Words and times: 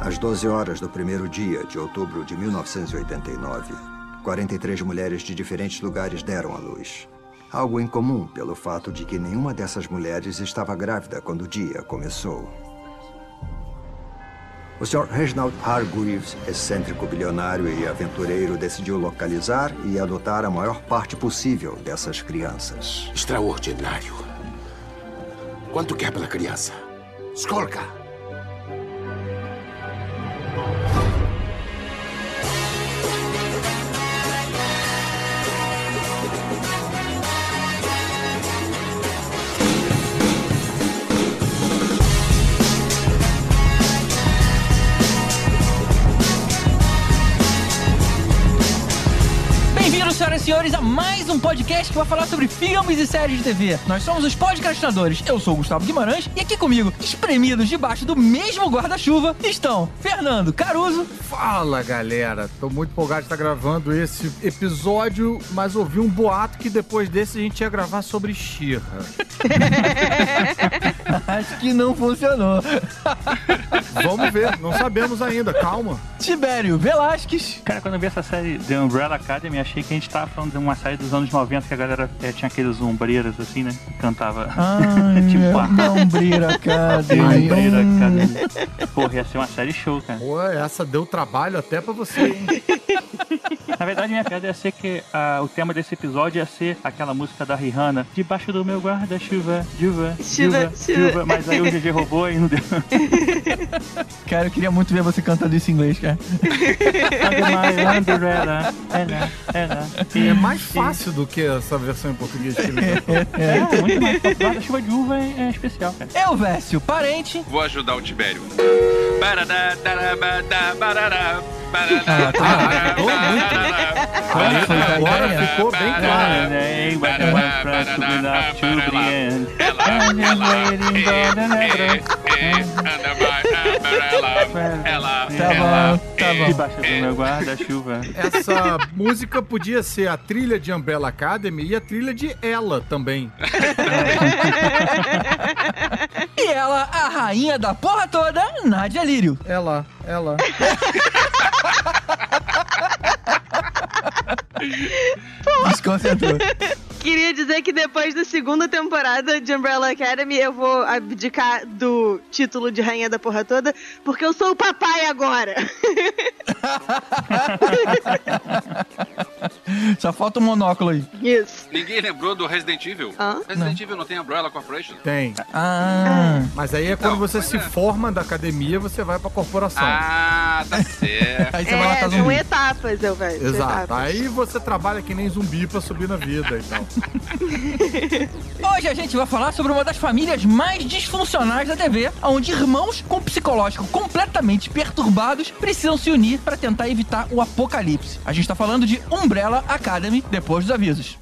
Às 0.00 0.16
12 0.16 0.46
horas 0.46 0.78
do 0.78 0.88
primeiro 0.88 1.28
dia 1.28 1.64
de 1.64 1.76
outubro 1.76 2.24
de 2.24 2.36
1989, 2.36 3.74
43 4.22 4.80
mulheres 4.82 5.22
de 5.22 5.34
diferentes 5.34 5.80
lugares 5.80 6.22
deram 6.22 6.54
à 6.54 6.58
luz. 6.58 7.08
Algo 7.50 7.80
incomum 7.80 8.28
pelo 8.28 8.54
fato 8.54 8.92
de 8.92 9.04
que 9.04 9.18
nenhuma 9.18 9.52
dessas 9.52 9.88
mulheres 9.88 10.38
estava 10.38 10.76
grávida 10.76 11.20
quando 11.20 11.42
o 11.42 11.48
dia 11.48 11.82
começou. 11.82 12.48
O 14.80 14.86
Sr. 14.86 15.08
Reginald 15.10 15.52
Hargreaves, 15.64 16.36
excêntrico 16.46 17.04
bilionário 17.04 17.68
e 17.68 17.84
aventureiro, 17.84 18.56
decidiu 18.56 18.96
localizar 18.96 19.74
e 19.84 19.98
adotar 19.98 20.44
a 20.44 20.50
maior 20.50 20.80
parte 20.82 21.16
possível 21.16 21.74
dessas 21.74 22.22
crianças. 22.22 23.10
Extraordinário. 23.12 24.14
Quanto 25.72 25.96
quer 25.96 26.12
pela 26.12 26.28
criança? 26.28 26.72
Skolka! 27.34 27.97
Senhores, 50.48 50.72
a 50.72 50.80
mais 50.80 51.28
um 51.28 51.38
podcast 51.38 51.92
que 51.92 51.98
vai 51.98 52.06
falar 52.06 52.26
sobre 52.26 52.48
filmes 52.48 52.98
e 52.98 53.06
séries 53.06 53.36
de 53.36 53.44
TV. 53.44 53.78
Nós 53.86 54.02
somos 54.02 54.24
os 54.24 54.34
podcastinadores. 54.34 55.22
Eu 55.26 55.38
sou 55.38 55.52
o 55.52 55.56
Gustavo 55.58 55.84
Guimarães 55.84 56.30
e 56.34 56.40
aqui 56.40 56.56
comigo, 56.56 56.90
espremidos 57.00 57.68
debaixo 57.68 58.06
do 58.06 58.16
mesmo 58.16 58.66
guarda-chuva, 58.70 59.36
estão 59.44 59.90
Fernando 60.00 60.50
Caruso. 60.50 61.04
Fala 61.04 61.82
galera, 61.82 62.48
tô 62.58 62.70
muito 62.70 62.92
empolgado 62.92 63.20
de 63.20 63.26
estar 63.26 63.36
gravando 63.36 63.92
esse 63.92 64.32
episódio, 64.42 65.38
mas 65.50 65.76
ouvi 65.76 66.00
um 66.00 66.08
boato 66.08 66.56
que 66.56 66.70
depois 66.70 67.10
desse 67.10 67.36
a 67.36 67.42
gente 67.42 67.60
ia 67.60 67.68
gravar 67.68 68.00
sobre 68.00 68.32
Xirra. 68.32 69.00
Acho 71.28 71.58
que 71.58 71.74
não 71.74 71.94
funcionou. 71.94 72.62
Vamos 74.02 74.30
ver, 74.32 74.58
não 74.60 74.72
sabemos 74.72 75.20
ainda, 75.22 75.52
calma. 75.52 75.98
Tibério 76.18 76.76
Velasquez. 76.78 77.60
Cara, 77.64 77.80
quando 77.80 77.94
eu 77.94 78.00
vi 78.00 78.06
essa 78.06 78.22
série 78.22 78.58
The 78.58 78.78
Umbrella 78.78 79.16
Academy, 79.16 79.58
achei 79.58 79.82
que 79.82 79.92
a 79.92 79.96
gente 79.96 80.08
tava 80.10 80.26
falando 80.26 80.52
de 80.52 80.58
uma 80.58 80.74
série 80.76 80.96
dos 80.96 81.12
anos 81.14 81.30
90 81.30 81.66
que 81.68 81.74
a 81.74 81.76
galera 81.76 82.10
é, 82.22 82.32
tinha 82.32 82.48
aqueles 82.48 82.80
ombreiras 82.80 83.38
assim, 83.40 83.62
né? 83.62 83.74
Que 83.86 83.94
cantava. 83.94 84.48
Ai, 84.56 85.22
tipo, 85.30 85.58
a 85.58 85.66
não 85.68 86.06
brira, 86.06 86.54
Academy. 86.54 87.44
Umbrella 87.44 87.78
Academy. 87.80 88.88
Porra, 88.94 89.14
ia 89.14 89.24
ser 89.24 89.38
uma 89.38 89.46
série 89.46 89.72
show, 89.72 90.00
cara. 90.02 90.18
Pô, 90.18 90.40
essa 90.42 90.84
deu 90.84 91.06
trabalho 91.06 91.58
até 91.58 91.80
pra 91.80 91.92
você, 91.92 92.20
hein? 92.26 92.46
Na 93.78 93.86
verdade, 93.86 94.08
minha 94.08 94.24
piada 94.24 94.46
ia 94.46 94.54
ser 94.54 94.72
que 94.72 95.02
ah, 95.12 95.40
o 95.42 95.48
tema 95.48 95.72
desse 95.72 95.94
episódio 95.94 96.38
ia 96.38 96.46
ser 96.46 96.76
aquela 96.82 97.14
música 97.14 97.46
da 97.46 97.54
Rihanna, 97.54 98.06
Debaixo 98.14 98.52
do 98.52 98.64
meu 98.64 98.80
guarda-chuva, 98.80 99.64
chuva, 99.78 100.16
chuva, 100.22 100.24
Chuva, 100.24 100.72
chuva. 100.76 101.10
chuva. 101.12 101.26
Mas 101.26 101.48
aí 101.48 101.60
o 101.60 101.64
GG 101.64 101.90
roubou 101.90 102.28
e 102.30 102.36
não 102.38 102.48
deu. 102.48 102.58
Cara, 104.28 104.46
eu 104.46 104.50
queria 104.50 104.70
muito 104.70 104.92
ver 104.92 105.02
você 105.02 105.22
cantando 105.22 105.54
isso 105.56 105.70
em 105.70 105.74
inglês, 105.74 105.98
cara. 105.98 106.18
Ela, 108.92 109.28
ela. 109.52 109.86
É 110.14 110.34
mais 110.34 110.60
fácil 110.62 111.12
do 111.12 111.26
que 111.26 111.42
essa 111.42 111.78
versão 111.78 112.10
em 112.10 112.14
português 112.14 112.54
que 112.54 112.62
ele 112.62 112.80
cantou. 112.82 113.16
É, 113.38 113.60
muito 113.80 114.00
mais. 114.00 114.20
fácil. 114.20 114.38
Guarda-chuva 114.38 114.82
de 114.82 114.90
uva 114.90 115.18
é, 115.18 115.34
é 115.38 115.50
especial, 115.50 115.94
cara. 115.98 116.10
Eu, 116.14 116.36
Vécio, 116.36 116.80
parente. 116.80 117.44
Vou 117.48 117.60
ajudar 117.62 117.96
o 117.96 118.02
Tibério. 118.02 118.42
Ah, 122.06 122.32
tá. 122.32 122.94
agora 124.96 125.46
ficou 125.46 125.70
bem 125.70 125.94
claro. 125.94 126.54
end. 129.08 129.46
Ela, 129.58 129.78
I'm 133.38 133.67
ela. 133.68 134.88
Ela, 134.88 135.26
Tá 135.26 135.54
ela, 135.54 135.92
bom, 135.92 135.98
tá 136.16 136.34
bom. 136.34 136.46
Debaixo 136.46 136.76
do 136.76 136.82
meu 136.82 137.14
guarda-chuva. 137.14 138.00
Essa 138.14 138.78
música 138.94 139.42
podia 139.42 139.82
ser 139.82 140.08
a 140.08 140.16
trilha 140.16 140.58
de 140.58 140.72
Umbrella 140.72 141.08
Academy 141.08 141.64
e 141.66 141.76
a 141.76 141.80
trilha 141.80 142.14
de 142.14 142.36
Ela 142.42 142.80
também. 142.80 143.30
E 146.36 146.46
ela, 146.52 146.88
a 146.92 147.08
rainha 147.08 147.58
da 147.58 147.74
porra 147.74 148.06
toda, 148.06 148.42
Nadia 148.64 149.04
Lírio. 149.04 149.36
Ela, 149.44 149.84
ela. 150.06 150.36
Desconcentrou. 155.68 156.38
Queria 157.08 157.32
dizer 157.32 157.62
que 157.62 157.72
depois 157.72 158.14
da 158.14 158.22
segunda 158.22 158.68
temporada 158.68 159.40
de 159.40 159.54
Umbrella 159.54 159.90
Academy 159.90 160.36
eu 160.36 160.52
vou 160.52 160.82
abdicar 160.82 161.64
do 161.64 162.20
título 162.30 162.70
de 162.70 162.82
Rainha 162.82 163.08
da 163.08 163.18
Porra 163.18 163.46
Toda, 163.46 163.74
porque 164.04 164.26
eu 164.26 164.34
sou 164.34 164.50
o 164.50 164.54
papai 164.54 165.06
agora. 165.06 165.54
Só 169.98 170.12
falta 170.12 170.38
um 170.40 170.42
monóculo 170.42 170.90
aí. 170.90 171.04
Isso. 171.22 171.66
Ninguém 171.72 172.00
lembrou 172.00 172.34
do 172.34 172.46
Resident 172.46 172.84
Evil? 172.86 173.14
Hã? 173.18 173.40
Resident 173.48 173.80
Evil 173.80 173.96
não 173.96 174.04
tem 174.04 174.18
Umbrella 174.18 174.50
Corporation? 174.50 174.94
Tem. 175.02 175.34
Ah. 175.52 176.42
Mas 176.54 176.74
aí 176.74 176.88
é 176.92 176.96
quando 176.96 177.12
Não, 177.12 177.18
você 177.18 177.40
se 177.42 177.56
é. 177.56 177.60
forma 177.60 178.10
da 178.12 178.20
academia, 178.20 178.78
você 178.78 179.02
vai 179.04 179.18
pra 179.18 179.30
corporação. 179.30 179.82
Ah, 179.84 180.64
tá 180.68 180.82
certo. 180.84 181.54
Aí 181.54 181.64
você 181.64 181.70
vai 181.76 181.84
matar 181.88 181.96
É, 181.96 182.00
são 182.00 182.10
zumbi. 182.10 182.34
etapas, 182.34 183.02
eu 183.02 183.14
velho. 183.14 183.46
Exato. 183.48 183.72
etapas. 183.84 183.98
Aí 184.04 184.28
você 184.28 184.60
trabalha 184.60 185.02
que 185.02 185.14
nem 185.14 185.28
zumbi 185.28 185.66
pra 185.66 185.80
subir 185.80 186.08
na 186.08 186.16
vida 186.16 186.58
e 186.58 186.62
tal. 186.62 186.84
Hoje 188.76 188.88
a 188.88 188.94
gente 188.94 189.16
vai 189.16 189.26
falar 189.26 189.52
sobre 189.52 189.72
uma 189.72 189.84
das 189.84 189.96
famílias 189.96 190.44
mais 190.44 190.84
disfuncionais 190.84 191.68
da 191.68 191.76
TV, 191.76 192.10
onde 192.22 192.52
irmãos 192.52 193.04
com 193.08 193.20
psicológico 193.20 193.86
completamente 193.88 194.70
perturbados 194.70 195.50
precisam 195.50 195.96
se 195.96 196.10
unir 196.10 196.38
para 196.40 196.56
tentar 196.56 196.88
evitar 196.88 197.26
o 197.30 197.40
apocalipse. 197.40 198.18
A 198.24 198.32
gente 198.32 198.46
tá 198.48 198.54
falando 198.54 198.86
de 198.86 199.00
Umbrella 199.10 199.64
Academy 199.68 200.24
depois 200.30 200.64
dos 200.64 200.72
avisos. 200.72 201.18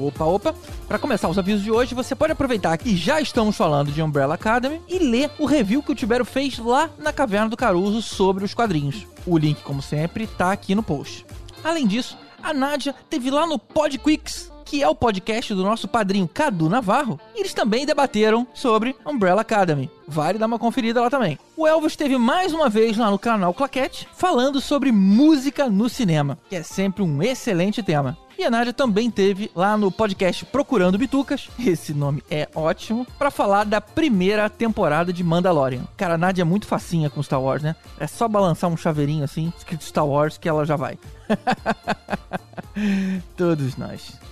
Opa, 0.00 0.24
opa. 0.24 0.54
Para 0.88 0.98
começar 0.98 1.28
os 1.28 1.38
avisos 1.38 1.62
de 1.62 1.70
hoje, 1.70 1.94
você 1.94 2.14
pode 2.14 2.32
aproveitar 2.32 2.78
que 2.78 2.96
já 2.96 3.20
estamos 3.20 3.54
falando 3.54 3.92
de 3.92 4.00
Umbrella 4.00 4.36
Academy 4.36 4.80
e 4.88 4.98
ler 4.98 5.30
o 5.38 5.44
review 5.44 5.82
que 5.82 5.92
o 5.92 5.94
Tibério 5.94 6.24
fez 6.24 6.58
lá 6.58 6.88
na 6.98 7.12
Caverna 7.12 7.50
do 7.50 7.56
Caruso 7.58 8.00
sobre 8.00 8.42
os 8.42 8.54
quadrinhos. 8.54 9.06
O 9.26 9.36
link, 9.36 9.62
como 9.62 9.82
sempre, 9.82 10.26
tá 10.26 10.50
aqui 10.50 10.74
no 10.74 10.82
post. 10.82 11.26
Além 11.62 11.86
disso, 11.86 12.16
a 12.42 12.54
Nádia 12.54 12.94
teve 13.10 13.30
lá 13.30 13.46
no 13.46 13.58
Podquicks, 13.58 14.50
que 14.68 14.82
é 14.82 14.88
o 14.88 14.94
podcast 14.94 15.54
do 15.54 15.62
nosso 15.62 15.88
padrinho 15.88 16.28
Cadu 16.28 16.68
Navarro, 16.68 17.18
e 17.34 17.40
eles 17.40 17.54
também 17.54 17.86
debateram 17.86 18.46
sobre 18.52 18.94
Umbrella 19.04 19.40
Academy. 19.40 19.90
Vale 20.06 20.38
dar 20.38 20.44
uma 20.44 20.58
conferida 20.58 21.00
lá 21.00 21.08
também. 21.08 21.38
O 21.56 21.66
Elvis 21.66 21.92
esteve 21.92 22.18
mais 22.18 22.52
uma 22.52 22.68
vez 22.68 22.98
lá 22.98 23.10
no 23.10 23.18
canal 23.18 23.54
Claquete, 23.54 24.06
falando 24.14 24.60
sobre 24.60 24.92
música 24.92 25.70
no 25.70 25.88
cinema, 25.88 26.38
que 26.50 26.56
é 26.56 26.62
sempre 26.62 27.02
um 27.02 27.22
excelente 27.22 27.82
tema. 27.82 28.18
E 28.38 28.44
a 28.44 28.50
Nádia 28.50 28.74
também 28.74 29.10
teve 29.10 29.50
lá 29.56 29.76
no 29.76 29.90
podcast 29.90 30.44
Procurando 30.44 30.98
Bitucas, 30.98 31.48
esse 31.58 31.94
nome 31.94 32.22
é 32.30 32.46
ótimo, 32.54 33.06
pra 33.18 33.30
falar 33.30 33.64
da 33.64 33.80
primeira 33.80 34.50
temporada 34.50 35.14
de 35.14 35.24
Mandalorian. 35.24 35.84
Cara, 35.96 36.14
a 36.14 36.18
Nádia 36.18 36.42
é 36.42 36.44
muito 36.44 36.66
facinha 36.66 37.08
com 37.08 37.22
Star 37.22 37.40
Wars, 37.40 37.62
né? 37.62 37.74
É 37.98 38.06
só 38.06 38.28
balançar 38.28 38.68
um 38.68 38.76
chaveirinho 38.76 39.24
assim, 39.24 39.50
escrito 39.56 39.82
Star 39.82 40.06
Wars, 40.06 40.36
que 40.36 40.48
ela 40.48 40.66
já 40.66 40.76
vai. 40.76 40.98
Todos 43.34 43.76
nós. 43.76 44.27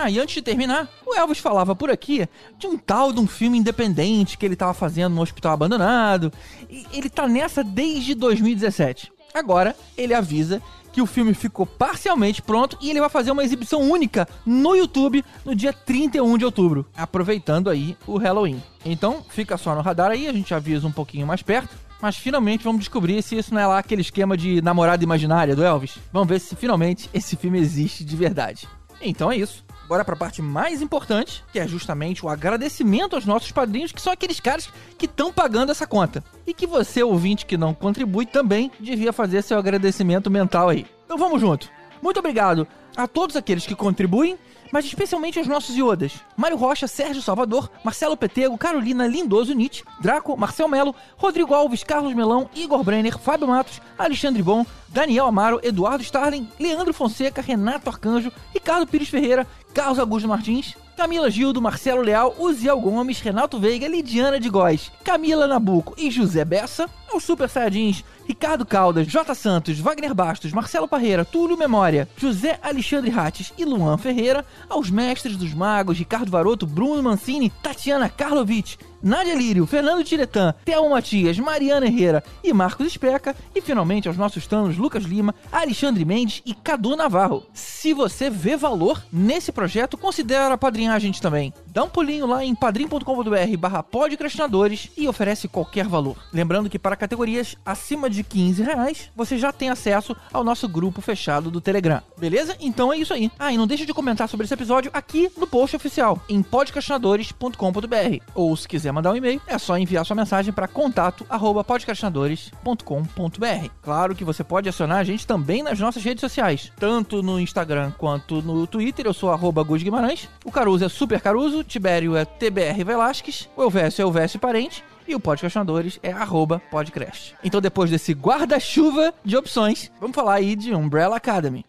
Ah, 0.00 0.08
e 0.08 0.20
antes 0.20 0.36
de 0.36 0.42
terminar, 0.42 0.88
o 1.04 1.12
Elvis 1.12 1.40
falava 1.40 1.74
por 1.74 1.90
aqui 1.90 2.24
de 2.56 2.68
um 2.68 2.78
tal 2.78 3.12
de 3.12 3.18
um 3.18 3.26
filme 3.26 3.58
independente 3.58 4.38
que 4.38 4.46
ele 4.46 4.54
tava 4.54 4.72
fazendo 4.72 5.12
no 5.12 5.20
hospital 5.20 5.52
abandonado. 5.52 6.32
E 6.70 6.86
ele 6.92 7.10
tá 7.10 7.26
nessa 7.26 7.64
desde 7.64 8.14
2017. 8.14 9.10
Agora, 9.34 9.74
ele 9.96 10.14
avisa 10.14 10.62
que 10.92 11.02
o 11.02 11.06
filme 11.06 11.34
ficou 11.34 11.66
parcialmente 11.66 12.40
pronto 12.40 12.78
e 12.80 12.90
ele 12.90 13.00
vai 13.00 13.08
fazer 13.08 13.32
uma 13.32 13.42
exibição 13.42 13.80
única 13.80 14.28
no 14.46 14.76
YouTube 14.76 15.24
no 15.44 15.52
dia 15.52 15.72
31 15.72 16.38
de 16.38 16.44
outubro, 16.44 16.86
aproveitando 16.96 17.68
aí 17.68 17.96
o 18.06 18.18
Halloween. 18.18 18.62
Então, 18.84 19.24
fica 19.28 19.56
só 19.56 19.74
no 19.74 19.80
radar 19.80 20.12
aí, 20.12 20.28
a 20.28 20.32
gente 20.32 20.54
avisa 20.54 20.86
um 20.86 20.92
pouquinho 20.92 21.26
mais 21.26 21.42
perto. 21.42 21.76
Mas 22.00 22.16
finalmente 22.16 22.62
vamos 22.62 22.78
descobrir 22.78 23.20
se 23.20 23.36
isso 23.36 23.52
não 23.52 23.60
é 23.60 23.66
lá 23.66 23.78
aquele 23.80 24.02
esquema 24.02 24.36
de 24.36 24.62
namorada 24.62 25.02
imaginária 25.02 25.56
do 25.56 25.64
Elvis. 25.64 25.98
Vamos 26.12 26.28
ver 26.28 26.38
se 26.38 26.54
finalmente 26.54 27.10
esse 27.12 27.34
filme 27.34 27.58
existe 27.58 28.04
de 28.04 28.14
verdade. 28.14 28.68
Então 29.02 29.32
é 29.32 29.36
isso. 29.36 29.66
Bora 29.88 30.04
pra 30.04 30.14
parte 30.14 30.42
mais 30.42 30.82
importante, 30.82 31.42
que 31.50 31.58
é 31.58 31.66
justamente 31.66 32.24
o 32.24 32.28
agradecimento 32.28 33.16
aos 33.16 33.24
nossos 33.24 33.50
padrinhos, 33.50 33.90
que 33.90 34.02
são 34.02 34.12
aqueles 34.12 34.38
caras 34.38 34.68
que 34.98 35.06
estão 35.06 35.32
pagando 35.32 35.72
essa 35.72 35.86
conta. 35.86 36.22
E 36.46 36.52
que 36.52 36.66
você, 36.66 37.02
ouvinte 37.02 37.46
que 37.46 37.56
não 37.56 37.72
contribui, 37.72 38.26
também 38.26 38.70
devia 38.78 39.14
fazer 39.14 39.40
seu 39.40 39.58
agradecimento 39.58 40.30
mental 40.30 40.68
aí. 40.68 40.84
Então 41.06 41.16
vamos 41.16 41.40
junto. 41.40 41.70
Muito 42.02 42.18
obrigado 42.18 42.68
a 42.94 43.08
todos 43.08 43.34
aqueles 43.34 43.64
que 43.64 43.74
contribuem, 43.74 44.38
mas 44.72 44.84
especialmente 44.84 45.38
aos 45.38 45.48
nossos 45.48 45.76
iodas. 45.76 46.14
Mário 46.36 46.56
Rocha, 46.56 46.86
Sérgio 46.86 47.22
Salvador, 47.22 47.70
Marcelo 47.84 48.16
Petego, 48.16 48.58
Carolina 48.58 49.06
Lindoso 49.06 49.54
Nietzsche, 49.54 49.84
Draco, 50.00 50.36
Marcel 50.36 50.68
Melo, 50.68 50.94
Rodrigo 51.16 51.54
Alves, 51.54 51.84
Carlos 51.84 52.14
Melão, 52.14 52.48
Igor 52.54 52.82
Brenner, 52.82 53.18
Fábio 53.18 53.48
Matos, 53.48 53.80
Alexandre 53.98 54.42
Bom, 54.42 54.64
Daniel 54.88 55.26
Amaro, 55.26 55.60
Eduardo 55.62 56.02
Starling, 56.02 56.48
Leandro 56.58 56.92
Fonseca, 56.92 57.42
Renato 57.42 57.90
Arcanjo, 57.90 58.32
Ricardo 58.52 58.86
Pires 58.86 59.08
Ferreira, 59.08 59.46
Carlos 59.74 59.98
Augusto 59.98 60.28
Martins, 60.28 60.74
Camila 60.96 61.30
Gildo, 61.30 61.62
Marcelo 61.62 62.02
Leal, 62.02 62.34
Uziel 62.38 62.80
Gomes, 62.80 63.20
Renato 63.20 63.60
Veiga, 63.60 63.86
Lidiana 63.86 64.40
de 64.40 64.48
Góes, 64.48 64.90
Camila 65.04 65.46
Nabuco 65.46 65.94
e 65.96 66.10
José 66.10 66.44
Bessa, 66.44 66.90
aos 67.12 67.22
Super 67.22 67.48
Saiyajins, 67.48 68.04
Ricardo 68.28 68.66
Caldas, 68.66 69.06
J. 69.06 69.34
Santos, 69.34 69.80
Wagner 69.80 70.12
Bastos, 70.12 70.52
Marcelo 70.52 70.86
Parreira, 70.86 71.24
Túlio 71.24 71.56
Memória, 71.56 72.06
José 72.14 72.58
Alexandre 72.62 73.10
Rates 73.10 73.54
e 73.56 73.64
Luan 73.64 73.96
Ferreira, 73.96 74.44
aos 74.68 74.90
mestres 74.90 75.34
dos 75.34 75.54
magos, 75.54 75.96
Ricardo 75.96 76.30
Varoto, 76.30 76.66
Bruno 76.66 77.02
Mancini, 77.02 77.48
Tatiana 77.48 78.06
Karlovic, 78.10 78.76
Nádia 79.02 79.34
Lírio, 79.34 79.66
Fernando 79.66 80.04
Tiretan, 80.04 80.54
Thelma 80.62 80.90
Matias, 80.90 81.38
Mariana 81.38 81.86
Herrera 81.86 82.22
e 82.44 82.52
Marcos 82.52 82.86
Especa, 82.86 83.34
e 83.54 83.62
finalmente 83.62 84.08
aos 84.08 84.16
nossos 84.18 84.46
tanos 84.46 84.76
Lucas 84.76 85.04
Lima, 85.04 85.34
Alexandre 85.50 86.04
Mendes 86.04 86.42
e 86.44 86.52
Cadu 86.52 86.96
Navarro. 86.96 87.46
Se 87.54 87.94
você 87.94 88.28
vê 88.28 88.56
valor 88.56 89.02
nesse 89.10 89.52
projeto, 89.52 89.96
considere 89.96 90.52
apadrinhar 90.52 90.94
a 90.94 90.98
gente 90.98 91.22
também. 91.22 91.54
Dá 91.78 91.84
um 91.84 91.88
pulinho 91.88 92.26
lá 92.26 92.44
em 92.44 92.56
padrim.com.br 92.56 93.56
barra 93.56 93.84
podcrastinadores 93.84 94.90
e 94.96 95.06
oferece 95.06 95.46
qualquer 95.46 95.86
valor. 95.86 96.16
Lembrando 96.32 96.68
que 96.68 96.76
para 96.76 96.96
categorias 96.96 97.56
acima 97.64 98.10
de 98.10 98.24
15 98.24 98.64
reais, 98.64 99.12
você 99.14 99.38
já 99.38 99.52
tem 99.52 99.70
acesso 99.70 100.16
ao 100.32 100.42
nosso 100.42 100.68
grupo 100.68 101.00
fechado 101.00 101.52
do 101.52 101.60
Telegram. 101.60 102.02
Beleza? 102.18 102.56
Então 102.58 102.92
é 102.92 102.98
isso 102.98 103.14
aí. 103.14 103.30
Ah, 103.38 103.52
e 103.52 103.56
não 103.56 103.64
deixe 103.64 103.86
de 103.86 103.94
comentar 103.94 104.28
sobre 104.28 104.44
esse 104.44 104.54
episódio 104.54 104.90
aqui 104.92 105.30
no 105.36 105.46
post 105.46 105.76
oficial, 105.76 106.20
em 106.28 106.42
podcastinadores.com.br. 106.42 108.24
Ou 108.34 108.56
se 108.56 108.66
quiser 108.66 108.90
mandar 108.90 109.12
um 109.12 109.16
e-mail, 109.16 109.40
é 109.46 109.56
só 109.56 109.78
enviar 109.78 110.04
sua 110.04 110.16
mensagem 110.16 110.52
para 110.52 110.66
contato 110.66 111.24
arroba 111.30 111.62
podcastinadores.com.br. 111.62 113.70
Claro 113.82 114.16
que 114.16 114.24
você 114.24 114.42
pode 114.42 114.68
acionar 114.68 114.98
a 114.98 115.04
gente 115.04 115.24
também 115.24 115.62
nas 115.62 115.78
nossas 115.78 116.02
redes 116.02 116.22
sociais, 116.22 116.72
tanto 116.76 117.22
no 117.22 117.38
Instagram 117.38 117.92
quanto 117.96 118.42
no 118.42 118.66
Twitter. 118.66 119.06
Eu 119.06 119.14
sou 119.14 119.30
arroba 119.30 119.62
Guimarães, 119.62 120.28
o 120.44 120.50
Caruso 120.50 120.84
é 120.84 120.88
Super 120.88 121.20
Caruso, 121.20 121.67
Tibério 121.68 122.16
é 122.16 122.24
TBR 122.24 122.84
Velasquez, 122.84 123.48
o 123.56 123.62
Elvésio 123.62 124.02
é 124.02 124.04
Elvésio 124.04 124.40
Parente 124.40 124.82
e 125.06 125.14
o 125.14 125.20
Podcastinadores 125.20 126.00
é 126.02 126.10
arroba 126.10 126.60
podcast. 126.70 127.34
Então 127.44 127.60
depois 127.60 127.90
desse 127.90 128.12
guarda-chuva 128.12 129.14
de 129.24 129.36
opções, 129.36 129.92
vamos 130.00 130.14
falar 130.14 130.34
aí 130.34 130.56
de 130.56 130.74
Umbrella 130.74 131.16
Academy. 131.16 131.64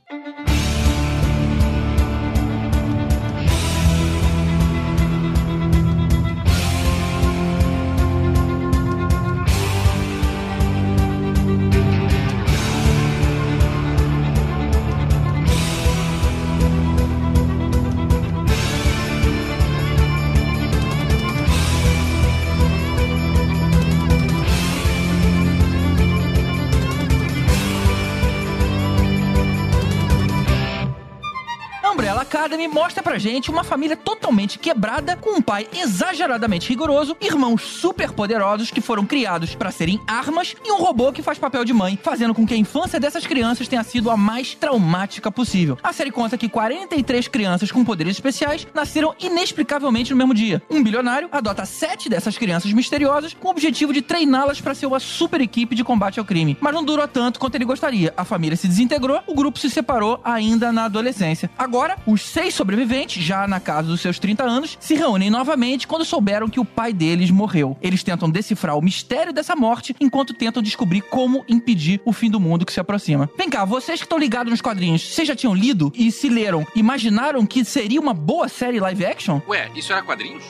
Academy 32.49 32.67
mostra 32.67 33.03
pra 33.03 33.19
gente 33.19 33.51
uma 33.51 33.63
família 33.63 33.95
totalmente 33.95 34.57
quebrada, 34.57 35.15
com 35.15 35.37
um 35.37 35.41
pai 35.41 35.67
exageradamente 35.71 36.67
rigoroso, 36.67 37.15
irmãos 37.21 37.61
super 37.61 38.11
poderosos 38.11 38.71
que 38.71 38.81
foram 38.81 39.05
criados 39.05 39.53
pra 39.53 39.69
serem 39.69 40.01
armas 40.07 40.55
e 40.65 40.71
um 40.71 40.77
robô 40.77 41.11
que 41.11 41.21
faz 41.21 41.37
papel 41.37 41.63
de 41.63 41.71
mãe, 41.73 41.99
fazendo 42.01 42.33
com 42.33 42.47
que 42.47 42.55
a 42.55 42.57
infância 42.57 42.99
dessas 42.99 43.27
crianças 43.27 43.67
tenha 43.67 43.83
sido 43.83 44.09
a 44.09 44.17
mais 44.17 44.55
traumática 44.55 45.31
possível. 45.31 45.77
A 45.83 45.93
série 45.93 46.09
conta 46.09 46.39
que 46.39 46.49
43 46.49 47.27
crianças 47.27 47.71
com 47.71 47.85
poderes 47.85 48.15
especiais 48.15 48.65
nasceram 48.73 49.13
inexplicavelmente 49.19 50.09
no 50.09 50.17
mesmo 50.17 50.33
dia. 50.33 50.59
Um 50.71 50.81
bilionário 50.81 51.29
adota 51.31 51.65
sete 51.65 52.09
dessas 52.09 52.35
crianças 52.35 52.73
misteriosas 52.73 53.31
com 53.31 53.47
o 53.47 53.51
objetivo 53.51 53.93
de 53.93 54.01
treiná-las 54.01 54.59
pra 54.59 54.73
ser 54.73 54.87
uma 54.87 54.99
super 54.99 55.39
equipe 55.39 55.75
de 55.75 55.83
combate 55.83 56.19
ao 56.19 56.25
crime. 56.25 56.57
Mas 56.59 56.73
não 56.73 56.83
durou 56.83 57.07
tanto 57.07 57.39
quanto 57.39 57.53
ele 57.53 57.65
gostaria. 57.65 58.11
A 58.17 58.25
família 58.25 58.57
se 58.57 58.67
desintegrou, 58.67 59.21
o 59.27 59.35
grupo 59.35 59.59
se 59.59 59.69
separou 59.69 60.19
ainda 60.23 60.71
na 60.71 60.85
adolescência. 60.85 61.51
Agora, 61.55 61.95
os 62.07 62.38
seis 62.39 62.55
sobreviventes, 62.55 63.21
já 63.21 63.45
na 63.49 63.59
casa 63.59 63.89
dos 63.89 63.99
seus 63.99 64.17
30 64.17 64.43
anos, 64.45 64.77
se 64.79 64.95
reúnem 64.95 65.29
novamente 65.29 65.85
quando 65.85 66.05
souberam 66.05 66.47
que 66.47 66.57
o 66.57 66.63
pai 66.63 66.93
deles 66.93 67.29
morreu. 67.29 67.75
Eles 67.81 68.01
tentam 68.01 68.29
decifrar 68.29 68.77
o 68.77 68.81
mistério 68.81 69.33
dessa 69.33 69.57
morte 69.57 69.93
enquanto 69.99 70.33
tentam 70.33 70.63
descobrir 70.63 71.01
como 71.01 71.43
impedir 71.49 71.99
o 72.05 72.13
fim 72.13 72.31
do 72.31 72.39
mundo 72.39 72.65
que 72.65 72.71
se 72.71 72.79
aproxima. 72.79 73.29
Vem 73.37 73.49
cá, 73.49 73.65
vocês 73.65 73.99
que 73.99 74.05
estão 74.05 74.17
ligados 74.17 74.49
nos 74.49 74.61
quadrinhos, 74.61 75.01
vocês 75.01 75.27
já 75.27 75.35
tinham 75.35 75.53
lido 75.53 75.91
e 75.93 76.13
se 76.13 76.29
leram, 76.29 76.65
imaginaram 76.73 77.45
que 77.45 77.65
seria 77.65 77.99
uma 77.99 78.13
boa 78.13 78.47
série 78.47 78.79
live 78.79 79.05
action? 79.05 79.41
Ué, 79.45 79.69
isso 79.75 79.91
era 79.91 80.01
quadrinhos? 80.01 80.45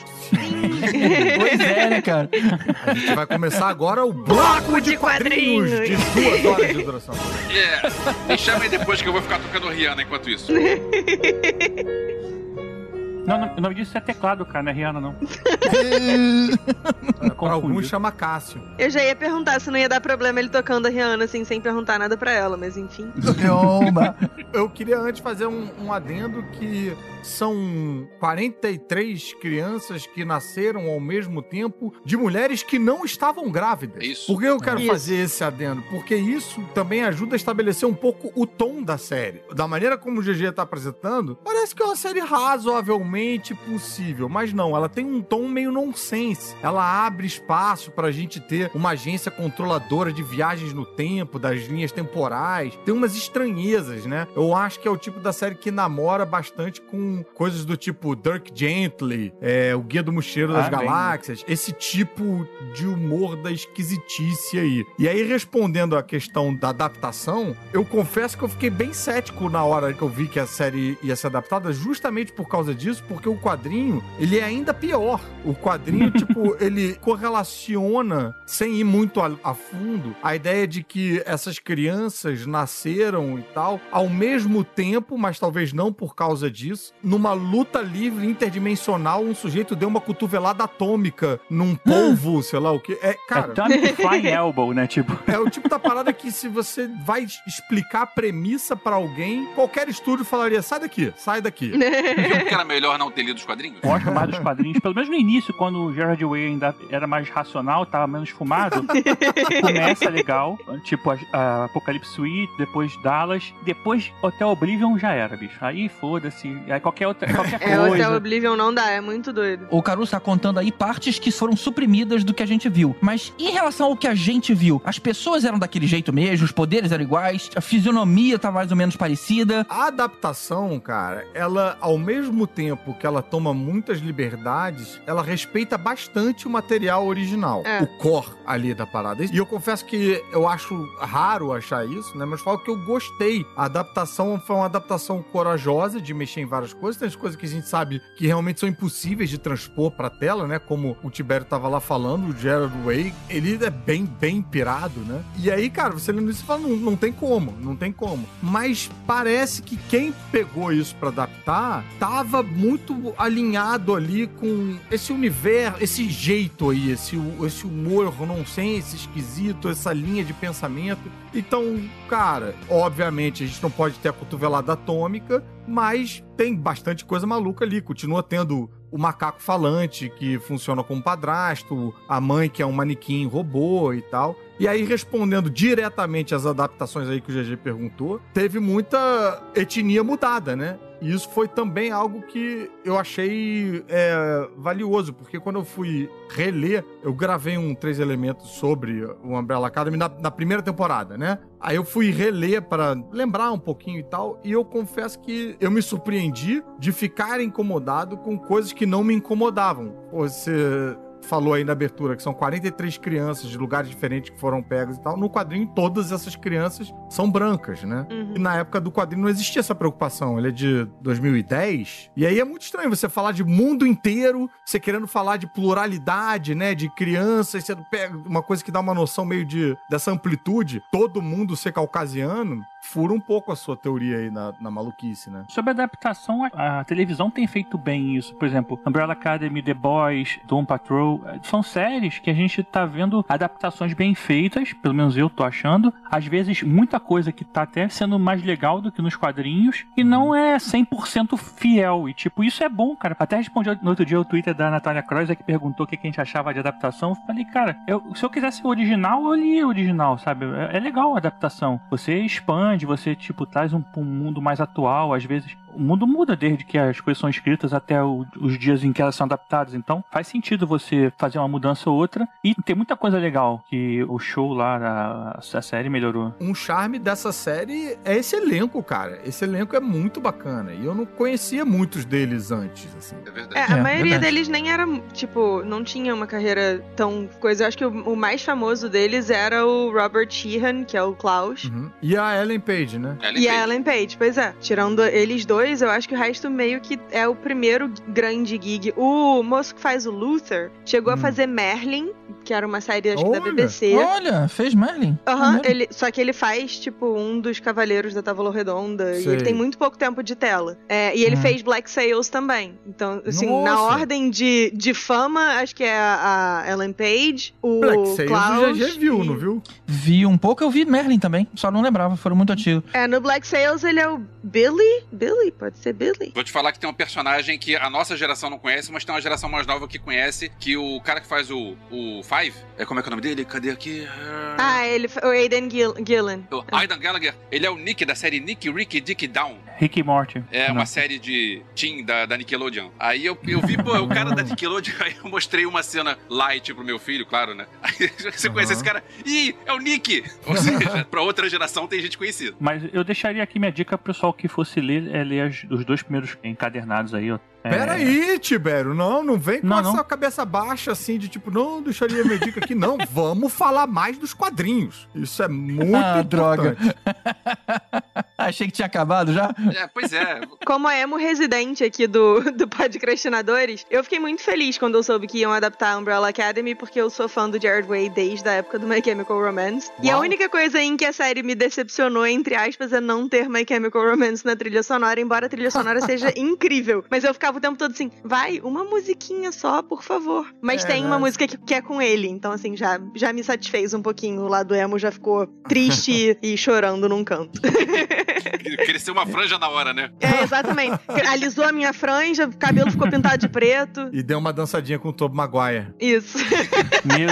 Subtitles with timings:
[1.38, 2.28] pois é, né, cara?
[2.86, 7.14] A gente vai começar agora o bloco de quadrinhos de duas horas de duração.
[7.50, 8.32] É.
[8.32, 10.52] Me chama aí depois que eu vou ficar tocando Rihanna enquanto isso.
[13.26, 15.14] Não, não, o nome disso é teclado, cara, não é Rihanna, não.
[17.38, 18.60] Para alguns chama Cássio.
[18.78, 21.60] Eu já ia perguntar se não ia dar problema ele tocando a Rihanna, assim, sem
[21.60, 23.10] perguntar nada pra ela, mas enfim.
[24.52, 31.42] Eu queria antes fazer um, um adendo que são 43 crianças que nasceram ao mesmo
[31.42, 34.02] tempo de mulheres que não estavam grávidas.
[34.04, 34.26] Isso.
[34.26, 34.88] Por que eu quero Isso.
[34.88, 35.82] fazer esse adendo?
[35.90, 39.42] Porque isso também ajuda a estabelecer um pouco o tom da série.
[39.54, 44.52] Da maneira como o GG tá apresentando, parece que é uma série razoavelmente possível, mas
[44.52, 46.54] não, ela tem um tom meio nonsense.
[46.62, 51.92] Ela abre espaço pra gente ter uma agência controladora de viagens no tempo, das linhas
[51.92, 52.78] temporais.
[52.84, 54.26] Tem umas estranhezas, né?
[54.34, 58.14] Eu acho que é o tipo da série que namora bastante com coisas do tipo
[58.16, 60.86] Dirk Gently, é, o Guia do Mochileiro das Ah, bem.
[60.86, 64.84] Galáxias, esse tipo de humor da esquisitice aí.
[64.98, 69.64] E aí, respondendo à questão da adaptação, eu confesso que eu fiquei bem cético na
[69.64, 73.28] hora que eu vi que a série ia ser adaptada, justamente por causa disso, porque
[73.28, 75.20] o quadrinho, ele é ainda pior.
[75.44, 81.22] O quadrinho, tipo, ele correlaciona, sem ir muito a, a fundo, a ideia de que
[81.26, 87.32] essas crianças nasceram e tal, ao mesmo tempo, mas talvez não por causa disso, numa
[87.32, 92.92] luta livre interdimensional, um sujeito deu uma cotovelada atômica num polvo, sei lá o que.
[93.02, 93.52] É, cara.
[93.52, 94.86] Atomic Flying Elbow, né?
[94.86, 99.46] Tipo, É o tipo da parada que se você vai explicar a premissa pra alguém,
[99.54, 101.70] qualquer estúdio falaria: sai daqui, sai daqui.
[101.76, 103.80] Viu que era melhor não ter lido os quadrinhos?
[103.80, 104.78] gosto mais dos quadrinhos.
[104.78, 108.84] Pelo menos no início, quando o Gerard Way ainda era mais racional, tava menos fumado.
[109.60, 113.54] começa legal, tipo a, a Apocalypse Suite, depois Dallas.
[113.62, 115.56] Depois Hotel Oblivion já era, bicho.
[115.60, 116.48] Aí foda-se.
[116.66, 117.30] Aí qualquer outra.
[117.32, 117.94] Qualquer É, coisa.
[117.94, 119.66] Hotel Oblivion não dá, é muito doido.
[119.70, 122.96] O Caruso tá contando aí partes que foram suprimidas do que a gente viu.
[123.00, 126.52] Mas em relação ao que a gente viu, as pessoas eram daquele jeito mesmo, os
[126.52, 129.66] poderes eram iguais, a fisionomia tá mais ou menos parecida.
[129.68, 136.46] A adaptação, cara, ela, ao mesmo tempo que ela toma muitas liberdades, ela respeita bastante
[136.46, 137.62] o material original.
[137.64, 137.82] É.
[137.82, 139.24] O core ali da parada.
[139.24, 142.24] E eu confesso que eu acho raro achar isso, né?
[142.24, 143.44] Mas falo que eu gostei.
[143.56, 146.98] A adaptação foi uma adaptação corajosa de mexer em várias coisas.
[146.98, 150.46] Tem as coisas que a gente sabe que realmente são impossíveis de transpor pra tela,
[150.46, 150.58] né?
[150.58, 155.22] Como o Tibério tava lá falando, o Gerard Way, ele é bem, bem pirado, né?
[155.38, 158.26] E aí, cara, você lendo isso e fala, não, não tem como, não tem como.
[158.42, 165.82] Mas parece que quem pegou isso pra adaptar tava muito alinhado ali com esse universo,
[165.82, 171.10] esse jeito aí, esse, esse humor nonsense esquisito, essa linha de pensamento.
[171.32, 177.26] Então, cara, obviamente a gente não pode ter a cotovelada atômica, mas tem bastante coisa
[177.26, 177.80] maluca ali.
[177.80, 183.26] Continua tendo o macaco falante que funciona como padrasto, a mãe que é um manequim
[183.26, 184.36] robô e tal.
[184.60, 190.54] E aí, respondendo diretamente às adaptações aí que o GG perguntou, teve muita etnia mudada,
[190.54, 190.78] né?
[191.00, 196.84] E isso foi também algo que eu achei é, valioso, porque quando eu fui reler,
[197.02, 201.38] eu gravei um Três Elementos sobre o Umbrella Academy na, na primeira temporada, né?
[201.58, 205.70] Aí eu fui reler para lembrar um pouquinho e tal, e eu confesso que eu
[205.70, 209.94] me surpreendi de ficar incomodado com coisas que não me incomodavam.
[210.12, 214.96] Você falou aí na abertura que são 43 crianças de lugares diferentes que foram pegas
[214.96, 215.16] e tal.
[215.16, 218.06] No quadrinho, todas essas crianças são brancas, né?
[218.10, 218.34] Uhum.
[218.36, 220.38] E na época do quadrinho não existia essa preocupação.
[220.38, 222.10] Ele é de 2010.
[222.16, 226.54] E aí é muito estranho você falar de mundo inteiro, você querendo falar de pluralidade,
[226.54, 226.74] né?
[226.74, 231.22] De crianças, você pega uma coisa que dá uma noção meio de dessa amplitude, todo
[231.22, 232.60] mundo ser caucasiano.
[232.82, 235.44] Fura um pouco a sua teoria aí na, na maluquice, né?
[235.48, 238.34] Sobre adaptação, a, a televisão tem feito bem isso.
[238.34, 241.20] Por exemplo, Umbrella Academy, The Boys, Doom Patrol.
[241.26, 245.44] eh, São séries que a gente tá vendo adaptações bem feitas, pelo menos eu tô
[245.44, 245.92] achando.
[246.10, 249.84] Às vezes, muita coisa que tá até sendo mais legal do que nos quadrinhos.
[249.96, 252.08] E não é 100% fiel.
[252.08, 253.14] E, tipo, isso é bom, cara.
[253.18, 256.00] Até respondi no outro dia o Twitter da Natália Croix, que perguntou o que a
[256.02, 257.10] gente achava de adaptação.
[257.10, 260.46] Eu falei, cara, eu- se eu quisesse o original, eu lia o original, sabe?
[260.46, 261.80] É, é legal a adaptação.
[261.90, 265.14] Você expande, você, tipo, traz um, um mundo mais atual.
[265.14, 268.82] Às vezes, o mundo muda desde que as coisas são escritas até o- os dias
[268.84, 269.74] em que elas são adaptadas.
[269.74, 272.28] Então, faz sentido você fazer uma mudança ou outra.
[272.44, 276.34] E tem muita coisa legal que o show lá, a, a série melhorou.
[276.40, 279.20] Um charme dessa série é esse elenco, cara.
[279.24, 280.72] Esse elenco é muito bacana.
[280.72, 283.16] E eu não conhecia muitos deles antes, assim.
[283.24, 283.72] É É, verdade.
[283.72, 284.34] a É, maioria verdade.
[284.34, 287.64] deles nem era, tipo, não tinha uma carreira tão coisa.
[287.64, 291.14] Eu acho que o, o mais famoso deles era o Robert Sheehan, que é o
[291.14, 291.64] Klaus.
[291.64, 291.90] Uhum.
[292.02, 293.16] E a Ellen Page, né?
[293.22, 293.62] Ellen E a Page.
[293.64, 294.54] Ellen Page, pois é.
[294.60, 298.92] Tirando eles dois, eu acho que o resto meio que é o primeiro grande gig.
[298.96, 301.18] O moço que faz o Luther chegou a Hum.
[301.18, 302.10] fazer Merlin,
[302.44, 303.52] que era uma série, acho que da Olha!
[303.52, 303.94] BBC.
[303.94, 305.18] Olha, fez Merlin.
[305.26, 305.68] Aham, Maneiro.
[305.68, 309.16] ele, só que ele faz, tipo, um dos Cavaleiros da Távola Redonda.
[309.18, 309.32] E Sei.
[309.34, 310.78] ele tem muito pouco tempo de tela.
[310.88, 311.40] É, e ele Hum.
[311.40, 312.78] fez Black Sails também.
[312.86, 313.62] Então, assim, Nossa!
[313.62, 318.28] na ordem de, de fama, acho que é a, a Ellen Page, o Black Sails
[318.30, 318.68] Klaus.
[318.70, 319.62] o GG viu, e- não viu?
[319.86, 321.46] Vi um pouco, eu vi Merlin também.
[321.54, 322.82] Só não lembrava, foram muito antigos.
[322.92, 325.04] É, no Black Sails ele é o Billy?
[325.12, 325.49] Billy?
[325.52, 326.32] Pode ser Billy?
[326.34, 329.14] Vou te falar que tem um personagem que a nossa geração não conhece, mas tem
[329.14, 332.84] uma geração mais nova que conhece, que o cara que faz o, o Five, é
[332.84, 333.44] como é que é o nome dele?
[333.44, 334.06] Cadê aqui?
[334.58, 336.46] Ah, ele, o Aiden Gill, Gillen.
[336.50, 339.58] O Aidan Gallagher, ele é o Nick da série Nick, Rick, Dick Down.
[339.78, 340.44] Rick e Morty.
[340.52, 340.74] É Não.
[340.74, 342.90] uma série de teen da, da Nickelodeon.
[342.98, 346.74] Aí eu, eu vi, pô, o cara da Nickelodeon, aí eu mostrei uma cena light
[346.74, 347.66] pro meu filho, claro, né?
[347.82, 349.02] Aí você conhece esse cara?
[349.24, 350.22] Ih, é o Nick!
[350.46, 352.54] Ou seja, pra outra geração tem gente conhecida.
[352.60, 355.84] Mas eu deixaria aqui minha dica pro pessoal que fosse ler, é ler as- os
[355.84, 357.38] dois primeiros encadernados aí, ó.
[357.62, 358.94] É, Pera aí, Tibério.
[358.94, 360.04] Não, não vem com Não, essa não.
[360.04, 362.74] cabeça baixa assim de tipo, não deixaria minha dica aqui.
[362.74, 365.06] Não, vamos falar mais dos quadrinhos.
[365.14, 366.76] Isso é muito Ah, droga.
[368.38, 369.54] Achei que tinha acabado já.
[369.76, 370.40] É, pois é.
[370.64, 375.26] Como a emo residente aqui do, do Podcrastinadores, eu fiquei muito feliz quando eu soube
[375.26, 378.52] que iam adaptar a Umbrella Academy, porque eu sou fã do Jared Way desde a
[378.52, 379.90] época do My Chemical Romance.
[380.02, 380.22] E a Uau.
[380.22, 384.02] única coisa em que a série me decepcionou, entre aspas, é não ter My Chemical
[384.10, 387.04] Romance na trilha sonora, embora a trilha sonora seja incrível.
[387.10, 390.46] Mas eu ficava o tempo todo assim, vai, uma musiquinha só, por favor.
[390.60, 391.20] Mas É, tem uma né?
[391.24, 394.42] música que, que é com ele, então assim, já, já me satisfez um pouquinho.
[394.42, 397.60] O lado emo já ficou triste e chorando num canto.
[398.86, 400.10] Cresceu uma franja na hora, né?
[400.20, 400.98] É, exatamente.
[401.28, 404.08] Alisou a minha franja, o cabelo ficou pintado de preto.
[404.12, 405.88] E deu uma dançadinha com o Tobo Maguire.
[406.00, 406.38] Isso.
[407.04, 407.28] Meu,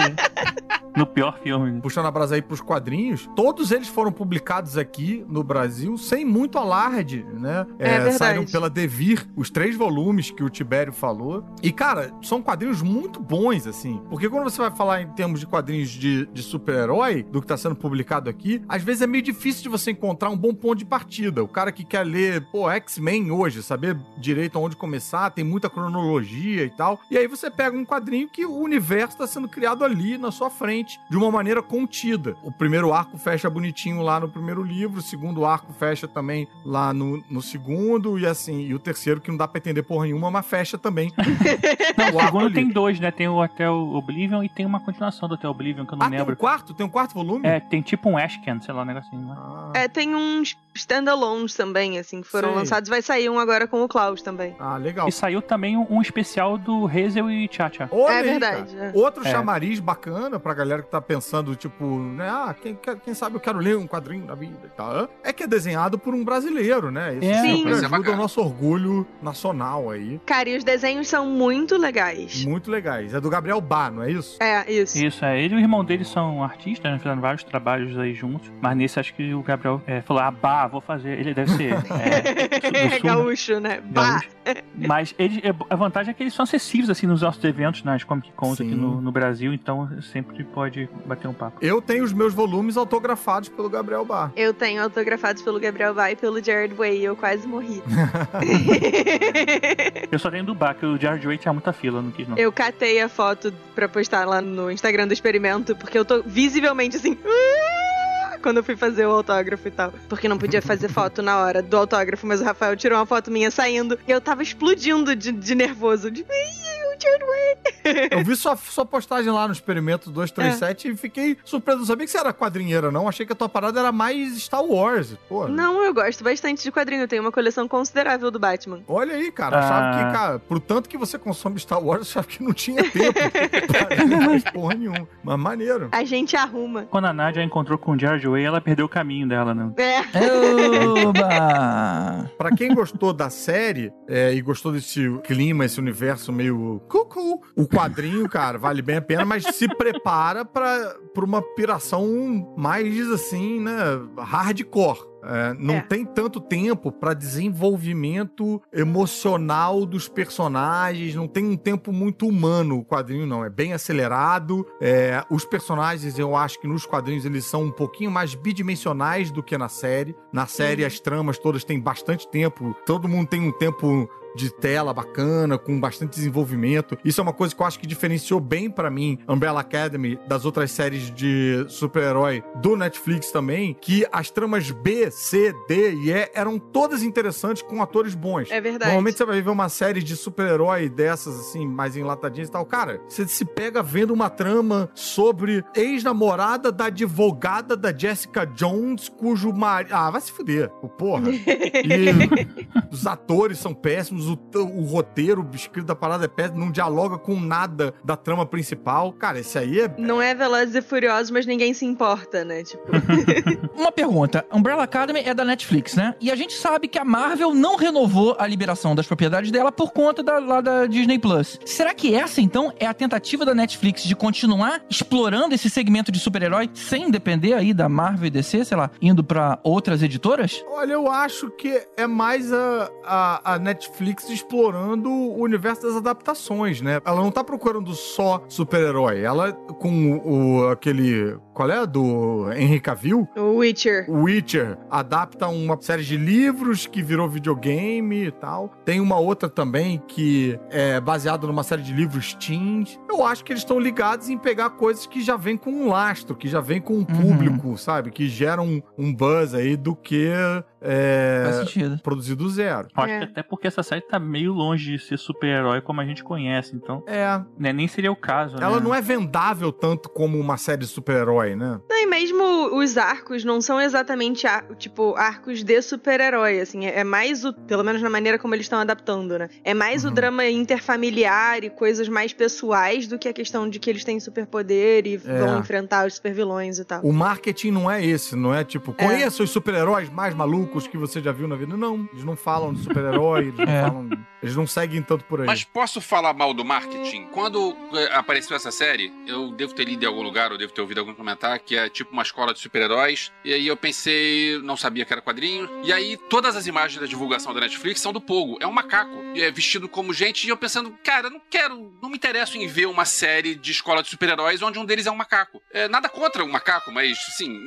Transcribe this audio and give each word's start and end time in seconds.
No 0.97 1.07
pior 1.07 1.39
filme. 1.43 1.81
puxando 1.81 2.07
a 2.07 2.11
brasa 2.11 2.35
aí 2.35 2.43
pros 2.43 2.61
quadrinhos, 2.61 3.29
todos 3.37 3.71
eles 3.71 3.87
foram 3.89 4.11
publicados 4.11 4.77
aqui 4.77 5.25
no 5.29 5.45
Brasil 5.45 5.97
sem 5.97 6.25
muito 6.25 6.59
alarde, 6.59 7.25
né? 7.35 7.67
É 7.79 7.91
verdade. 7.91 8.19
Saíram 8.19 8.45
pela 8.45 8.69
Devir, 8.69 9.27
os 9.37 9.49
três 9.51 9.77
volumes 9.77 10.08
que 10.17 10.43
o 10.43 10.51
Tibério 10.51 10.93
falou. 10.93 11.45
E, 11.63 11.71
cara, 11.71 12.13
são 12.23 12.43
quadrinhos 12.43 12.83
muito 12.83 13.21
bons, 13.21 13.67
assim. 13.67 14.01
Porque 14.09 14.29
quando 14.29 14.45
você 14.45 14.61
vai 14.61 14.71
falar 14.71 15.03
em 15.03 15.09
termos 15.09 15.41
de 15.41 15.47
quadrinhos 15.47 15.91
de, 15.91 16.27
de 16.27 16.43
super-herói, 16.43 17.23
do 17.23 17.41
que 17.41 17.47
tá 17.47 17.57
sendo 17.57 17.77
publicado 17.77 18.29
aqui, 18.31 18.63
às 18.69 18.83
vezes 18.83 19.03
é 19.03 19.07
meio 19.07 19.23
difícil 19.23 19.63
de 19.63 19.69
você 19.69 19.91
encontrar 19.91 20.31
um 20.31 20.37
bom 20.37 20.55
ponto 20.55 20.77
de 20.77 20.85
partida. 20.85 21.43
O 21.43 21.49
cara 21.49 21.71
que 21.71 21.85
quer 21.85 22.05
ler, 22.05 22.47
pô, 22.51 22.71
X-Men 22.71 23.31
hoje, 23.31 23.63
saber 23.63 23.97
direito 24.17 24.59
aonde 24.59 24.77
começar, 24.77 25.31
tem 25.31 25.45
muita 25.45 25.71
cronologia 25.71 26.65
e 26.65 26.71
tal. 26.71 27.01
E 27.11 27.19
aí 27.19 27.27
você 27.27 27.51
pega 27.51 27.77
um 27.77 27.85
quadrinho 27.85 28.29
que 28.29 28.45
o 28.45 28.57
universo 28.57 29.15
está 29.15 29.27
sendo 29.27 29.49
criado 29.49 29.85
ali 29.85 30.17
na 30.17 30.31
sua 30.31 30.51
frente, 30.51 30.99
de 31.11 31.17
uma 31.17 31.31
maneira 31.31 31.63
contida. 31.63 32.37
O 32.43 32.51
primeiro 32.51 32.93
arco 32.93 33.19
fecha 33.19 33.51
bonitinho 33.51 34.03
lá 34.03 34.21
no 34.21 34.29
primeiro 34.29 34.63
livro, 34.63 34.99
o 34.99 35.03
segundo 35.03 35.45
arco 35.45 35.73
fecha 35.73 36.09
também 36.09 36.49
lá 36.65 36.93
no, 36.93 37.23
no 37.31 37.43
segundo, 37.43 38.19
e 38.19 38.27
assim, 38.27 38.61
e 38.61 38.75
o 38.75 38.79
terceiro, 38.79 39.21
que 39.21 39.31
não 39.31 39.37
dá 39.37 39.47
pra 39.47 39.59
entender 39.59 39.83
porra 39.99 40.07
nenhuma, 40.07 40.31
mas 40.31 40.47
fecha 40.47 40.79
também. 40.79 41.13
Não, 41.97 42.17
O 42.19 42.25
segundo 42.25 42.53
tem 42.53 42.69
dois, 42.69 43.01
né? 43.01 43.11
Tem 43.11 43.27
o 43.29 43.37
Hotel 43.43 43.75
Oblivion 43.75 44.43
e 44.43 44.49
tem 44.49 44.65
uma 44.65 44.81
continuação 44.81 45.29
do 45.29 45.35
Hotel 45.35 45.51
Oblivion, 45.51 45.85
que 45.85 45.95
eu 45.95 45.99
não 45.99 46.07
Ah, 46.07 46.11
tem 46.11 46.19
um 46.19 46.23
lembro. 46.23 46.37
quarto? 46.37 46.73
Tem 46.75 46.87
um 46.87 46.89
quarto 46.89 47.15
volume? 47.15 47.47
É, 47.47 47.59
tem 47.61 47.83
tipo 47.83 48.09
um 48.09 48.17
Ashcan, 48.17 48.61
sei 48.61 48.73
lá, 48.75 48.83
um 48.83 48.85
negocinho. 48.85 49.23
Né? 49.27 49.35
Ah, 49.37 49.71
É, 49.75 49.89
tem 49.89 50.15
uns 50.15 50.57
standalones 50.75 51.55
também, 51.55 51.99
assim, 51.99 52.23
que 52.23 52.29
foram 52.29 52.51
Sei. 52.51 52.59
lançados. 52.59 52.89
Vai 52.89 53.03
sair 53.03 53.29
um 53.29 53.39
agora 53.39 53.67
com 53.67 53.83
o 53.83 53.89
Klaus 53.89 54.23
também. 54.23 54.55
ah, 54.59 54.77
legal. 54.77 55.09
E 55.09 55.13
saiu 55.13 55.43
também 55.43 55.77
um, 55.77 56.01
especial 56.01 56.57
do 56.57 56.87
Hazel 56.87 57.31
e 57.31 57.49
Chacha. 57.51 57.89
Olha 57.91 58.13
É 58.13 58.17
aí, 58.19 58.23
verdade, 58.25 58.75
cara. 58.77 58.89
é. 58.89 58.93
Outro 58.95 59.27
É. 59.27 59.31
chamariz 59.31 59.81
bacana 59.81 60.39
pra 60.39 60.55
galera 60.55 60.83
que 60.83 60.91
tá 60.91 61.01
pensando, 61.01 61.57
tipo, 61.57 61.85
né? 61.99 62.29
Ah, 62.29 62.55
quem, 62.61 62.79
quem 63.05 63.15
sabe 63.15 63.37
eu 63.37 63.41
quero 63.41 63.59
ler 63.59 63.77
um 63.77 63.87
quadrinho 63.87 64.27
da 64.27 64.35
vida 64.35 64.59
e 64.65 64.69
tal. 64.71 65.09
É 65.25 65.33
que 65.33 65.43
é 65.43 65.47
desenhado 65.47 65.99
por 65.99 66.15
um 66.15 66.25
brasileiro, 66.25 66.91
né? 66.91 67.15
Isso 67.17 67.25
É. 67.29 67.35
Sim. 67.43 67.57
sempre 67.57 67.59
Isso 67.59 67.69
é 67.69 67.73
ajuda 67.87 67.89
bacana. 67.99 68.17
o 68.17 68.21
nosso 68.21 68.41
orgulho 68.41 69.07
nacional 69.23 69.88
aí. 69.91 70.21
Cara, 70.27 70.49
e 70.49 70.57
os 70.57 70.65
desenhos 70.65 71.09
são 71.09 71.27
muito 71.27 71.77
legais. 71.77 72.45
Muito 72.45 72.71
legais. 72.71 73.15
É 73.15 73.21
do 73.21 73.31
Gabriel 73.31 73.61
Bá, 73.61 73.91
não 73.91 74.03
é 74.03 74.11
isso? 74.11 74.43
É, 74.43 74.71
isso. 74.71 74.99
Isso, 74.99 75.25
é. 75.25 75.41
Ele 75.41 75.55
e 75.55 75.57
o 75.57 75.61
irmão 75.61 75.85
dele 75.85 76.05
são 76.05 76.43
artistas, 76.43 76.91
né? 76.91 76.99
Fizeram 76.99 77.21
vários 77.21 77.45
trabalhos 77.45 77.99
aí 77.99 78.15
juntos. 78.15 78.51
Mas 78.61 78.77
nesse 78.77 78.99
acho 78.99 79.15
que 79.15 79.35
o 79.35 79.43
Gabriel 79.43 79.81
é, 79.87 80.01
falou: 80.03 80.23
ah, 80.23 80.31
bah, 80.31 80.67
vou 80.67 80.81
fazer. 80.81 81.19
Ele 81.19 81.35
deve 81.35 81.51
ser. 81.53 81.75
É, 81.99 82.61
sul, 82.61 82.71
né? 82.73 82.99
Gaúcho, 83.01 83.61
né? 83.61 83.81
Bah. 83.81 84.21
Gaúcho. 84.21 84.29
Mas 84.75 85.15
eles, 85.19 85.39
é, 85.45 85.55
a 85.69 85.77
vantagem 85.77 86.11
é 86.11 86.15
que 86.15 86.23
eles 86.23 86.33
são 86.35 86.45
acessíveis 86.45 86.89
assim 86.89 87.07
nos 87.07 87.23
nossos 87.23 87.43
eventos, 87.45 87.83
nas 87.83 88.05
Comic 88.05 88.33
Cons 88.33 88.61
aqui 88.61 88.75
no, 88.75 89.01
no 89.01 89.13
Brasil, 89.13 89.53
então 89.53 89.89
sempre 90.13 90.45
pode 90.45 90.89
bater 91.05 91.29
um 91.29 91.35
papo. 91.35 91.59
Eu 91.61 91.83
tenho 91.83 92.05
os 92.05 92.13
meus 92.13 92.33
volumes 92.33 92.77
autografados 92.77 93.49
pelo 93.49 93.69
Gabriel 93.69 94.05
Bá. 94.05 94.31
Eu 94.37 94.55
tenho 94.55 94.83
autografados 94.83 95.43
pelo 95.43 95.59
Gabriel 95.61 95.93
Vai 95.93 96.13
e 96.13 96.17
pelo 96.17 96.43
Jared 96.43 96.75
Way 96.75 97.01
e 97.01 97.05
eu 97.05 97.17
quase 97.17 97.47
morri. 97.47 97.83
Eu 100.11 100.19
só 100.19 100.31
tenho 100.31 100.45
do 100.45 100.57
que 100.75 100.87
o 100.87 100.99
Jared 101.01 101.27
Way 101.27 101.39
tinha 101.39 101.53
muita 101.53 101.73
fila, 101.73 102.01
não 102.03 102.11
quis 102.11 102.27
não. 102.29 102.37
eu 102.37 102.51
catei 102.53 103.01
a 103.01 103.09
foto 103.09 103.53
pra 103.75 103.89
postar 103.89 104.25
lá 104.27 104.41
no 104.41 104.71
Instagram 104.71 105.07
do 105.07 105.13
experimento, 105.13 105.75
porque 105.77 105.99
eu 105.99 106.05
tô 106.05 106.23
visivelmente 106.23 106.97
assim. 106.97 107.17
"Ah", 107.25 108.39
Quando 108.43 108.59
eu 108.59 108.65
fui 108.65 108.77
fazer 108.77 109.05
o 109.07 109.11
autógrafo 109.11 109.67
e 109.67 109.71
tal. 109.71 109.93
Porque 110.09 110.29
não 110.29 110.39
podia 110.39 110.63
fazer 110.63 110.89
foto 110.89 111.21
na 111.23 111.39
hora 111.39 111.61
do 111.61 111.77
autógrafo, 111.77 112.27
mas 112.27 112.41
o 112.41 112.45
Rafael 112.45 112.77
tirou 112.77 112.99
uma 112.99 113.07
foto 113.07 113.31
minha 113.31 113.51
saindo. 113.51 113.99
E 114.07 114.11
eu 114.13 114.21
tava 114.21 114.43
explodindo 114.43 115.15
de, 115.17 115.33
de 115.33 115.55
nervoso. 115.57 116.09
De, 116.11 116.25
"Ih, 116.99 117.07
o 117.07 117.11
Jared 117.11 117.25
Way. 117.25 118.09
Eu 118.11 118.25
vi 118.25 118.37
sua, 118.37 118.57
sua 118.57 118.85
postagem 118.85 119.31
lá 119.33 119.47
no 119.47 119.53
Experimento 119.53 120.11
237 120.11 120.89
e 120.89 120.97
fiquei 120.97 121.37
surpreso. 121.45 121.79
Não 121.81 121.87
sabia 121.87 122.05
que 122.05 122.11
você 122.13 122.19
era 122.19 122.33
quadrinheira, 122.33 122.91
não. 122.91 123.09
Achei 123.09 123.25
que 123.25 123.33
a 123.33 123.37
tua 123.37 123.49
parada 123.49 123.81
era 123.81 123.91
mais 123.93 124.37
Star 124.43 124.63
Wars. 124.65 125.15
Pô. 125.29 125.49
Não, 125.49 125.83
eu 125.83 125.95
gosto 125.95 126.23
bastante 126.25 126.63
de 126.63 126.71
quadrinho. 126.73 127.03
Eu 127.03 127.09
tenho 127.09 127.23
uma 127.23 127.33
coleção 127.33 127.67
considerável 127.69 128.31
do 128.31 128.39
Batman. 128.39 128.81
Olha 128.89 129.15
aí, 129.15 129.31
cara. 129.33 129.59
Achava 129.59 129.79
Ah. 129.79 130.05
que, 130.07 130.13
cara, 130.19 130.39
pro 130.39 130.61
tanto 130.61 130.89
que 130.89 130.99
você 130.99 131.19
consome 131.19 131.59
Star 131.59 131.83
Wars, 131.83 132.03
achava 132.09 132.27
que 132.27 132.43
não 132.43 132.53
tinha 132.53 132.83
tempo 132.91 133.13
pra 133.67 133.89
ler 134.05 134.27
mais 134.27 134.45
porra 134.45 134.75
nenhuma. 134.75 135.09
Mas 135.23 135.39
maneiro. 135.39 135.89
A 135.93 136.05
gente 136.05 136.37
arruma. 136.37 136.85
Quando 136.91 137.07
a 137.07 137.13
Nadia 137.13 137.43
encontrou 137.43 137.79
com 137.79 137.93
o 137.93 137.99
Jared 137.99 138.27
Way, 138.27 138.45
ela 138.45 138.61
perdeu 138.61 138.87
o 138.87 138.89
caminho 138.89 139.29
dela, 139.29 139.55
né? 139.55 139.73
É. 139.77 139.99
Oba! 141.07 142.31
Pra 142.37 142.51
quem 142.55 142.75
gostou 142.75 143.13
da 143.13 143.31
série 143.31 143.93
é, 144.09 144.33
e 144.33 144.41
gostou 144.41 144.73
desse 144.73 145.09
clima, 145.25 145.65
esse 145.65 145.79
universo 145.79 146.33
meio 146.33 146.81
cucu, 146.89 147.41
o 147.57 147.67
quadrinho, 147.69 148.29
cara, 148.29 148.59
vale 148.59 148.83
bem 148.83 148.97
a 148.97 149.03
pena, 149.03 149.25
mas 149.25 149.45
se 149.45 149.69
prepara 149.69 150.45
pra 150.45 150.97
uma 151.23 151.43
piração 151.43 152.55
mais, 152.57 153.11
assim, 153.11 153.61
né, 153.61 153.73
hardcore. 154.19 155.07
É, 155.21 155.53
não 155.59 155.75
É. 155.75 155.81
tem 155.81 156.05
tanto 156.05 156.41
tempo 156.41 156.93
pra 156.93 157.13
desenvolvimento 157.13 158.63
emocional 158.73 159.85
dos 159.85 160.09
personagens, 160.09 161.15
não 161.15 161.27
tem 161.27 161.45
um 161.45 161.57
tempo 161.57 161.93
muito 161.93 162.27
humano 162.27 162.79
o 162.79 162.85
quadrinho, 162.85 163.27
não. 163.27 163.45
É 163.45 163.51
bem 163.51 163.73
acelerado. 163.73 164.65
é, 164.81 165.25
os 165.31 165.45
personagens, 165.45 166.19
eu 166.19 166.37
acho 166.37 166.61
que 166.61 166.69
nos 166.69 166.87
quadrinhos 166.87 167.25
eles 167.25 167.45
são 167.45 167.65
um 167.65 167.71
pouquinho 167.73 168.11
mais 168.13 168.35
bidimensionais 168.35 169.31
do 169.31 169.43
que 169.43 169.59
na 169.59 169.69
série. 169.69 170.15
Na 170.33 170.47
série, 170.47 170.85
as 170.85 171.01
tramas 171.01 171.37
todas 171.39 171.65
têm 171.65 171.81
bastante 171.81 172.29
tempo, 172.29 172.75
todo 172.87 173.09
mundo 173.09 173.27
tem 173.29 173.41
um 173.41 173.53
tempo 173.53 174.09
de 174.39 174.51
tela 174.51 174.95
bacana, 174.95 175.59
com 175.59 175.79
bastante 175.81 176.15
desenvolvimento. 176.15 176.97
Isso 177.05 177.21
é 177.21 177.23
uma 177.23 177.33
coisa 177.33 177.55
que 177.55 177.61
eu 177.61 177.67
acho 177.67 177.79
que 177.79 177.87
diferenciou 177.87 178.39
bem 178.41 178.71
pra 178.71 178.91
mim 178.91 179.19
Umbrella 179.29 179.61
Academy 179.61 180.19
das 180.29 180.45
outras 180.45 180.71
séries 180.71 181.13
de 181.15 181.67
super-herói 181.69 182.43
do 182.57 182.77
Netflix 182.77 183.33
também, 183.33 183.77
que 183.81 184.07
as 184.13 184.31
tramas 184.31 184.71
B, 184.71 185.11
C, 185.11 185.53
D 185.67 185.93
e 185.95 186.13
E 186.13 186.31
eram 186.35 186.59
todas 186.59 187.03
interessantes 187.03 187.63
com 187.63 187.83
atores 187.83 188.15
bons. 188.15 188.51
É 188.51 188.61
verdade. 188.61 188.93
Normalmente 188.93 189.19
você 189.19 189.25
vai 189.25 189.43
ver 189.43 189.51
uma 189.51 189.69
série 189.69 190.03
de 190.03 190.17
super-herói 190.17 190.89
dessas, 190.89 191.39
assim, 191.41 191.67
mais 191.67 191.97
enlatadinhas 191.97 192.49
e 192.49 192.53
tal. 192.53 192.65
Cara, 192.65 193.01
você 193.09 193.27
se 193.27 193.45
pega 193.45 193.83
vendo 193.83 194.13
uma 194.13 194.31
trama 194.31 194.89
sobre 194.95 195.65
ex-namorada 195.75 196.71
da 196.71 196.87
advogada 196.87 197.77
da 197.77 197.93
Jessica 197.97 198.45
Jones, 198.45 199.09
cujo 199.09 199.53
marido. 199.53 199.93
Ah, 199.93 200.11
vai 200.11 200.21
se 200.21 200.31
fuder. 200.31 200.71
Porra. 200.97 201.29
E 201.89 202.93
os 202.93 203.07
atores 203.07 203.59
são 203.59 203.73
péssimos, 203.73 204.28
o, 204.29 204.39
o 204.55 204.85
roteiro, 204.85 205.43
o 205.43 205.57
escrito 205.57 205.87
da 205.87 205.95
parada 205.95 206.25
é 206.25 206.29
péssimo, 206.29 206.59
não 206.59 206.71
dialoga 206.71 207.19
com 207.19 207.39
nada 207.39 207.95
da 208.05 208.17
trama 208.17 208.47
principal. 208.47 209.13
Cara, 209.13 209.41
esse 209.41 209.59
aí 209.59 209.81
é. 209.81 209.95
Não 209.99 210.21
é 210.21 210.35
Velozes 210.35 210.75
e 210.75 210.83
Furiosos, 210.83 211.31
mas 211.31 211.47
ninguém 211.47 211.75
se 211.75 211.85
importa, 211.85 212.45
né? 212.45 212.63
Tipo, 212.63 212.85
Uma 213.75 213.93
pergunta. 213.93 214.45
Umbrella 214.53 214.85
Academy 214.85 215.21
é 215.21 215.35
da 215.35 215.45
Netflix, 215.45 215.95
né? 215.95 216.15
E 216.21 216.31
a 216.31 216.37
gente 216.37 216.55
sabe 216.55 216.89
que 216.89 216.99
a 216.99 217.05
Marvel 217.05 217.55
não 217.55 217.77
renovou 217.77 218.37
a 218.39 218.47
liberação 218.47 218.95
das 218.95 219.07
propriedades 219.07 219.51
dela 219.51 219.73
por 219.73 219.93
conta 219.93 220.23
da, 220.23 220.39
lá 220.39 220.61
da 220.61 220.87
Disney 220.87 221.19
Plus. 221.19 221.59
Será 221.65 221.95
que 221.95 222.15
essa, 222.15 222.41
então, 222.41 222.73
é 222.79 222.87
a 222.87 222.95
tentativa 222.95 223.45
da 223.45 223.55
Netflix 223.55 224.03
de 224.03 224.15
continuar 224.15 224.83
explorando 224.91 225.55
esse 225.55 225.71
segmento 225.71 226.11
de 226.11 226.19
super-herói 226.19 226.71
sem 226.75 227.11
depender 227.11 227.55
aí 227.55 227.73
da 227.73 227.89
Marvel 227.89 228.27
e 228.27 228.31
DC, 228.31 228.65
sei 228.65 228.77
lá, 228.77 228.91
indo 229.01 229.23
pra 229.23 229.59
outras 229.63 230.03
editoras? 230.03 230.63
Olha, 230.69 230.93
eu 230.93 231.11
acho 231.11 231.51
que 231.51 231.81
é 231.97 232.07
mais 232.07 232.53
a, 232.53 232.91
a, 233.05 233.55
a 233.55 233.59
Netflix 233.59 234.18
explorando 234.29 235.09
o 235.11 235.41
universo 235.43 235.83
das 235.83 235.97
adaptações, 235.97 236.81
né? 236.81 237.01
Ela 237.05 237.21
não 237.21 237.31
tá 237.31 237.43
procurando 237.45 237.93
só 237.95 238.43
super-herói. 238.49 239.21
Ela, 239.21 239.53
com 239.53 240.13
o, 240.19 240.63
o- 240.63 240.69
aquele. 240.69 241.37
Qual 241.55 241.69
é? 241.71 241.85
Do 241.87 242.53
Henry 242.53 242.81
Cavill? 242.81 243.29
o 243.37 243.57
Witcher. 243.57 244.07
Witcher 244.09 244.79
adapta 244.89 245.49
uma 245.49 245.77
série 245.81 246.05
de 246.05 246.17
livros 246.17 246.87
que 246.87 247.03
virou 247.03 247.29
videogame 247.29 248.27
e 248.27 248.31
tal. 248.31 248.69
Tem 248.85 249.01
uma 249.01 249.19
outra 249.19 249.49
também 249.49 250.01
que 250.07 250.59
é 250.71 251.01
baseada 251.01 251.47
numa 251.49 251.65
série 251.65 251.83
de 251.83 251.93
livros 251.93 252.35
teens. 252.35 252.99
Eu 253.09 253.25
acho 253.25 253.45
que 253.45 253.53
eles 253.53 253.63
estão 253.63 253.81
ligados 253.81 254.29
em 254.29 254.39
pegar 254.39 254.71
coisas 254.71 255.05
que 255.07 255.21
já 255.21 255.37
vêm 255.37 255.57
com 255.57 255.71
um 255.71 255.89
lastro, 255.89 256.37
que 256.37 256.47
já 256.49 256.61
vêm 256.61 256.81
com 256.81 256.95
um 256.95 257.05
público, 257.05 257.77
sabe? 257.77 258.11
Que 258.13 258.29
geram 258.29 258.65
um, 258.65 258.83
um 258.97 259.13
buzz 259.13 259.53
aí 259.53 259.77
do 259.77 259.97
que 259.97 260.31
é, 260.81 261.43
Faz 261.45 261.57
sentido. 261.57 261.99
produzir 262.03 262.37
do 262.37 262.49
zero. 262.49 262.87
Eu 262.97 263.03
acho 263.03 263.13
É. 263.13 263.19
que 263.19 263.25
até 263.25 263.43
porque 263.43 263.67
essa 263.67 263.83
série 263.83 263.98
tá 264.01 264.19
meio 264.19 264.53
longe 264.53 264.93
de 264.93 264.99
ser 264.99 265.19
super-herói 265.19 265.81
como 265.81 266.01
a 266.01 266.05
gente 266.05 266.23
conhece, 266.23 266.75
então 266.77 267.03
É, 267.07 267.41
né, 267.59 267.73
nem 267.73 267.89
seria 267.89 268.13
o 268.13 268.17
caso, 268.17 268.57
ela 268.61 268.77
né? 268.79 268.85
não 268.85 268.95
é 268.95 269.01
vendável 269.01 269.73
tanto 269.73 270.09
como 270.09 270.39
uma 270.39 270.57
série 270.57 270.81
de 270.81 270.87
super-herói, 270.87 271.55
né? 271.57 271.81
Não, 271.89 271.97
e 271.97 272.07
mesmo 272.07 272.45
os 272.77 272.97
arcos 272.99 273.45
não 273.45 273.61
são 273.61 273.81
exatamente, 273.81 274.47
ar- 274.47 274.65
tipo, 274.77 275.15
arcos 275.17 275.63
de 275.65 275.81
super-herói, 275.83 276.61
assim. 276.61 276.87
É 276.87 276.99
é 276.99 277.05
mais 277.05 277.45
o, 277.45 277.53
pelo 277.53 277.85
menos 277.85 278.03
na 278.03 278.11
maneira 278.11 278.39
como 278.39 278.55
eles 278.55 278.65
estão 278.67 278.81
adaptando, 278.81 279.39
né? 279.39 279.49
É 279.63 279.73
mais 279.73 280.05
o 280.05 280.09
Uhum. 280.09 280.15
drama 280.15 280.45
interfamiliar 280.49 281.63
e 281.63 281.71
coisas 281.71 282.09
mais 282.09 282.33
pessoais 282.33 283.07
do 283.07 283.19
que 283.19 283.29
a 283.29 283.33
questão 283.33 283.69
de 283.69 283.79
que 283.79 283.89
eles 283.91 284.05
têm 284.05 284.19
superpoder 284.19 285.07
e 285.07 285.15
É. 285.15 285.39
vão 285.39 285.59
enfrentar 285.61 286.07
os 286.07 286.15
supervilões 286.15 286.79
e 286.79 286.85
tal. 286.85 287.03
O 287.03 287.13
marketing 287.13 287.71
não 287.71 287.91
é 287.91 288.05
esse, 288.05 288.35
não 288.35 288.55
é 288.55 288.65
tipo, 288.65 288.93
conheça 288.93 289.43
os 289.43 289.51
super-heróis 289.51 290.09
mais 290.11 290.35
malucos 290.35 290.87
que 290.87 290.97
você 290.97 291.21
já 291.21 291.31
viu 291.31 291.47
na 291.47 291.57
vida. 291.57 291.77
Não, 291.77 292.09
eles 292.13 292.25
não 292.25 292.37
falam 292.37 292.73
de 292.73 292.81
super-herói, 292.83 293.49
eles 293.49 293.59
não 293.59 293.65
É. 293.69 293.83
falam. 293.91 294.27
Eles 294.43 294.55
não 294.55 294.67
seguem 294.67 295.03
tanto 295.03 295.25
por 295.25 295.41
aí. 295.41 295.47
Mas 295.47 295.65
posso 295.65 296.01
falar 296.01 296.33
mal 296.33 296.55
do 296.55 296.65
marketing? 296.65 297.27
Quando 297.33 297.77
eh, 297.93 298.11
apareceu 298.15 298.55
essa 298.57 298.71
série, 298.71 299.13
eu 299.27 299.51
devo 299.53 299.75
ter 299.75 299.85
lido 299.85 300.05
em 300.05 300.07
algum 300.07 300.23
lugar, 300.23 300.53
ou 300.53 300.59
devo 300.59 300.73
ter 300.73 300.81
ouvido 300.81 300.99
algum 301.01 301.13
comentário, 301.15 301.61
que 301.65 301.77
é 301.77 301.89
tipo 301.89 302.13
uma 302.13 302.23
escola 302.23 302.53
de 302.55 302.61
super-heróis. 302.61 303.33
E 303.45 303.53
aí 303.53 303.67
eu 303.67 303.77
pensei, 303.77 304.59
não 304.63 304.77
sabia 304.77 305.05
que 305.05 305.13
era 305.13 305.21
quadrinho. 305.21 305.69
E 305.83 305.93
aí 305.93 306.17
todas 306.29 306.55
as 306.55 306.67
imagens 306.67 307.01
da 307.01 307.07
divulgação 307.07 307.53
da 307.53 307.61
Netflix 307.61 308.01
são 308.01 308.13
do 308.13 308.21
Pogo. 308.21 308.59
É 308.61 308.67
um 308.67 308.73
macaco, 308.73 309.13
é 309.35 309.51
vestido 309.51 309.89
como 309.89 310.13
gente. 310.13 310.47
E 310.47 310.51
eu 310.51 310.57
pensando, 310.57 310.95
cara, 311.03 311.29
não 311.31 311.41
quero, 311.51 311.93
não 312.01 312.09
me 312.09 312.17
interesso 312.17 312.57
em 312.57 312.67
ver 312.69 312.87
uma 312.87 313.05
série 313.05 313.55
de 313.57 313.73
escola 313.73 314.03
de 314.03 314.09
super-heróis 314.09 314.63
onde 314.63 314.79
um 314.79 314.85
deles 314.85 315.07
é 315.07 315.11
um 315.11 315.17
macaco. 315.17 315.61
É, 315.73 315.89
nada 315.89 316.09
contra 316.09 316.45
o 316.45 316.49
macaco, 316.49 316.93
mas, 316.93 317.19
assim, 317.29 317.61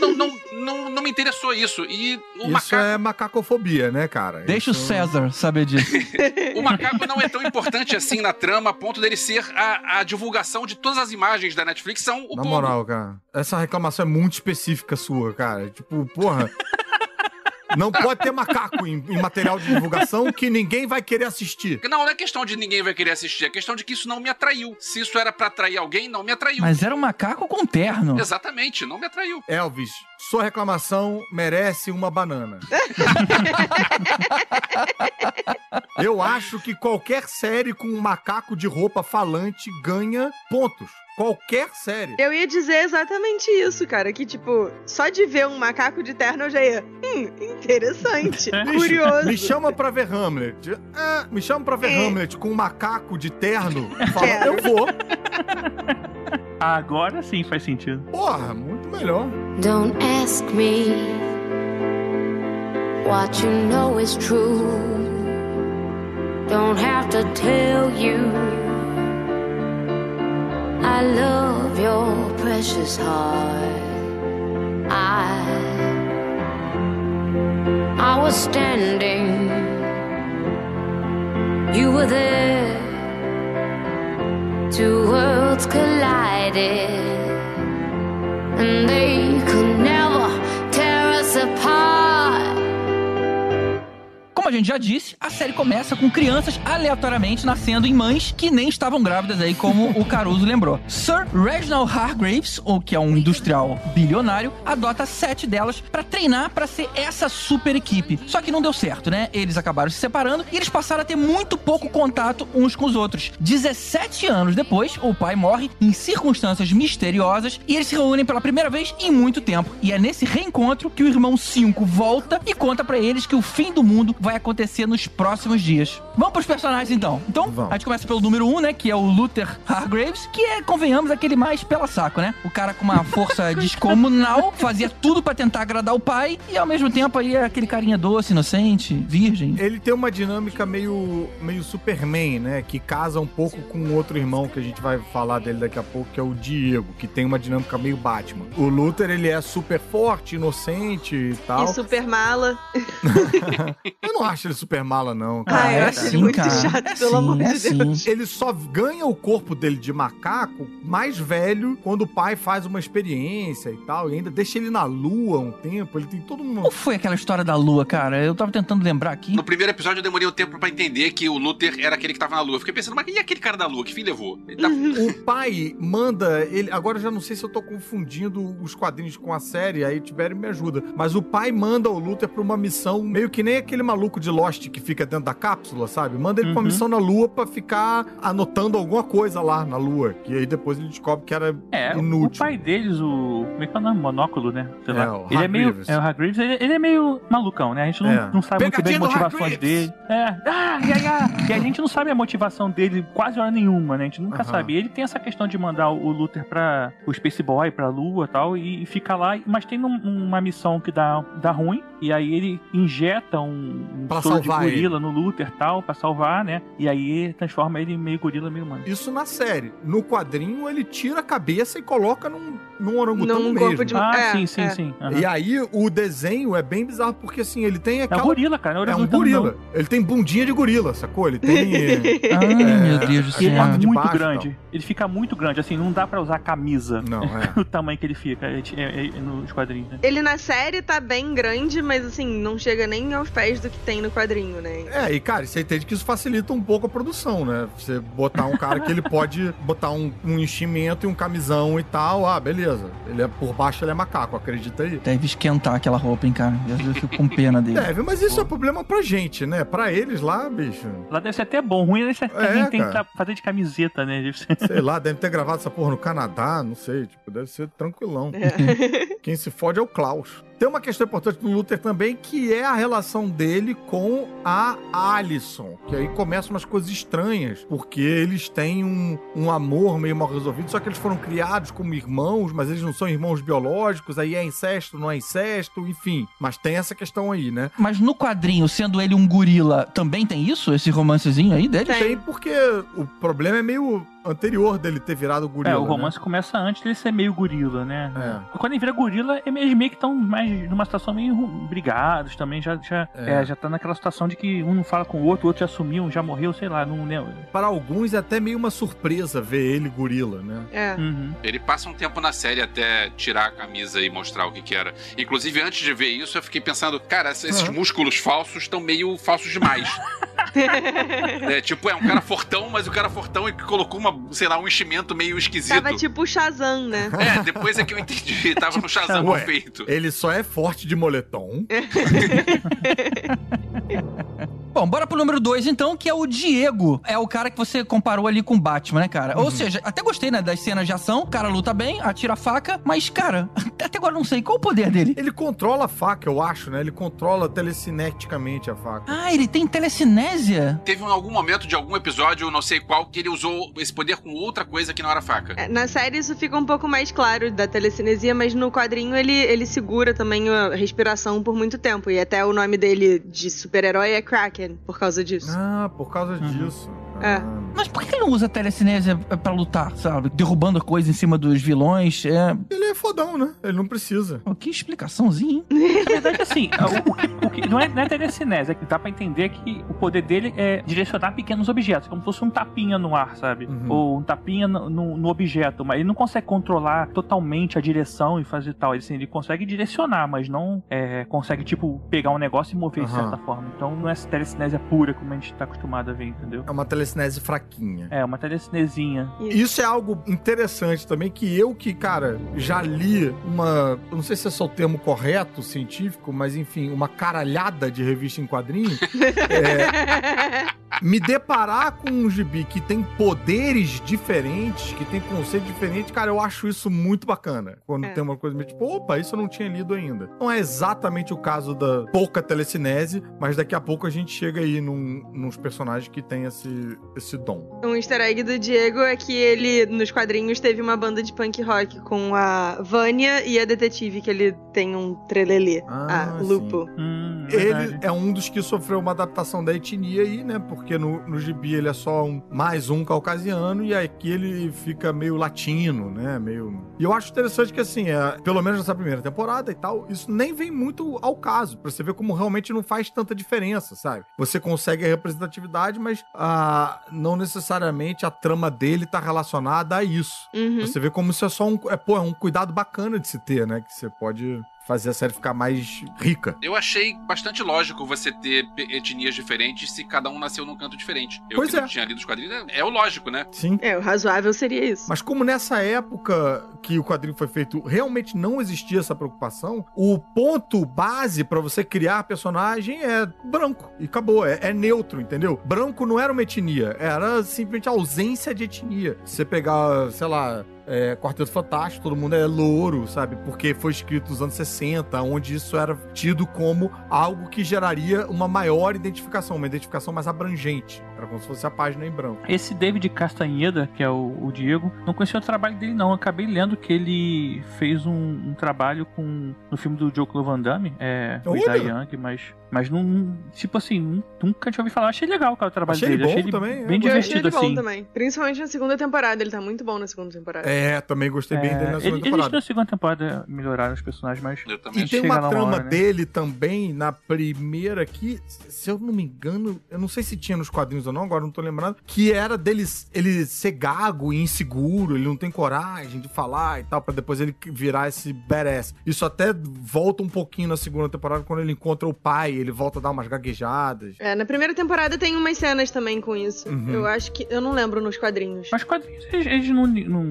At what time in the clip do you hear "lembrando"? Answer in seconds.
531.60-531.96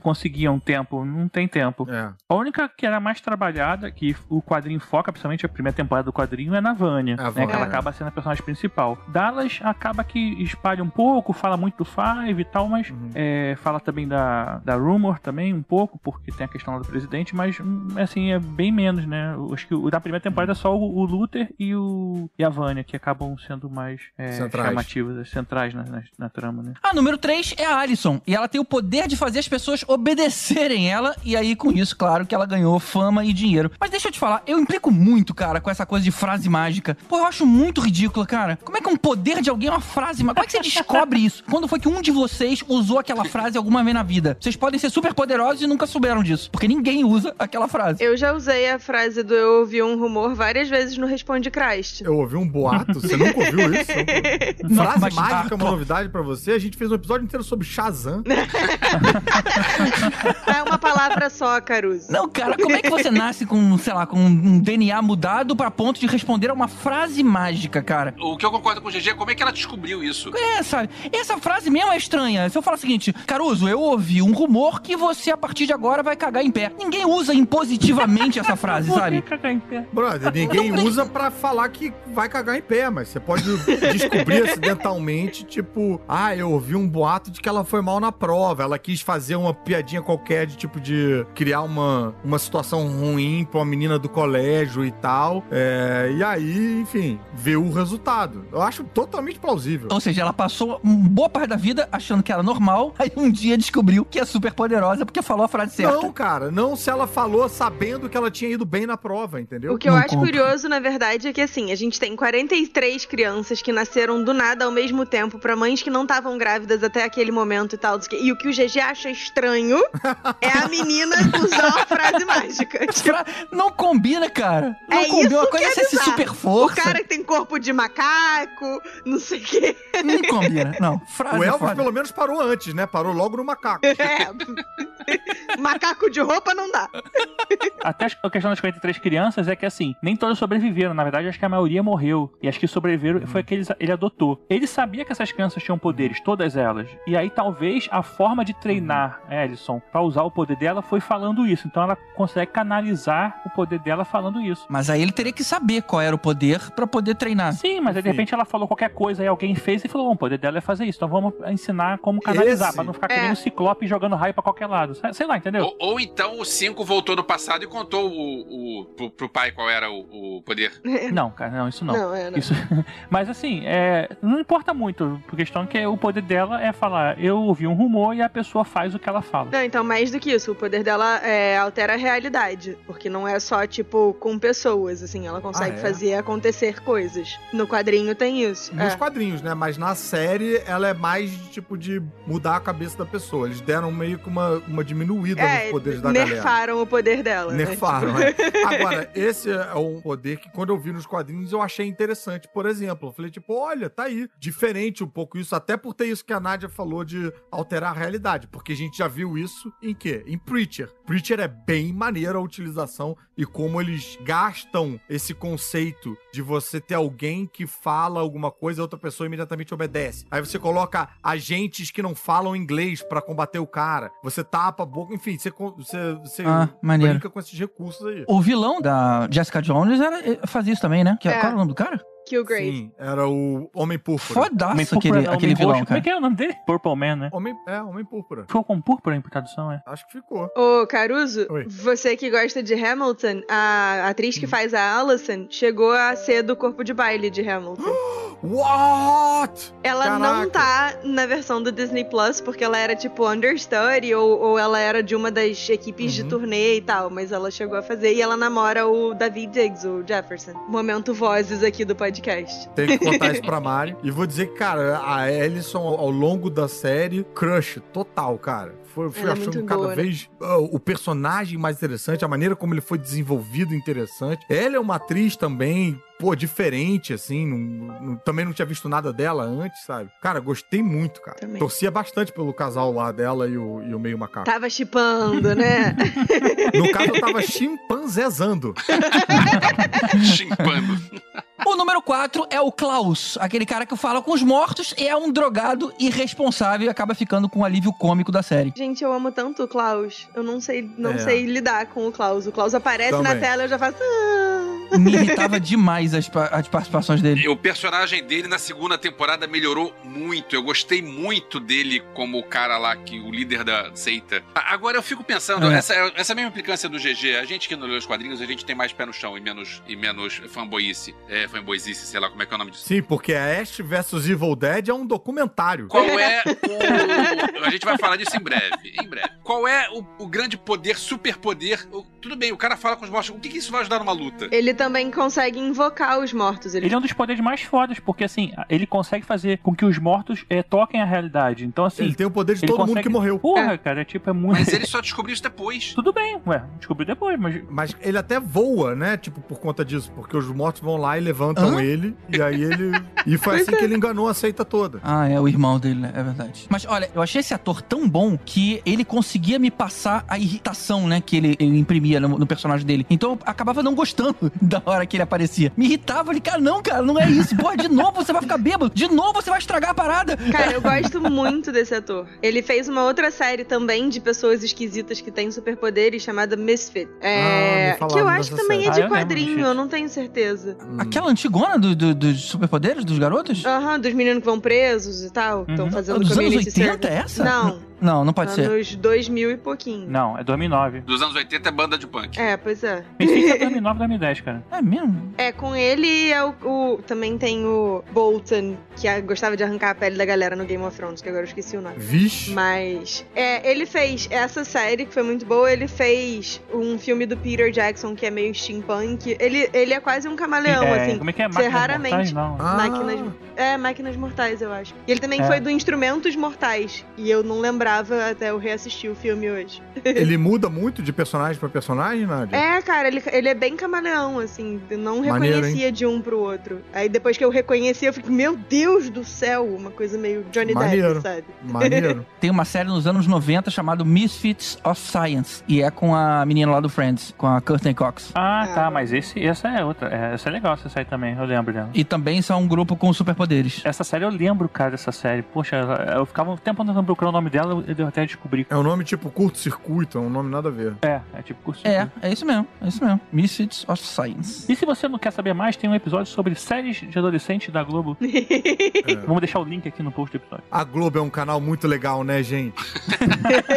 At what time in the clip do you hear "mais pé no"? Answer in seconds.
318.74-319.12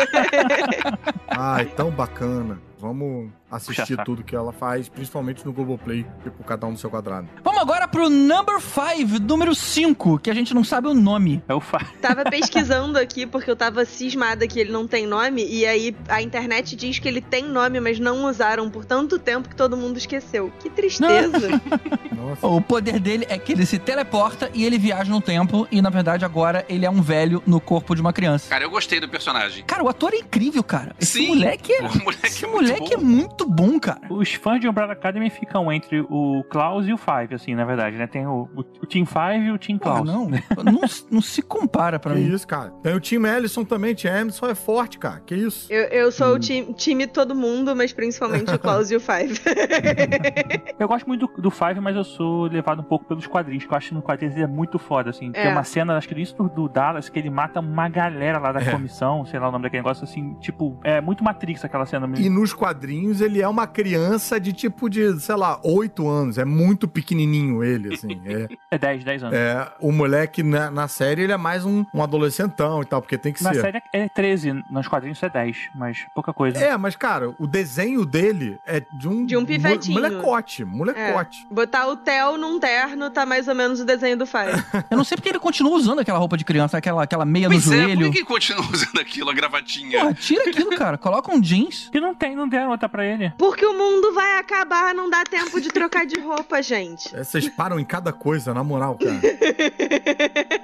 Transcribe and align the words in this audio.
Ai, 1.27 1.65
tão 1.65 1.89
bacana. 1.89 2.59
Vamos 2.83 3.31
assistir 3.49 3.95
Puxa 3.95 4.03
tudo 4.03 4.23
que 4.25 4.35
ela 4.35 4.51
faz, 4.51 4.89
principalmente 4.89 5.45
no 5.45 5.53
Globoplay, 5.53 6.05
tipo, 6.21 6.43
cada 6.43 6.67
um 6.67 6.71
no 6.71 6.77
seu 6.77 6.89
quadrado. 6.89 7.29
Vamos 7.41 7.61
agora 7.61 7.87
pro 7.87 8.09
number 8.09 8.59
5, 8.59 9.21
número 9.21 9.55
5, 9.55 10.19
que 10.19 10.29
a 10.29 10.33
gente 10.33 10.53
não 10.53 10.65
sabe 10.65 10.89
o 10.89 10.93
nome. 10.93 11.41
É 11.47 11.53
o 11.53 11.61
Fa. 11.61 11.79
Tava 12.01 12.25
pesquisando 12.25 12.99
aqui 12.99 13.25
porque 13.25 13.49
eu 13.49 13.55
tava 13.55 13.85
cismada 13.85 14.45
que 14.45 14.59
ele 14.59 14.69
não 14.69 14.85
tem 14.85 15.07
nome. 15.07 15.47
E 15.47 15.65
aí 15.65 15.95
a 16.09 16.21
internet 16.21 16.75
diz 16.75 16.99
que 16.99 17.07
ele 17.07 17.21
tem 17.21 17.45
nome, 17.45 17.79
mas 17.79 17.99
não 17.99 18.25
usaram 18.25 18.69
por 18.69 18.83
tanto 18.83 19.17
tempo 19.17 19.47
que 19.47 19.55
todo 19.55 19.77
mundo 19.77 19.97
esqueceu. 19.97 20.51
Que 20.59 20.69
tristeza. 20.69 21.61
Nossa. 22.11 22.45
O 22.45 22.61
poder 22.61 22.99
dele 22.99 23.25
é 23.29 23.37
que 23.37 23.53
ele 23.53 23.65
se 23.65 23.79
teleporta 23.79 24.49
e 24.53 24.65
ele 24.65 24.77
viaja 24.77 25.09
no 25.09 25.21
tempo. 25.21 25.65
E 25.71 25.81
na 25.81 25.89
verdade 25.89 26.25
agora 26.25 26.65
ele 26.67 26.85
é 26.85 26.89
um 26.89 27.01
velho 27.01 27.41
no 27.47 27.61
corpo 27.61 27.95
de 27.95 28.01
uma 28.01 28.11
criança. 28.11 28.49
Cara, 28.49 28.65
eu 28.65 28.69
gostei 28.69 28.99
do 28.99 29.07
personagem. 29.07 29.63
Cara, 29.65 29.83
o 29.83 29.87
ator 29.87 30.13
é 30.13 30.17
incrível, 30.17 30.63
cara. 30.63 30.93
Esse 30.99 31.19
Sim. 31.19 31.27
moleque 31.27 31.71
é. 31.71 31.81
O 31.81 32.03
moleque 32.03 32.27
Esse 32.27 32.43
é 32.43 32.47
muito 32.47 32.72
moleque 32.73 32.93
é 32.93 32.97
bom. 32.97 33.03
muito 33.03 33.45
bom, 33.49 33.79
cara. 33.79 34.01
Os 34.09 34.33
fãs 34.33 34.59
de 34.59 34.67
Umbrella 34.67 34.93
Academy 34.93 35.29
ficam 35.29 35.71
entre 35.71 36.01
o 36.09 36.43
Klaus 36.49 36.87
e 36.87 36.93
o 36.93 36.97
Five, 36.97 37.33
assim, 37.35 37.55
na 37.55 37.65
verdade, 37.65 37.97
né? 37.97 38.07
Tem 38.07 38.25
o, 38.25 38.49
o, 38.55 38.59
o 38.59 38.85
Team 38.85 39.05
Five 39.05 39.45
e 39.45 39.51
o 39.51 39.57
Team 39.57 39.77
Klaus. 39.79 40.07
não, 40.07 40.29
não, 40.63 40.81
não 41.11 41.21
se 41.21 41.41
compara 41.41 41.99
pra 41.99 42.13
Que 42.13 42.19
mim. 42.19 42.33
isso, 42.33 42.47
cara. 42.47 42.71
Tem 42.81 42.93
o 42.95 42.99
Tim 42.99 43.23
Ellison 43.25 43.63
também. 43.63 43.93
Tim 43.93 44.07
Ellison 44.07 44.47
é 44.47 44.55
forte, 44.55 44.97
cara. 44.97 45.21
Que 45.25 45.35
isso? 45.35 45.71
eu, 45.71 45.83
eu 45.85 46.11
sou 46.11 46.35
o 46.35 46.39
time, 46.39 46.73
time 46.73 47.07
todo 47.07 47.33
mundo, 47.35 47.75
mas 47.75 47.93
principalmente 47.93 48.53
o 48.53 48.59
Klaus 48.59 48.91
e 48.91 48.95
o 48.95 48.99
Five. 48.99 49.39
Eu 50.79 50.87
gosto 50.87 51.05
muito 51.07 51.27
do, 51.27 51.41
do 51.43 51.51
Five, 51.51 51.79
mas 51.79 51.95
eu 51.95 52.03
sou 52.03 52.43
levado 52.45 52.79
um 52.81 52.83
pouco 52.83 53.05
pelos 53.05 53.25
quadrinhos, 53.27 53.65
que 53.65 53.71
eu 53.73 53.77
acho 53.77 53.89
que 53.89 53.93
no 53.95 54.01
quadrinhos 54.01 54.35
ele 54.35 54.43
é 54.43 54.47
muito 54.47 54.77
foda, 54.79 55.09
assim. 55.09 55.29
É. 55.33 55.43
Tem 55.43 55.51
uma 55.51 55.63
cena, 55.63 55.95
acho 55.97 56.07
que 56.07 56.19
isso 56.19 56.35
do, 56.35 56.49
do 56.49 56.67
Dallas, 56.69 57.09
que 57.09 57.17
ele 57.19 57.29
mata 57.29 57.59
uma 57.59 57.87
galera 57.89 58.39
lá 58.39 58.51
da 58.51 58.61
É. 58.61 58.71
comissão, 58.71 59.25
sei 59.25 59.39
lá 59.39 59.49
o 59.49 59.51
nome 59.51 59.63
daquele 59.63 59.81
negócio, 59.83 60.03
assim, 60.03 60.33
tipo, 60.39 60.79
é 60.83 60.99
muito 61.01 61.23
Matrix 61.23 61.63
aquela 61.63 61.85
cena 61.85 62.05
E 62.05 62.09
mesmo. 62.09 62.39
nos 62.39 62.53
quadrinhos 62.63 63.19
ele 63.19 63.41
é 63.41 63.47
uma 63.47 63.67
criança 63.67 64.39
de 64.39 64.53
tipo 64.53 64.89
de, 64.89 65.19
sei 65.19 65.35
lá, 65.35 65.59
8 65.63 66.07
anos. 66.07 66.37
É 66.37 66.45
muito 66.45 66.87
pequenininho 66.87 67.61
ele, 67.61 67.93
assim. 67.93 68.21
É, 68.25 68.47
É 68.71 68.77
10, 68.77 69.03
10 69.03 69.23
anos. 69.23 69.35
é, 69.37 69.69
o 69.81 69.91
moleque 69.91 70.41
na, 70.41 70.71
na 70.71 70.87
série 70.87 71.23
ele 71.23 71.33
é 71.33 71.37
mais 71.37 71.65
um, 71.65 71.85
um 71.93 72.01
adolescentão 72.01 72.81
e 72.81 72.85
tal, 72.85 73.01
porque 73.01 73.17
tem 73.17 73.33
que 73.33 73.43
Na 73.43 73.53
ser. 73.53 73.59
série 73.61 73.81
é 73.93 74.07
13, 74.07 74.63
nos 74.71 74.87
quadrinhos 74.87 75.21
é 75.21 75.29
10, 75.29 75.57
mas 75.75 76.05
pouca 76.15 76.31
coisa. 76.33 76.57
É, 76.57 76.77
mas 76.77 76.95
cara, 76.95 77.35
o 77.37 77.45
desenho 77.45 78.05
dele 78.05 78.57
é 78.65 78.79
de 78.97 79.07
um, 79.09 79.25
De 79.25 79.35
um 79.35 79.45
pivetinho. 79.45 79.99
molecote, 80.01 80.63
molecote. 80.63 81.45
Botar 81.51 81.87
o 81.87 81.97
Theo 81.97 82.37
num 82.37 82.59
terno 82.59 83.09
tá 83.09 83.25
mais 83.25 83.47
ou 83.49 83.55
menos 83.55 83.81
o 83.81 83.85
desenho 83.85 84.17
do 84.17 84.25
Five. 84.25 84.63
Eu 84.89 84.95
não 84.97 85.03
sei 85.03 85.17
porque 85.17 85.29
ele 85.29 85.39
continua 85.39 85.73
usando 85.73 85.99
aquela 85.99 86.17
roupa 86.17 86.37
de 86.37 86.45
criança, 86.45 86.77
aquela, 86.77 87.03
aquela 87.03 87.25
meia 87.25 87.49
no 87.49 87.55
Pois 87.55 87.67
é, 87.71 87.75
por 87.75 87.83
joelho. 87.83 88.11
que 88.11 88.19
que 88.19 88.25
continua 88.25 88.65
usando 88.71 88.99
aquilo, 88.99 89.29
a 89.29 89.33
gravatinha? 89.33 89.99
Porra, 89.99 90.13
tira 90.13 90.49
aquilo, 90.49 90.69
cara. 90.77 90.97
Coloca 90.97 91.31
um 91.31 91.41
jeans. 91.41 91.89
E 91.93 91.99
não 91.99 92.15
tem, 92.15 92.35
não 92.35 92.42
deram 92.47 92.71
outra 92.71 92.87
pra 92.89 93.05
ele? 93.05 93.31
Porque 93.37 93.65
o 93.65 93.73
mundo 93.77 94.13
vai 94.13 94.37
acabar, 94.39 94.93
não 94.93 95.09
dá 95.09 95.23
tempo 95.23 95.59
de 95.61 95.69
trocar 95.69 96.05
de 96.05 96.19
roupa, 96.19 96.61
gente. 96.63 97.13
É, 97.15 97.23
Vocês 97.23 97.47
param 97.49 97.79
em 97.79 97.85
cada 97.85 98.11
coisa, 98.13 98.53
na 98.53 98.63
moral, 98.63 98.97
cara. 98.97 99.13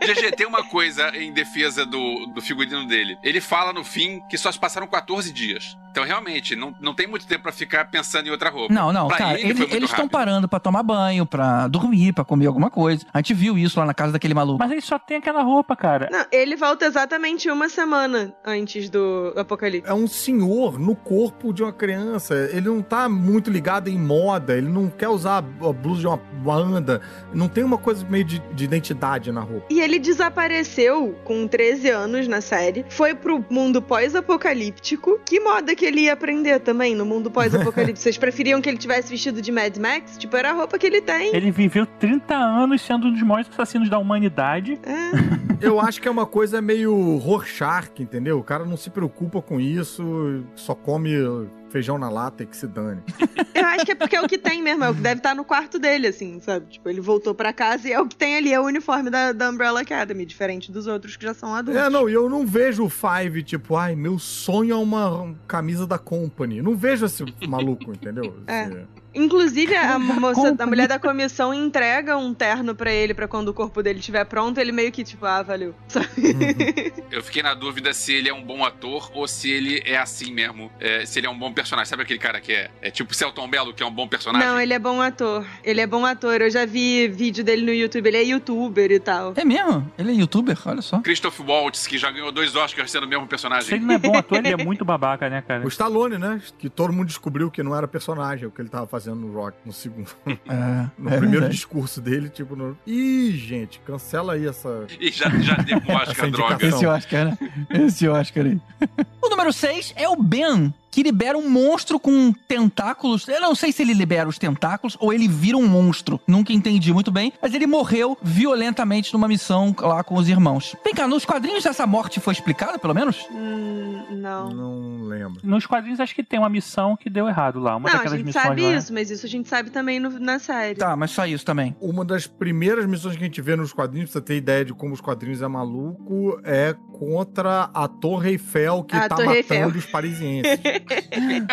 GG, 0.05 0.35
tem 0.35 0.47
uma 0.47 0.63
coisa 0.63 1.15
em 1.15 1.31
defesa 1.33 1.85
do, 1.85 2.25
do 2.33 2.41
figurino 2.41 2.85
dele. 2.87 3.17
Ele 3.23 3.41
fala 3.41 3.73
no 3.73 3.83
fim 3.83 4.21
que 4.29 4.37
só 4.37 4.51
se 4.51 4.59
passaram 4.59 4.87
14 4.87 5.31
dias. 5.31 5.77
Então, 5.91 6.03
realmente, 6.03 6.55
não, 6.55 6.73
não 6.79 6.93
tem 6.93 7.07
muito 7.07 7.25
tempo 7.27 7.43
pra 7.43 7.51
ficar 7.51 7.85
pensando 7.89 8.27
em 8.27 8.29
outra 8.31 8.49
roupa. 8.49 8.73
Não, 8.73 8.93
não, 8.93 9.07
Pra 9.07 9.17
cara, 9.17 9.39
ele 9.39 9.49
ele- 9.63 9.75
eles 9.75 9.89
estão 9.89 10.07
parando 10.07 10.47
pra 10.47 10.59
tomar 10.59 10.83
banho, 10.83 11.25
pra 11.25 11.67
dormir, 11.67 12.13
pra 12.13 12.23
comer 12.23 12.45
alguma 12.45 12.69
coisa. 12.69 13.05
A 13.13 13.17
gente 13.19 13.33
viu 13.33 13.57
isso 13.57 13.79
lá 13.79 13.85
na 13.85 13.93
casa 13.93 14.13
daquele 14.13 14.33
maluco. 14.33 14.59
Mas 14.59 14.71
ele 14.71 14.81
só 14.81 14.99
tem 14.99 15.17
aquela 15.17 15.41
roupa, 15.41 15.75
cara. 15.75 16.07
Não, 16.11 16.25
ele 16.31 16.55
volta 16.55 16.85
exatamente 16.85 17.49
uma 17.49 17.67
semana 17.69 18.33
antes 18.45 18.89
do 18.89 19.33
apocalipse. 19.35 19.89
É 19.89 19.93
um 19.93 20.07
senhor 20.07 20.77
no 20.79 20.95
corpo 20.95 21.51
de 21.51 21.63
uma 21.63 21.68
criança. 21.71 22.49
Ele 22.51 22.67
não 22.67 22.81
tá 22.81 23.07
muito 23.09 23.49
ligado 23.49 23.89
em 23.89 23.97
moda. 23.97 24.55
Ele 24.57 24.69
não 24.69 24.89
quer 24.89 25.09
usar 25.09 25.37
a 25.37 25.41
blusa 25.41 26.01
de 26.01 26.07
uma 26.07 26.17
banda. 26.17 27.01
Não 27.33 27.47
tem 27.47 27.63
uma 27.63 27.77
coisa 27.77 28.05
meio 28.09 28.23
de, 28.23 28.39
de 28.53 28.63
identidade 28.63 29.31
na 29.31 29.41
roupa. 29.41 29.67
E 29.69 29.79
ele 29.79 29.99
desapareceu 29.99 31.15
com 31.23 31.47
13 31.47 31.89
anos 31.89 32.27
na 32.27 32.41
série, 32.41 32.85
foi 32.89 33.13
pro 33.13 33.43
mundo 33.49 33.81
pós-apocalíptico. 33.81 35.19
Que 35.25 35.39
moda 35.39 35.75
que 35.75 35.85
ele 35.85 36.01
ia 36.01 36.13
aprender 36.13 36.59
também 36.59 36.95
no 36.95 37.05
mundo 37.05 37.29
pós-apocalíptico? 37.31 37.99
Vocês 37.99 38.17
preferiam 38.17 38.61
que 38.61 38.69
ele 38.69 38.77
tivesse 38.77 39.09
vestido 39.09 39.41
de 39.41 39.51
Mad 39.51 39.75
Max? 39.77 40.17
Tipo, 40.17 40.37
era 40.37 40.51
a 40.51 40.53
roupa 40.53 40.77
que 40.77 40.87
ele 40.87 41.01
tem. 41.01 41.35
Ele 41.35 41.51
viveu 41.51 41.85
30 41.85 42.35
anos 42.35 42.81
sendo 42.81 43.07
um 43.07 43.11
dos 43.11 43.21
maiores 43.21 43.49
assassinos 43.51 43.89
da 43.89 43.97
humanidade. 43.97 44.79
É. 44.83 45.39
Eu 45.61 45.79
acho 45.79 46.01
que 46.01 46.07
é 46.07 46.11
uma 46.11 46.25
coisa 46.25 46.61
meio 46.61 47.17
Rorschach, 47.17 47.91
entendeu? 47.99 48.39
O 48.39 48.43
cara 48.43 48.65
não 48.65 48.77
se 48.77 48.89
preocupa 48.89 49.41
com 49.41 49.59
isso, 49.59 50.43
só 50.55 50.73
come 50.73 51.11
feijão 51.69 51.97
na 51.97 52.09
lata 52.09 52.43
e 52.43 52.45
que 52.45 52.55
se 52.57 52.67
dane. 52.67 53.01
Eu 53.53 53.65
acho 53.65 53.85
que 53.85 53.91
é 53.91 53.95
porque 53.95 54.15
é 54.15 54.21
o 54.21 54.27
que 54.27 54.37
tem 54.37 54.61
mesmo, 54.61 54.83
é 54.83 54.89
o 54.89 54.95
que 54.95 55.01
deve 55.01 55.19
estar 55.19 55.35
no 55.35 55.43
quarto 55.43 55.77
dele, 55.79 56.07
assim, 56.07 56.39
sabe? 56.39 56.67
Tipo, 56.67 56.89
ele 56.89 57.01
voltou 57.01 57.33
pra 57.35 57.51
casa 57.51 57.87
e 57.87 57.91
é 57.93 57.99
o 57.99 58.07
que 58.07 58.15
tem 58.15 58.37
ali, 58.37 58.53
é 58.53 58.59
o 58.59 58.63
uniforme 58.65 59.09
da, 59.09 59.31
da 59.31 59.49
Umbrella 59.49 59.81
Academy, 59.81 60.25
diferente 60.25 60.71
dos 60.71 60.87
outros 60.87 61.15
que 61.17 61.23
já 61.25 61.33
são 61.33 61.53
adultos. 61.53 61.81
É, 61.81 61.89
não, 61.89 62.09
e 62.09 62.13
eu 62.13 62.29
não 62.29 62.45
vejo 62.45 62.85
o 62.85 62.89
Five, 62.89 63.43
tipo, 63.43 63.75
ai, 63.75 63.95
meu 63.95 64.17
sonho 64.19 64.73
é 64.73 64.77
uma 64.77 65.35
camisa 65.47 65.85
da 65.85 65.97
Company. 65.97 66.61
Não 66.61 66.75
vejo 66.75 67.05
esse 67.05 67.23
maluco, 67.47 67.91
entendeu? 67.91 68.35
É. 68.47 68.63
Esse- 68.65 68.87
Inclusive, 69.13 69.75
a 69.75 69.97
moça, 69.99 70.55
a 70.57 70.65
mulher 70.65 70.87
da 70.87 70.99
comissão 70.99 71.53
entrega 71.53 72.17
um 72.17 72.33
terno 72.33 72.75
pra 72.75 72.91
ele 72.91 73.13
pra 73.13 73.27
quando 73.27 73.49
o 73.49 73.53
corpo 73.53 73.81
dele 73.81 73.99
estiver 73.99 74.23
pronto, 74.25 74.59
ele 74.59 74.71
meio 74.71 74.91
que 74.91 75.03
tipo, 75.03 75.25
ah, 75.25 75.41
valeu. 75.41 75.73
Sabe? 75.87 76.07
Eu 77.11 77.23
fiquei 77.23 77.41
na 77.41 77.53
dúvida 77.53 77.93
se 77.93 78.13
ele 78.13 78.29
é 78.29 78.33
um 78.33 78.43
bom 78.43 78.63
ator 78.63 79.11
ou 79.13 79.27
se 79.27 79.51
ele 79.51 79.81
é 79.85 79.97
assim 79.97 80.31
mesmo. 80.31 80.71
É, 80.79 81.05
se 81.05 81.19
ele 81.19 81.27
é 81.27 81.29
um 81.29 81.37
bom 81.37 81.51
personagem. 81.51 81.89
Sabe 81.89 82.03
aquele 82.03 82.19
cara 82.19 82.39
que 82.39 82.53
é, 82.53 82.69
é 82.81 82.91
tipo 82.91 83.13
Celton 83.13 83.47
Mello, 83.47 83.73
que 83.73 83.81
é 83.81 83.85
um 83.85 83.91
bom 83.91 84.07
personagem? 84.07 84.47
Não, 84.47 84.59
ele 84.59 84.73
é 84.73 84.79
bom 84.79 85.01
ator. 85.01 85.45
Ele 85.63 85.81
é 85.81 85.87
bom 85.87 86.05
ator. 86.05 86.41
Eu 86.41 86.49
já 86.49 86.65
vi 86.65 87.07
vídeo 87.07 87.43
dele 87.43 87.65
no 87.65 87.73
YouTube, 87.73 88.07
ele 88.07 88.17
é 88.17 88.23
youtuber 88.23 88.91
e 88.91 88.99
tal. 88.99 89.33
É 89.35 89.43
mesmo? 89.43 89.91
Ele 89.97 90.11
é 90.11 90.13
youtuber? 90.13 90.57
Olha 90.65 90.81
só. 90.81 90.99
Christoph 90.99 91.39
Waltz, 91.39 91.87
que 91.87 91.97
já 91.97 92.11
ganhou 92.11 92.31
dois 92.31 92.55
Oscars 92.55 92.91
sendo 92.91 93.05
o 93.05 93.09
mesmo 93.09 93.21
Se 93.21 93.25
ele 93.25 93.29
personagem. 93.29 93.79
não 93.79 93.95
é 93.95 93.97
bom 93.97 94.15
ator, 94.15 94.37
ele 94.37 94.49
é 94.49 94.57
muito 94.63 94.85
babaca, 94.85 95.29
né, 95.29 95.41
cara? 95.41 95.65
O 95.65 95.67
Stallone, 95.67 96.17
né? 96.17 96.41
Que 96.59 96.69
todo 96.69 96.93
mundo 96.93 97.07
descobriu 97.07 97.49
que 97.49 97.63
não 97.63 97.75
era 97.75 97.87
personagem, 97.87 98.47
o 98.47 98.51
que 98.51 98.61
ele 98.61 98.69
tava 98.69 98.85
fazendo 98.85 98.98
no 99.07 99.31
Rock, 99.33 99.57
no 99.65 99.73
segundo. 99.73 100.09
É, 100.47 100.89
No 100.97 101.09
é 101.09 101.17
primeiro 101.17 101.31
verdade. 101.31 101.53
discurso 101.55 102.01
dele, 102.01 102.29
tipo, 102.29 102.55
no... 102.55 102.77
Ih, 102.85 103.31
gente, 103.31 103.79
cancela 103.85 104.33
aí 104.33 104.47
essa. 104.47 104.85
E 104.99 105.11
já, 105.11 105.29
já 105.39 105.55
deu 105.55 105.77
um 105.77 105.91
Oscar, 105.95 106.31
droga. 106.31 106.65
Esse 106.65 106.85
Oscar, 106.85 107.25
né? 107.25 107.37
Esse 107.71 108.07
Oscar 108.07 108.45
aí. 108.45 108.61
o 109.21 109.29
número 109.29 109.51
6 109.53 109.93
é 109.95 110.07
o 110.09 110.15
Ben, 110.15 110.73
que 110.91 111.03
libera 111.03 111.37
um 111.37 111.49
monstro 111.49 111.99
com 111.99 112.33
tentáculos. 112.47 113.27
Eu 113.27 113.41
não 113.41 113.53
sei 113.55 113.71
se 113.71 113.81
ele 113.81 113.93
libera 113.93 114.27
os 114.27 114.37
tentáculos 114.37 114.97
ou 114.99 115.13
ele 115.13 115.27
vira 115.27 115.57
um 115.57 115.67
monstro. 115.67 116.19
Nunca 116.27 116.51
entendi 116.53 116.91
muito 116.93 117.11
bem. 117.11 117.31
Mas 117.41 117.53
ele 117.53 117.67
morreu 117.67 118.17
violentamente 118.21 119.13
numa 119.13 119.27
missão 119.27 119.75
lá 119.79 120.03
com 120.03 120.15
os 120.15 120.27
irmãos. 120.27 120.75
Vem 120.83 120.93
cá, 120.93 121.07
nos 121.07 121.25
quadrinhos 121.25 121.65
essa 121.65 121.85
morte 121.85 122.19
foi 122.19 122.33
explicada, 122.33 122.79
pelo 122.79 122.93
menos? 122.93 123.25
Hum, 123.31 124.03
não. 124.11 124.49
Não 124.49 125.03
lembro. 125.07 125.39
Nos 125.43 125.65
quadrinhos, 125.65 125.99
acho 125.99 126.15
que 126.15 126.23
tem 126.23 126.39
uma 126.39 126.49
missão 126.49 126.95
que 126.97 127.09
deu 127.09 127.27
errado 127.27 127.59
lá. 127.59 127.75
Uma 127.75 127.87
Não, 127.89 127.95
a 127.95 127.97
daquelas 127.97 128.17
gente 128.17 128.25
missões 128.27 128.43
sabe 128.45 128.61
lá. 128.63 128.71
isso, 128.77 128.93
mas 128.93 129.11
isso 129.11 129.25
a 129.25 129.29
gente 129.29 129.47
sabe 129.47 129.69
também 129.69 129.99
no- 129.99 130.19
na 130.19 130.39
série. 130.39 130.75
Tá, 130.75 130.95
mas 130.95 131.11
só 131.11 131.25
isso 131.25 131.45
também. 131.45 131.75
Uma 131.79 132.03
das 132.03 132.25
primeiras 132.27 132.85
missões 132.85 133.15
que 133.15 133.23
a 133.23 133.25
gente 133.25 133.41
vê 133.41 133.55
nos 133.55 133.71
quadrinhos, 133.73 134.09
pra 134.11 134.19
você 134.19 134.25
ter 134.25 134.35
ideia 134.37 134.65
de 134.65 134.73
como 134.73 134.93
os 134.93 135.01
quadrinhos 135.01 135.41
é 135.41 135.47
maluco, 135.47 136.39
é 136.43 136.75
contra 136.97 137.69
a 137.73 137.87
Torre 137.87 138.31
Eiffel 138.31 138.83
que 138.83 138.95
A 138.95 139.07
tá 139.07 139.15
Torre 139.15 139.25
matando 139.27 139.37
Eiffel. 139.37 139.67
os 139.69 139.85
parisienses. 139.85 140.59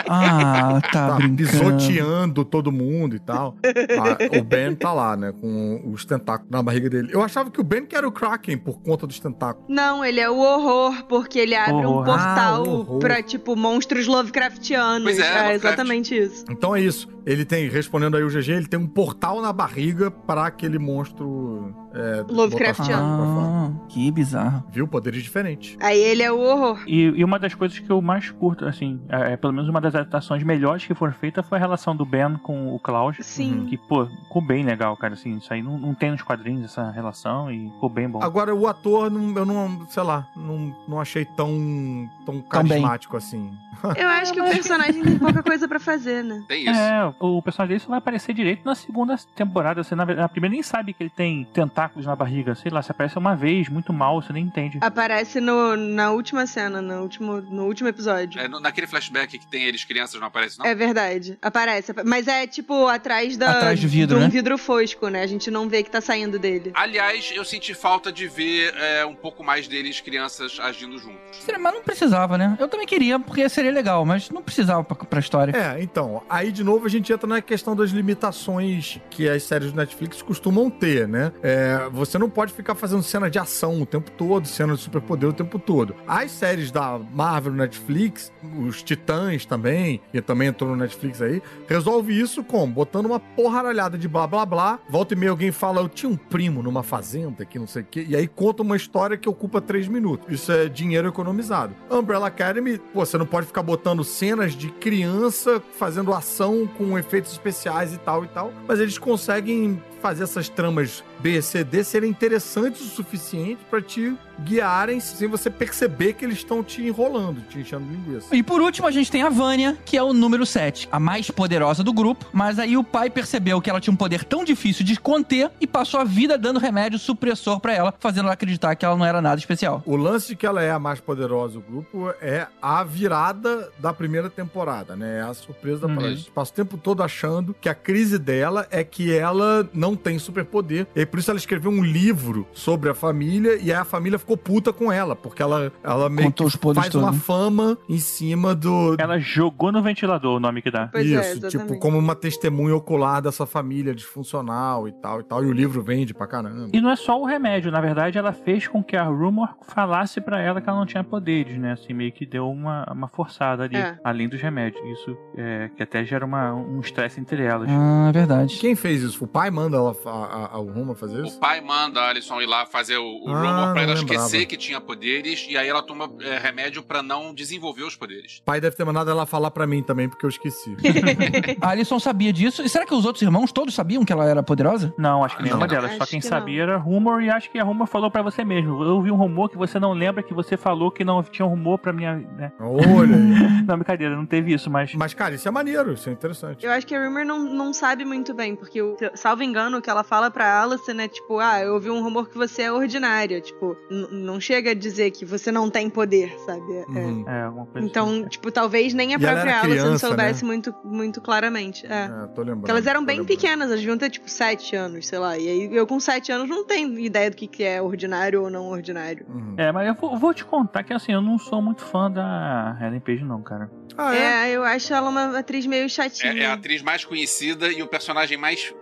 Ah, 0.08 0.80
tá, 0.92 1.08
tá 1.08 1.14
brincando. 1.16 1.36
pisoteando 1.36 2.44
todo 2.44 2.70
mundo 2.72 3.16
e 3.16 3.18
tal. 3.18 3.56
Ah, 3.64 4.38
o 4.38 4.42
Ben 4.42 4.74
tá 4.74 4.92
lá, 4.92 5.16
né? 5.16 5.32
Com 5.32 5.82
os 5.92 6.04
tentáculos 6.04 6.50
na 6.50 6.62
barriga 6.62 6.88
dele. 6.88 7.08
Eu 7.12 7.22
achava 7.22 7.50
que 7.50 7.60
o 7.60 7.64
Ben 7.64 7.84
que 7.84 7.96
era 7.96 8.06
o 8.06 8.12
Kraken 8.12 8.58
por 8.58 8.80
conta 8.82 9.06
dos 9.06 9.18
tentáculos. 9.20 9.66
Não, 9.68 10.04
ele 10.04 10.20
é 10.20 10.28
o 10.30 10.38
horror, 10.38 11.04
porque 11.08 11.38
ele 11.38 11.54
abre 11.54 11.74
um 11.86 11.90
Horror. 11.90 12.04
portal 12.04 12.54
Ah, 12.56 12.62
o 12.62 12.70
horror. 12.80 12.98
pra, 12.98 13.22
tipo, 13.22 13.56
monstros 13.56 14.06
Lovecraftianos. 14.06 15.02
Pois 15.04 15.18
é, 15.18 15.22
é 15.22 15.28
Lovecraft. 15.28 15.64
exatamente 15.64 16.16
isso. 16.16 16.44
Então 16.50 16.74
é 16.74 16.80
isso. 16.80 17.08
Ele 17.24 17.44
tem, 17.44 17.68
respondendo 17.68 18.16
aí 18.16 18.22
o 18.22 18.28
GG, 18.28 18.50
ele 18.52 18.66
tem 18.68 18.78
um 18.78 18.86
portal 18.86 19.42
na 19.42 19.52
barriga 19.52 20.10
pra 20.10 20.46
aquele 20.46 20.78
monstro. 20.78 21.74
É, 21.96 22.24
Lovecraftiano. 22.28 23.02
Ah, 23.02 23.70
que 23.88 24.10
bizarro. 24.10 24.64
Viu? 24.70 24.86
Poderes 24.86 25.22
diferentes. 25.22 25.76
Aí 25.80 25.98
ele 25.98 26.22
é 26.22 26.30
o 26.30 26.38
horror. 26.38 26.82
E, 26.86 27.04
e 27.16 27.24
uma 27.24 27.38
das 27.38 27.54
coisas 27.54 27.78
que 27.78 27.90
eu 27.90 28.00
mais 28.02 28.30
curto, 28.30 28.66
assim, 28.66 29.00
é, 29.08 29.32
é, 29.32 29.36
pelo 29.36 29.52
menos 29.52 29.68
uma 29.68 29.80
das 29.80 29.94
adaptações 29.94 30.42
melhores 30.42 30.84
que 30.84 30.94
foram 30.94 31.12
feitas 31.12 31.46
foi 31.46 31.58
a 31.58 31.60
relação 31.60 31.94
do 31.96 32.04
Ben 32.04 32.36
com 32.42 32.74
o 32.74 32.78
Klaus. 32.78 33.16
Sim. 33.20 33.66
Que, 33.68 33.76
pô, 33.76 34.06
ficou 34.06 34.42
bem 34.42 34.64
legal, 34.64 34.96
cara, 34.96 35.14
assim, 35.14 35.36
isso 35.36 35.52
aí 35.52 35.62
não, 35.62 35.78
não 35.78 35.94
tem 35.94 36.10
nos 36.10 36.22
quadrinhos 36.22 36.64
essa 36.64 36.90
relação 36.90 37.50
e 37.50 37.70
ficou 37.70 37.88
bem 37.88 38.08
bom. 38.08 38.22
Agora, 38.22 38.54
o 38.54 38.66
ator, 38.66 39.10
não- 39.10 39.34
eu 39.36 39.46
não, 39.46 39.86
sei 39.88 40.02
lá, 40.02 40.26
não, 40.36 40.74
não 40.88 41.00
achei 41.00 41.24
tão, 41.24 42.08
tão 42.24 42.40
carismático 42.42 43.16
assim. 43.16 43.52
Eu 43.96 44.08
acho 44.08 44.32
que 44.32 44.40
o 44.40 44.44
personagem 44.44 45.02
tem 45.02 45.18
pouca 45.18 45.42
coisa 45.42 45.68
pra 45.68 45.78
fazer, 45.78 46.24
né? 46.24 46.42
Tem 46.48 46.62
isso. 46.62 46.70
É, 46.80 47.12
o 47.20 47.42
personagem 47.42 47.68
dele 47.74 47.80
só 47.80 47.90
vai 47.90 47.98
aparecer 47.98 48.32
direito 48.32 48.64
na 48.64 48.74
segunda 48.74 49.14
temporada. 49.34 49.84
Você, 49.84 49.94
na, 49.94 50.04
verdade, 50.04 50.24
na 50.24 50.28
primeira 50.30 50.54
nem 50.54 50.62
sabe 50.62 50.94
que 50.94 51.02
ele 51.02 51.10
tem 51.10 51.46
tentáculos 51.86 52.06
na 52.06 52.16
barriga. 52.16 52.54
Sei 52.54 52.70
lá, 52.70 52.82
se 52.82 52.90
aparece 52.90 53.16
uma 53.18 53.34
vez, 53.34 53.68
muito 53.68 53.92
mal, 53.92 54.20
você 54.20 54.32
nem 54.32 54.44
entende. 54.44 54.78
Aparece 54.80 55.40
no, 55.40 55.76
na 55.76 56.10
última 56.10 56.46
cena, 56.46 56.82
no 56.82 57.02
último, 57.02 57.40
no 57.40 57.64
último 57.64 57.88
episódio. 57.88 58.40
É, 58.40 58.48
no- 58.48 58.60
naquele 58.60 58.86
flashback 58.86 59.38
que 59.38 59.46
tem 59.46 59.64
eles 59.64 59.84
crianças, 59.84 60.20
não 60.20 60.26
aparece, 60.28 60.58
não? 60.58 60.66
É 60.66 60.74
verdade. 60.74 61.38
Aparece. 61.40 61.92
Mas 62.04 62.26
é 62.28 62.46
tipo 62.46 62.86
atrás 62.86 63.36
da. 63.36 63.50
Atrás 63.50 63.80
do 63.80 63.88
vidro, 63.88 64.16
de 64.18 64.22
um 64.22 64.26
né? 64.26 64.30
vidro 64.30 64.58
fosco, 64.58 65.08
né? 65.08 65.22
A 65.22 65.26
gente 65.26 65.50
não 65.50 65.68
vê 65.68 65.82
que 65.82 65.90
tá 65.90 66.00
saindo 66.00 66.38
dele. 66.38 66.72
Aliás, 66.74 67.32
eu 67.34 67.44
senti 67.44 67.74
falta 67.74 68.12
de 68.12 68.26
ver 68.26 68.74
é, 68.76 69.04
um 69.04 69.14
pouco 69.14 69.44
mais 69.44 69.68
deles, 69.68 70.00
crianças, 70.00 70.58
agindo 70.60 70.98
juntos. 70.98 71.46
Mas 71.58 71.74
não 71.74 71.82
precisava, 71.82 72.36
né? 72.36 72.56
Eu 72.58 72.68
também 72.68 72.86
queria, 72.86 73.18
porque 73.18 73.48
seria 73.48 73.70
legal, 73.70 74.04
mas 74.04 74.30
não 74.30 74.42
precisava 74.42 74.82
pra, 74.84 74.96
pra 74.96 75.20
história. 75.20 75.52
É, 75.56 75.82
então, 75.82 76.22
aí 76.28 76.50
de 76.50 76.62
novo 76.64 76.86
a 76.86 76.88
gente 76.88 77.12
entra 77.12 77.26
na 77.26 77.40
questão 77.40 77.74
das 77.76 77.90
limitações 77.90 79.00
que 79.10 79.28
as 79.28 79.42
séries 79.42 79.70
do 79.72 79.76
Netflix 79.76 80.22
costumam 80.22 80.68
ter, 80.70 81.06
né? 81.08 81.32
É, 81.42 81.75
você 81.90 82.18
não 82.18 82.28
pode 82.28 82.52
ficar 82.52 82.74
fazendo 82.74 83.02
cena 83.02 83.30
de 83.30 83.38
ação 83.38 83.80
o 83.80 83.86
tempo 83.86 84.10
todo, 84.10 84.46
cena 84.46 84.74
de 84.74 84.80
superpoder 84.80 85.28
o 85.28 85.32
tempo 85.32 85.58
todo. 85.58 85.94
As 86.06 86.30
séries 86.30 86.70
da 86.70 86.98
Marvel 86.98 87.52
Netflix, 87.52 88.32
os 88.60 88.82
Titãs 88.82 89.44
também, 89.44 90.00
que 90.12 90.20
também 90.20 90.48
entrou 90.48 90.70
no 90.70 90.76
Netflix 90.76 91.20
aí, 91.22 91.42
resolve 91.68 92.18
isso 92.18 92.42
como? 92.44 92.72
Botando 92.72 93.06
uma 93.06 93.20
porralhada 93.20 93.96
de 93.98 94.08
blá 94.08 94.26
blá 94.26 94.46
blá, 94.46 94.78
volta 94.88 95.14
e 95.14 95.16
meia 95.16 95.30
alguém 95.30 95.52
fala, 95.52 95.80
eu 95.80 95.88
tinha 95.88 96.10
um 96.10 96.16
primo 96.16 96.62
numa 96.62 96.82
fazenda 96.82 97.44
que 97.44 97.58
não 97.58 97.66
sei 97.66 97.82
o 97.82 97.86
quê, 97.86 98.06
e 98.08 98.16
aí 98.16 98.26
conta 98.26 98.62
uma 98.62 98.76
história 98.76 99.16
que 99.16 99.28
ocupa 99.28 99.60
três 99.60 99.88
minutos. 99.88 100.26
Isso 100.32 100.52
é 100.52 100.68
dinheiro 100.68 101.08
economizado. 101.08 101.74
Umbrella 101.90 102.26
Academy, 102.28 102.78
pô, 102.78 103.04
você 103.04 103.18
não 103.18 103.26
pode 103.26 103.46
ficar 103.46 103.62
botando 103.62 104.04
cenas 104.04 104.54
de 104.54 104.70
criança 104.70 105.62
fazendo 105.78 106.12
ação 106.12 106.66
com 106.66 106.98
efeitos 106.98 107.32
especiais 107.32 107.92
e 107.92 107.98
tal 107.98 108.24
e 108.24 108.28
tal, 108.28 108.52
mas 108.66 108.80
eles 108.80 108.98
conseguem 108.98 109.82
fazer 110.00 110.24
essas 110.24 110.48
tramas 110.48 111.02
B, 111.20 111.40
C, 111.42 111.64
D 111.64 111.82
serem 111.82 112.10
interessantes 112.10 112.80
o 112.82 112.88
suficiente 112.88 113.60
pra 113.70 113.80
te 113.80 114.14
guiarem 114.40 115.00
sem 115.00 115.26
você 115.28 115.48
perceber 115.48 116.12
que 116.12 116.24
eles 116.24 116.36
estão 116.38 116.62
te 116.62 116.82
enrolando, 116.82 117.40
te 117.48 117.58
enchendo 117.58 117.84
linguiça. 117.90 118.34
E 118.36 118.42
por 118.42 118.60
último, 118.60 118.86
a 118.86 118.90
gente 118.90 119.10
tem 119.10 119.22
a 119.22 119.30
Vânia, 119.30 119.76
que 119.84 119.96
é 119.96 120.02
o 120.02 120.12
número 120.12 120.44
7, 120.44 120.88
a 120.92 121.00
mais 121.00 121.30
poderosa 121.30 121.82
do 121.82 121.92
grupo. 121.92 122.26
Mas 122.32 122.58
aí 122.58 122.76
o 122.76 122.84
pai 122.84 123.08
percebeu 123.08 123.60
que 123.62 123.70
ela 123.70 123.80
tinha 123.80 123.92
um 123.94 123.96
poder 123.96 124.24
tão 124.24 124.44
difícil 124.44 124.84
de 124.84 125.00
conter 125.00 125.50
e 125.60 125.66
passou 125.66 125.98
a 126.00 126.04
vida 126.04 126.36
dando 126.36 126.60
remédio 126.60 126.98
supressor 126.98 127.58
pra 127.60 127.72
ela, 127.74 127.94
fazendo 127.98 128.24
ela 128.26 128.34
acreditar 128.34 128.74
que 128.76 128.84
ela 128.84 128.96
não 128.96 129.06
era 129.06 129.22
nada 129.22 129.38
especial. 129.38 129.82
O 129.86 129.96
lance 129.96 130.28
de 130.28 130.36
que 130.36 130.44
ela 130.46 130.62
é 130.62 130.70
a 130.70 130.78
mais 130.78 131.00
poderosa 131.00 131.54
do 131.54 131.60
grupo 131.62 132.10
é 132.20 132.46
a 132.60 132.84
virada 132.84 133.70
da 133.78 133.92
primeira 133.94 134.28
temporada, 134.28 134.94
né? 134.94 135.18
É 135.18 135.22
a 135.22 135.32
surpresa 135.34 135.80
da 135.80 135.86
Uhum. 135.86 135.94
parada. 135.94 136.12
A 136.12 136.16
gente 136.16 136.30
passa 136.30 136.52
o 136.52 136.54
tempo 136.54 136.76
todo 136.76 137.02
achando 137.02 137.54
que 137.58 137.68
a 137.70 137.74
crise 137.74 138.18
dela 138.18 138.66
é 138.70 138.84
que 138.84 139.12
ela 139.16 139.66
não 139.72 139.85
tem 139.94 140.18
superpoder. 140.18 140.86
E 140.96 141.04
por 141.06 141.18
isso 141.20 141.30
ela 141.30 141.38
escreveu 141.38 141.70
um 141.70 141.82
livro 141.84 142.46
sobre 142.52 142.88
a 142.90 142.94
família 142.94 143.56
e 143.56 143.70
aí 143.70 143.78
a 143.78 143.84
família 143.84 144.18
ficou 144.18 144.36
puta 144.36 144.72
com 144.72 144.90
ela, 144.90 145.14
porque 145.14 145.42
ela, 145.42 145.72
ela 145.84 146.08
meio 146.08 146.28
Contou 146.28 146.46
que 146.50 146.58
faz 146.80 146.94
uma 146.94 147.08
todos. 147.08 147.22
fama 147.24 147.78
em 147.88 147.98
cima 147.98 148.54
do. 148.54 148.96
Ela 148.98 149.18
jogou 149.18 149.70
no 149.70 149.82
ventilador 149.82 150.36
o 150.36 150.40
nome 150.40 150.62
que 150.62 150.70
dá. 150.70 150.88
Pois 150.88 151.04
é, 151.10 151.20
Isso, 151.20 151.34
tipo, 151.34 151.46
exatamente. 151.46 151.80
como 151.80 151.98
uma 151.98 152.14
testemunha 152.14 152.74
ocular 152.74 153.20
dessa 153.20 153.44
família 153.46 153.94
disfuncional 153.94 154.88
e 154.88 154.92
tal 154.92 155.20
e 155.20 155.24
tal. 155.24 155.44
E 155.44 155.46
o 155.46 155.52
livro 155.52 155.82
vende 155.82 156.14
pra 156.14 156.26
caramba. 156.26 156.68
E 156.72 156.80
não 156.80 156.90
é 156.90 156.96
só 156.96 157.20
o 157.20 157.24
remédio, 157.26 157.70
na 157.70 157.80
verdade, 157.80 158.18
ela 158.18 158.32
fez 158.32 158.66
com 158.66 158.82
que 158.82 158.96
a 158.96 159.04
Rumor 159.04 159.48
falasse 159.68 160.20
pra 160.20 160.40
ela 160.40 160.60
que 160.60 160.68
ela 160.68 160.78
não 160.78 160.86
tinha 160.86 161.04
poderes, 161.04 161.58
né? 161.58 161.72
Assim, 161.72 161.92
meio 161.92 162.12
que 162.12 162.24
deu 162.24 162.48
uma, 162.50 162.84
uma 162.92 163.08
forçada 163.08 163.64
ali, 163.64 163.76
É. 163.76 163.98
além 164.02 164.28
dos 164.28 164.40
remédios. 164.40 164.82
Isso 164.98 165.16
é, 165.36 165.70
que 165.76 165.82
até 165.82 166.04
gera 166.04 166.24
uma, 166.24 166.54
um 166.54 166.80
estresse 166.80 167.20
entre 167.20 167.42
elas. 167.42 167.68
Ah, 167.70 168.10
verdade. 168.12 168.56
Quem 168.58 168.74
fez 168.74 169.02
isso? 169.02 169.24
O 169.24 169.26
pai 169.28 169.50
manda 169.50 169.75
ela, 169.76 169.96
a, 170.04 170.10
a, 170.10 170.44
a 170.54 170.56
Ruma 170.56 170.94
fazer 170.94 171.20
O 171.22 171.26
isso? 171.26 171.38
pai 171.38 171.60
manda 171.60 172.00
a 172.00 172.08
Alison 172.08 172.40
ir 172.40 172.46
lá 172.46 172.66
fazer 172.66 172.96
o, 172.98 173.04
o 173.24 173.28
Ah, 173.30 173.40
rumor 173.40 173.72
pra 173.72 173.82
ela 173.82 173.92
esquecer 173.94 174.46
que 174.46 174.56
tinha 174.56 174.80
poderes 174.80 175.46
e 175.48 175.56
aí 175.56 175.68
ela 175.68 175.82
toma 175.82 176.10
é, 176.20 176.38
remédio 176.38 176.82
pra 176.82 177.02
não 177.02 177.34
desenvolver 177.34 177.82
os 177.84 177.96
poderes. 177.96 178.38
O 178.38 178.42
pai 178.44 178.60
deve 178.60 178.76
ter 178.76 178.84
mandado 178.84 179.10
ela 179.10 179.26
falar 179.26 179.50
pra 179.50 179.66
mim 179.66 179.82
também, 179.82 180.08
porque 180.08 180.24
eu 180.24 180.30
esqueci. 180.30 180.76
A 181.60 181.70
Alison 181.70 181.98
sabia 181.98 182.32
disso. 182.32 182.62
E 182.62 182.68
será 182.68 182.84
que 182.86 182.94
os 182.94 183.04
outros 183.04 183.22
irmãos 183.22 183.52
todos 183.52 183.74
sabiam 183.74 184.04
que 184.04 184.12
ela 184.12 184.24
era 184.24 184.42
poderosa? 184.42 184.92
Não, 184.98 185.24
acho 185.24 185.36
que 185.36 185.42
nenhuma 185.42 185.66
Não. 185.66 185.74
delas. 185.74 185.96
Só 185.96 186.06
quem 186.06 186.20
que 186.20 186.26
sabia 186.26 186.62
era 186.62 186.76
rumor 186.76 187.22
e 187.22 187.30
acho 187.30 187.50
que 187.50 187.58
a 187.58 187.64
rumor 187.64 187.86
falou 187.86 188.10
pra 188.10 188.22
você 188.22 188.44
mesmo. 188.44 188.82
Eu 188.82 188.94
ouvi 188.96 189.10
um 189.10 189.16
rumor 189.16 189.48
que 189.48 189.56
você 189.56 189.78
não 189.78 189.92
lembra 189.92 190.22
que 190.22 190.34
você 190.34 190.56
falou 190.56 190.90
que 190.90 191.04
não 191.04 191.22
tinha 191.22 191.44
um 191.46 191.50
rumor 191.50 191.78
pra 191.78 191.92
minha. 191.92 192.16
Né? 192.16 192.52
Olha 192.60 193.14
aí. 193.16 193.56
Não, 193.66 193.74
brincadeira, 193.76 194.14
não 194.14 194.24
teve 194.26 194.52
isso, 194.54 194.70
mas. 194.70 194.94
Mas, 194.94 195.12
cara, 195.12 195.34
isso 195.34 195.48
é 195.48 195.50
maneiro, 195.50 195.92
isso 195.92 196.08
é 196.08 196.12
interessante. 196.12 196.64
Eu 196.64 196.70
acho 196.70 196.86
que 196.86 196.94
a 196.94 197.04
Rumor 197.04 197.24
não, 197.24 197.40
não 197.52 197.72
sabe 197.72 198.04
muito 198.04 198.32
bem, 198.32 198.54
porque, 198.54 198.80
o- 198.80 198.96
salvo 199.14 199.42
engano, 199.42 199.65
que 199.82 199.90
ela 199.90 200.02
fala 200.04 200.30
pra 200.30 200.62
Alison 200.62 200.92
é 201.00 201.08
tipo, 201.08 201.38
ah, 201.38 201.60
eu 201.60 201.74
ouvi 201.74 201.90
um 201.90 202.02
rumor 202.02 202.28
que 202.28 202.36
você 202.36 202.62
é 202.62 202.72
ordinária. 202.72 203.40
Tipo, 203.40 203.76
não 204.10 204.40
chega 204.40 204.70
a 204.70 204.74
dizer 204.74 205.10
que 205.10 205.24
você 205.24 205.50
não 205.52 205.68
tem 205.70 205.88
poder, 205.90 206.34
sabe? 206.46 206.60
É- 206.72 206.80
é. 206.80 206.84
Uhum. 206.86 207.24
É, 207.28 207.42
alguma 207.42 207.66
coisa 207.66 207.86
Então, 207.86 208.08
assim. 208.08 208.28
tipo, 208.28 208.50
talvez 208.50 208.94
nem 208.94 209.14
a 209.14 209.18
E 209.18 209.24
ela 209.24 209.32
própria 209.34 209.60
Alison 209.60 209.82
criança, 209.84 210.06
soubesse 210.06 210.42
né? 210.42 210.46
muito, 210.46 210.74
muito 210.84 211.20
claramente. 211.20 211.84
É. 211.86 212.04
É, 212.04 212.08
tô 212.34 212.40
lembrando. 212.42 212.58
Porque 212.60 212.70
elas 212.70 212.86
eram 212.86 213.04
bem 213.04 213.18
lembrando. 213.18 213.36
pequenas, 213.40 213.68
elas 213.68 213.80
deviam 213.80 213.98
ter, 213.98 214.10
tipo, 214.10 214.28
sete 214.30 214.74
anos, 214.76 215.06
sei 215.06 215.18
lá. 215.18 215.36
E 215.38 215.48
aí 215.48 215.74
eu 215.74 215.86
com 215.86 215.98
sete 216.00 216.30
anos 216.32 216.48
não 216.48 216.64
tenho 216.64 216.98
ideia 216.98 217.30
do 217.30 217.36
que, 217.36 217.46
que 217.46 217.62
é 217.64 217.80
ordinário 217.82 218.42
ou 218.42 218.50
não 218.50 218.68
ordinário. 218.68 219.26
Uhum. 219.28 219.54
É, 219.56 219.70
mas 219.72 219.86
eu 219.88 219.94
vou, 219.94 220.16
vou 220.18 220.32
te 220.34 220.44
contar 220.44 220.82
que 220.82 220.92
assim, 220.92 221.12
eu 221.12 221.20
não 221.22 221.38
sou 221.38 221.60
muito 221.62 221.82
fã 221.84 222.10
da 222.10 222.76
Ellen 222.80 223.00
Page, 223.00 223.24
não, 223.24 223.42
cara. 223.42 223.70
Ah, 223.98 224.14
é? 224.14 224.50
É, 224.50 224.56
eu 224.56 224.62
acho 224.62 224.92
ela 224.92 225.08
uma 225.08 225.38
atriz 225.38 225.64
meio 225.66 225.88
chatinha. 225.88 226.32
É, 226.32 226.40
é 226.40 226.46
a 226.46 226.52
atriz 226.52 226.82
mais 226.82 227.04
conhecida 227.04 227.68
e 227.72 227.82
o 227.82 227.86
personagem 227.86 228.36
mais. 228.36 228.74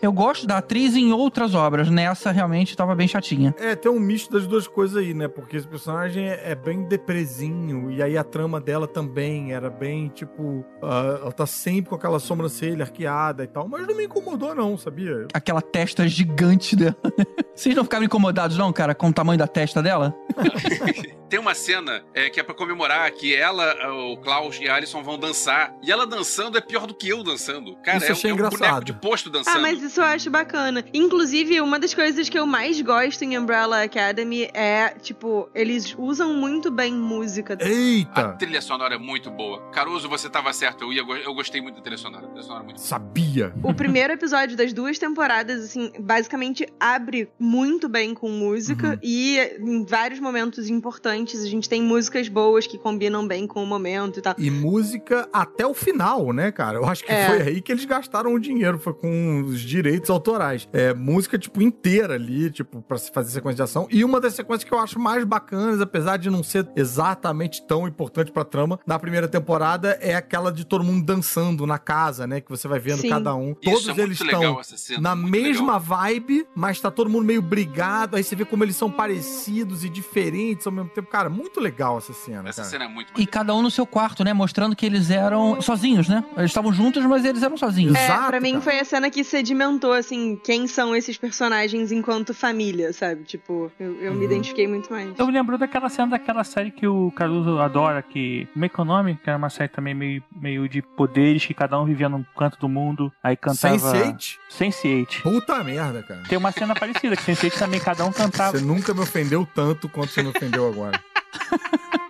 Eu 0.00 0.12
gosto 0.12 0.46
da 0.46 0.58
atriz 0.58 0.96
em 0.96 1.12
outras 1.12 1.54
obras. 1.54 1.90
Nessa, 1.90 2.30
realmente, 2.30 2.76
tava 2.76 2.94
bem 2.94 3.08
chatinha. 3.08 3.54
É, 3.58 3.74
tem 3.74 3.90
um 3.90 4.00
misto 4.00 4.32
das 4.32 4.46
duas 4.46 4.66
coisas 4.66 4.96
aí, 4.96 5.14
né? 5.14 5.28
Porque 5.28 5.56
esse 5.56 5.66
personagem 5.66 6.28
é, 6.28 6.50
é 6.50 6.54
bem 6.54 6.82
depresinho, 6.84 7.90
e 7.90 8.02
aí 8.02 8.16
a 8.16 8.24
trama 8.24 8.60
dela 8.60 8.86
também 8.86 9.52
era 9.52 9.70
bem, 9.70 10.08
tipo, 10.08 10.64
ah, 10.82 11.18
ela 11.22 11.32
tá 11.32 11.46
sempre 11.46 11.90
com 11.90 11.96
aquela 11.96 12.18
sobrancelha 12.18 12.84
arqueada 12.84 13.44
e 13.44 13.46
tal, 13.46 13.68
mas 13.68 13.86
não 13.86 13.96
me 13.96 14.04
incomodou 14.04 14.54
não, 14.54 14.76
sabia? 14.76 15.26
Aquela 15.32 15.62
testa 15.62 16.06
gigante 16.08 16.76
dela. 16.76 16.96
Vocês 17.54 17.74
não 17.74 17.84
ficaram 17.84 18.04
incomodados, 18.04 18.56
não, 18.56 18.72
cara, 18.72 18.94
com 18.94 19.08
o 19.08 19.12
tamanho 19.12 19.38
da 19.38 19.46
testa 19.46 19.82
dela? 19.82 20.14
Tem 21.30 21.38
uma 21.38 21.54
cena 21.54 22.02
é, 22.12 22.28
que 22.28 22.40
é 22.40 22.42
pra 22.42 22.52
comemorar 22.52 23.08
que 23.12 23.32
ela, 23.36 23.72
o 23.92 24.16
Klaus 24.16 24.58
e 24.60 24.68
a 24.68 24.74
Alison 24.74 25.00
vão 25.00 25.16
dançar. 25.16 25.72
E 25.80 25.92
ela 25.92 26.04
dançando 26.04 26.58
é 26.58 26.60
pior 26.60 26.88
do 26.88 26.94
que 26.94 27.08
eu 27.08 27.22
dançando. 27.22 27.76
Cara, 27.84 27.98
Isso 27.98 28.06
é, 28.06 28.10
achei 28.10 28.30
é 28.30 28.34
um 28.34 28.36
boneco 28.36 28.56
engraçado. 28.56 28.84
de 28.84 28.92
posto 28.94 29.30
dançando. 29.30 29.58
Ah, 29.58 29.59
mas 29.60 29.82
isso 29.82 30.00
eu 30.00 30.04
acho 30.04 30.30
bacana. 30.30 30.84
Inclusive, 30.92 31.60
uma 31.60 31.78
das 31.78 31.94
coisas 31.94 32.28
que 32.28 32.38
eu 32.38 32.46
mais 32.46 32.80
gosto 32.80 33.22
em 33.22 33.38
Umbrella 33.38 33.82
Academy 33.82 34.48
é, 34.54 34.88
tipo, 35.00 35.48
eles 35.54 35.94
usam 35.98 36.34
muito 36.34 36.70
bem 36.70 36.92
música. 36.94 37.56
A 37.60 37.68
Eita! 37.68 38.32
trilha 38.38 38.60
sonora 38.60 38.94
é 38.94 38.98
muito 38.98 39.30
boa. 39.30 39.60
Caruso, 39.70 40.08
você 40.08 40.28
tava 40.28 40.52
certo. 40.52 40.84
Eu, 40.84 40.92
ia, 40.92 41.02
eu 41.24 41.34
gostei 41.34 41.60
muito 41.60 41.76
da 41.76 41.82
trilha 41.82 41.98
sonora. 41.98 42.24
A 42.26 42.28
trilha 42.28 42.42
sonora 42.42 42.62
é 42.62 42.66
muito 42.66 42.76
boa. 42.78 42.86
Sabia! 42.86 43.52
O 43.62 43.74
primeiro 43.74 44.12
episódio 44.12 44.56
das 44.56 44.72
duas 44.72 44.98
temporadas, 44.98 45.64
assim, 45.64 45.92
basicamente 46.00 46.66
abre 46.78 47.28
muito 47.38 47.88
bem 47.88 48.14
com 48.14 48.28
música 48.30 48.90
Uhum. 48.90 48.98
e 49.02 49.38
em 49.60 49.84
vários 49.84 50.20
momentos 50.20 50.68
importantes 50.68 51.42
a 51.42 51.46
gente 51.48 51.68
tem 51.68 51.82
músicas 51.82 52.28
boas 52.28 52.66
que 52.66 52.78
combinam 52.78 53.26
bem 53.26 53.46
com 53.46 53.62
o 53.62 53.66
momento 53.66 54.18
e 54.18 54.22
tal. 54.22 54.34
E 54.38 54.50
música 54.50 55.28
até 55.32 55.66
o 55.66 55.74
final, 55.74 56.32
né, 56.32 56.50
cara? 56.52 56.78
Eu 56.78 56.84
acho 56.86 57.04
que 57.04 57.12
É. 57.12 57.26
foi 57.26 57.42
aí 57.42 57.60
que 57.60 57.72
eles 57.72 57.84
gastaram 57.84 58.34
o 58.34 58.38
dinheiro, 58.38 58.78
foi 58.78 58.94
com 58.94 59.39
os 59.44 59.60
direitos 59.60 60.10
autorais. 60.10 60.68
É, 60.72 60.92
música, 60.94 61.38
tipo, 61.38 61.60
inteira 61.62 62.14
ali, 62.14 62.50
tipo, 62.50 62.82
pra 62.82 62.98
se 62.98 63.10
fazer 63.12 63.30
sequência 63.30 63.56
de 63.56 63.62
ação. 63.62 63.86
E 63.90 64.04
uma 64.04 64.20
das 64.20 64.34
sequências 64.34 64.64
que 64.68 64.72
eu 64.74 64.78
acho 64.78 64.98
mais 64.98 65.24
bacanas, 65.24 65.80
apesar 65.80 66.16
de 66.16 66.30
não 66.30 66.42
ser 66.42 66.68
exatamente 66.76 67.62
tão 67.66 67.86
importante 67.88 68.30
pra 68.32 68.44
trama, 68.44 68.78
na 68.86 68.98
primeira 68.98 69.28
temporada 69.28 69.98
é 70.00 70.14
aquela 70.14 70.50
de 70.52 70.64
todo 70.64 70.84
mundo 70.84 71.04
dançando 71.04 71.66
na 71.66 71.78
casa, 71.78 72.26
né? 72.26 72.40
Que 72.40 72.50
você 72.50 72.66
vai 72.68 72.78
vendo 72.78 73.00
Sim. 73.00 73.08
cada 73.08 73.34
um. 73.34 73.54
Isso 73.62 73.84
Todos 73.84 73.98
é 73.98 74.02
eles 74.02 74.20
estão 74.20 74.60
essa 74.60 74.76
cena. 74.76 75.00
na 75.00 75.16
mesma 75.16 75.78
legal. 75.78 75.80
vibe, 75.80 76.46
mas 76.54 76.80
tá 76.80 76.90
todo 76.90 77.08
mundo 77.10 77.24
meio 77.24 77.42
brigado. 77.42 78.16
Aí 78.16 78.22
você 78.24 78.34
vê 78.36 78.44
como 78.44 78.64
eles 78.64 78.76
são 78.76 78.90
parecidos 78.90 79.84
e 79.84 79.88
diferentes 79.88 80.66
ao 80.66 80.72
mesmo 80.72 80.90
tempo. 80.90 81.08
Cara, 81.10 81.28
muito 81.30 81.60
legal 81.60 81.98
essa 81.98 82.12
cena, 82.12 82.48
Essa 82.48 82.62
cara. 82.62 82.70
cena 82.70 82.84
é 82.84 82.88
muito 82.88 83.12
E 83.18 83.26
cada 83.26 83.54
um 83.54 83.62
no 83.62 83.70
seu 83.70 83.86
quarto, 83.86 84.22
né? 84.24 84.32
Mostrando 84.32 84.74
que 84.76 84.84
eles 84.86 85.10
eram 85.10 85.60
sozinhos, 85.60 86.08
né? 86.08 86.24
Eles 86.36 86.50
estavam 86.50 86.72
juntos, 86.72 87.04
mas 87.04 87.24
eles 87.24 87.42
eram 87.42 87.56
sozinhos. 87.56 87.94
É, 87.94 88.04
Exato, 88.04 88.26
pra 88.28 88.40
mim 88.40 88.52
cara. 88.52 88.62
foi 88.62 88.78
a 88.80 88.84
cena 88.84 89.10
que 89.10 89.22
sedimentou, 89.30 89.92
assim, 89.92 90.38
quem 90.42 90.66
são 90.66 90.94
esses 90.94 91.16
personagens 91.16 91.90
enquanto 91.92 92.34
família, 92.34 92.92
sabe? 92.92 93.22
Tipo, 93.24 93.70
eu, 93.78 93.94
eu 94.00 94.12
me 94.12 94.18
Uhum. 94.18 94.24
identifiquei 94.24 94.66
muito 94.66 94.90
mais. 94.92 95.18
Eu 95.18 95.26
me 95.26 95.32
lembro 95.32 95.56
daquela 95.56 95.88
cena 95.88 96.08
daquela 96.08 96.44
série 96.44 96.70
que 96.70 96.86
o 96.86 97.10
Caruso 97.12 97.58
adora, 97.58 98.02
que. 98.02 98.46
Como 98.52 98.64
é 98.64 98.68
que 98.68 98.78
é 98.78 98.82
o 98.82 98.84
nome? 98.84 99.18
Que 99.22 99.30
era 99.30 99.38
uma 99.38 99.48
série 99.50 99.68
também 99.68 99.94
meio, 99.94 100.22
meio 100.34 100.68
de 100.68 100.82
poderes, 100.82 101.46
que 101.46 101.54
cada 101.54 101.80
um 101.80 101.84
vivia 101.84 102.08
num 102.08 102.24
canto 102.36 102.58
do 102.58 102.68
mundo, 102.68 103.12
aí 103.22 103.36
cantava. 103.36 103.76
Sense8? 103.76 104.36
Sense8. 104.50 105.22
Puta 105.22 105.62
merda, 105.64 106.02
cara. 106.02 106.22
Tem 106.28 106.36
uma 106.36 106.52
cena 106.52 106.74
parecida, 106.74 107.16
que 107.16 107.22
Sense8 107.22 107.58
também 107.58 107.80
cada 107.80 108.04
um 108.04 108.12
cantava. 108.12 108.58
Você 108.58 108.64
nunca 108.64 108.92
me 108.92 109.00
ofendeu 109.00 109.46
tanto 109.54 109.88
quanto 109.88 110.10
você 110.12 110.22
me 110.22 110.28
ofendeu 110.30 110.68
agora. 110.68 111.00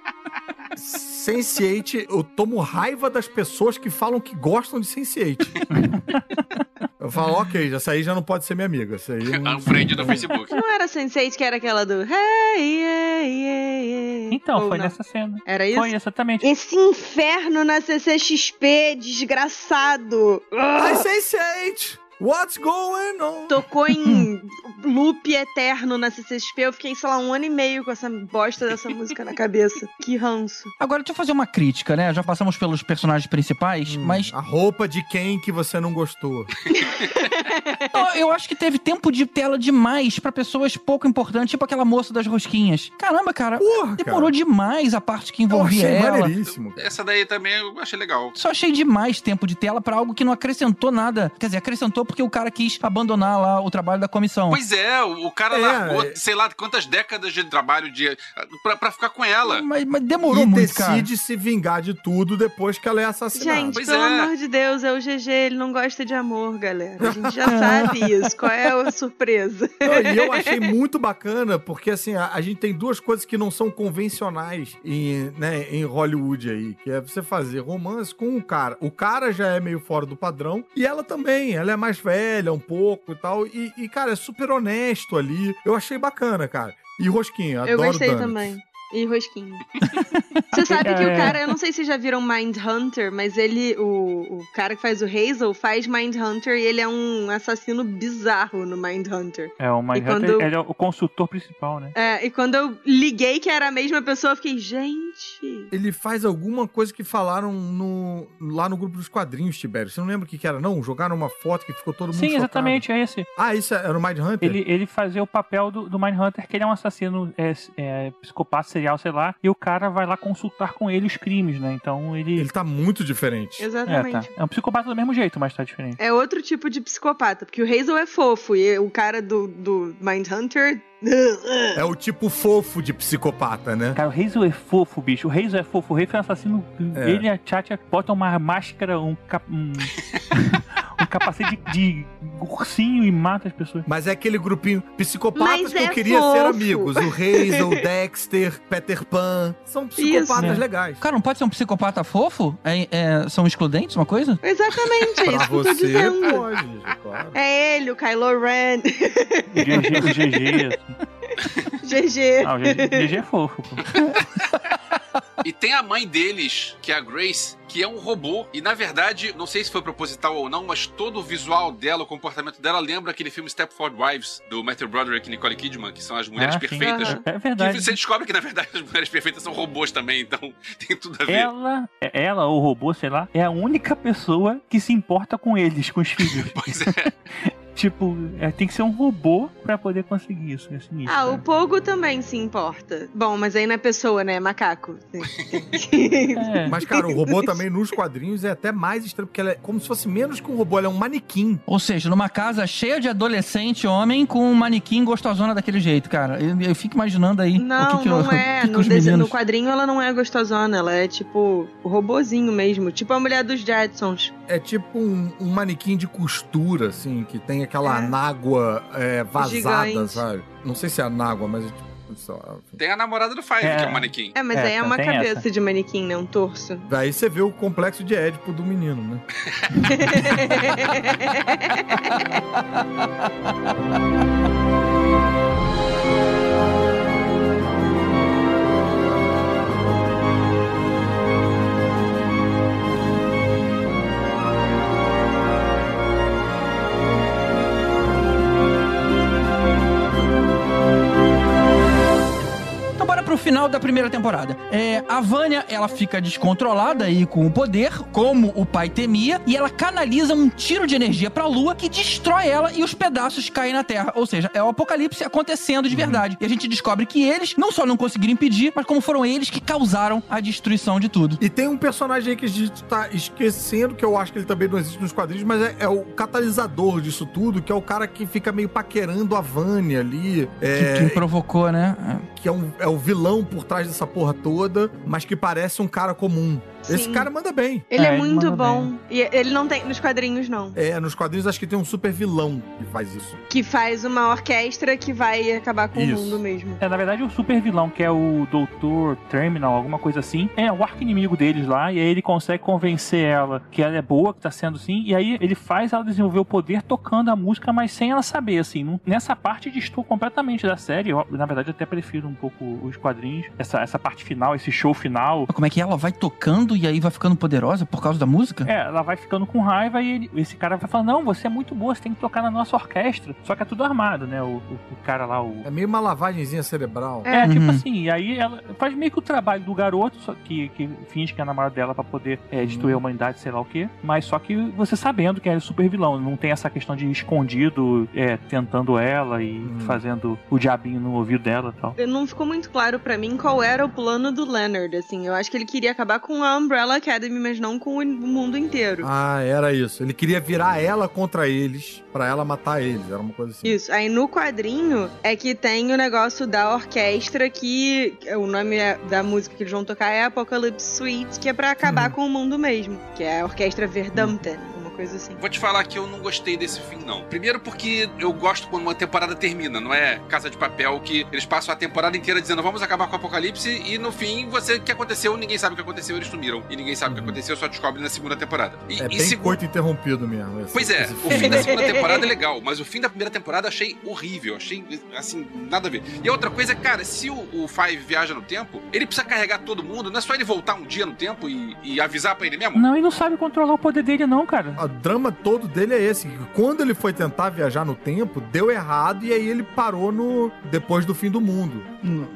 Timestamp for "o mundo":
296.14-296.38, 347.98-348.56, 362.24-362.58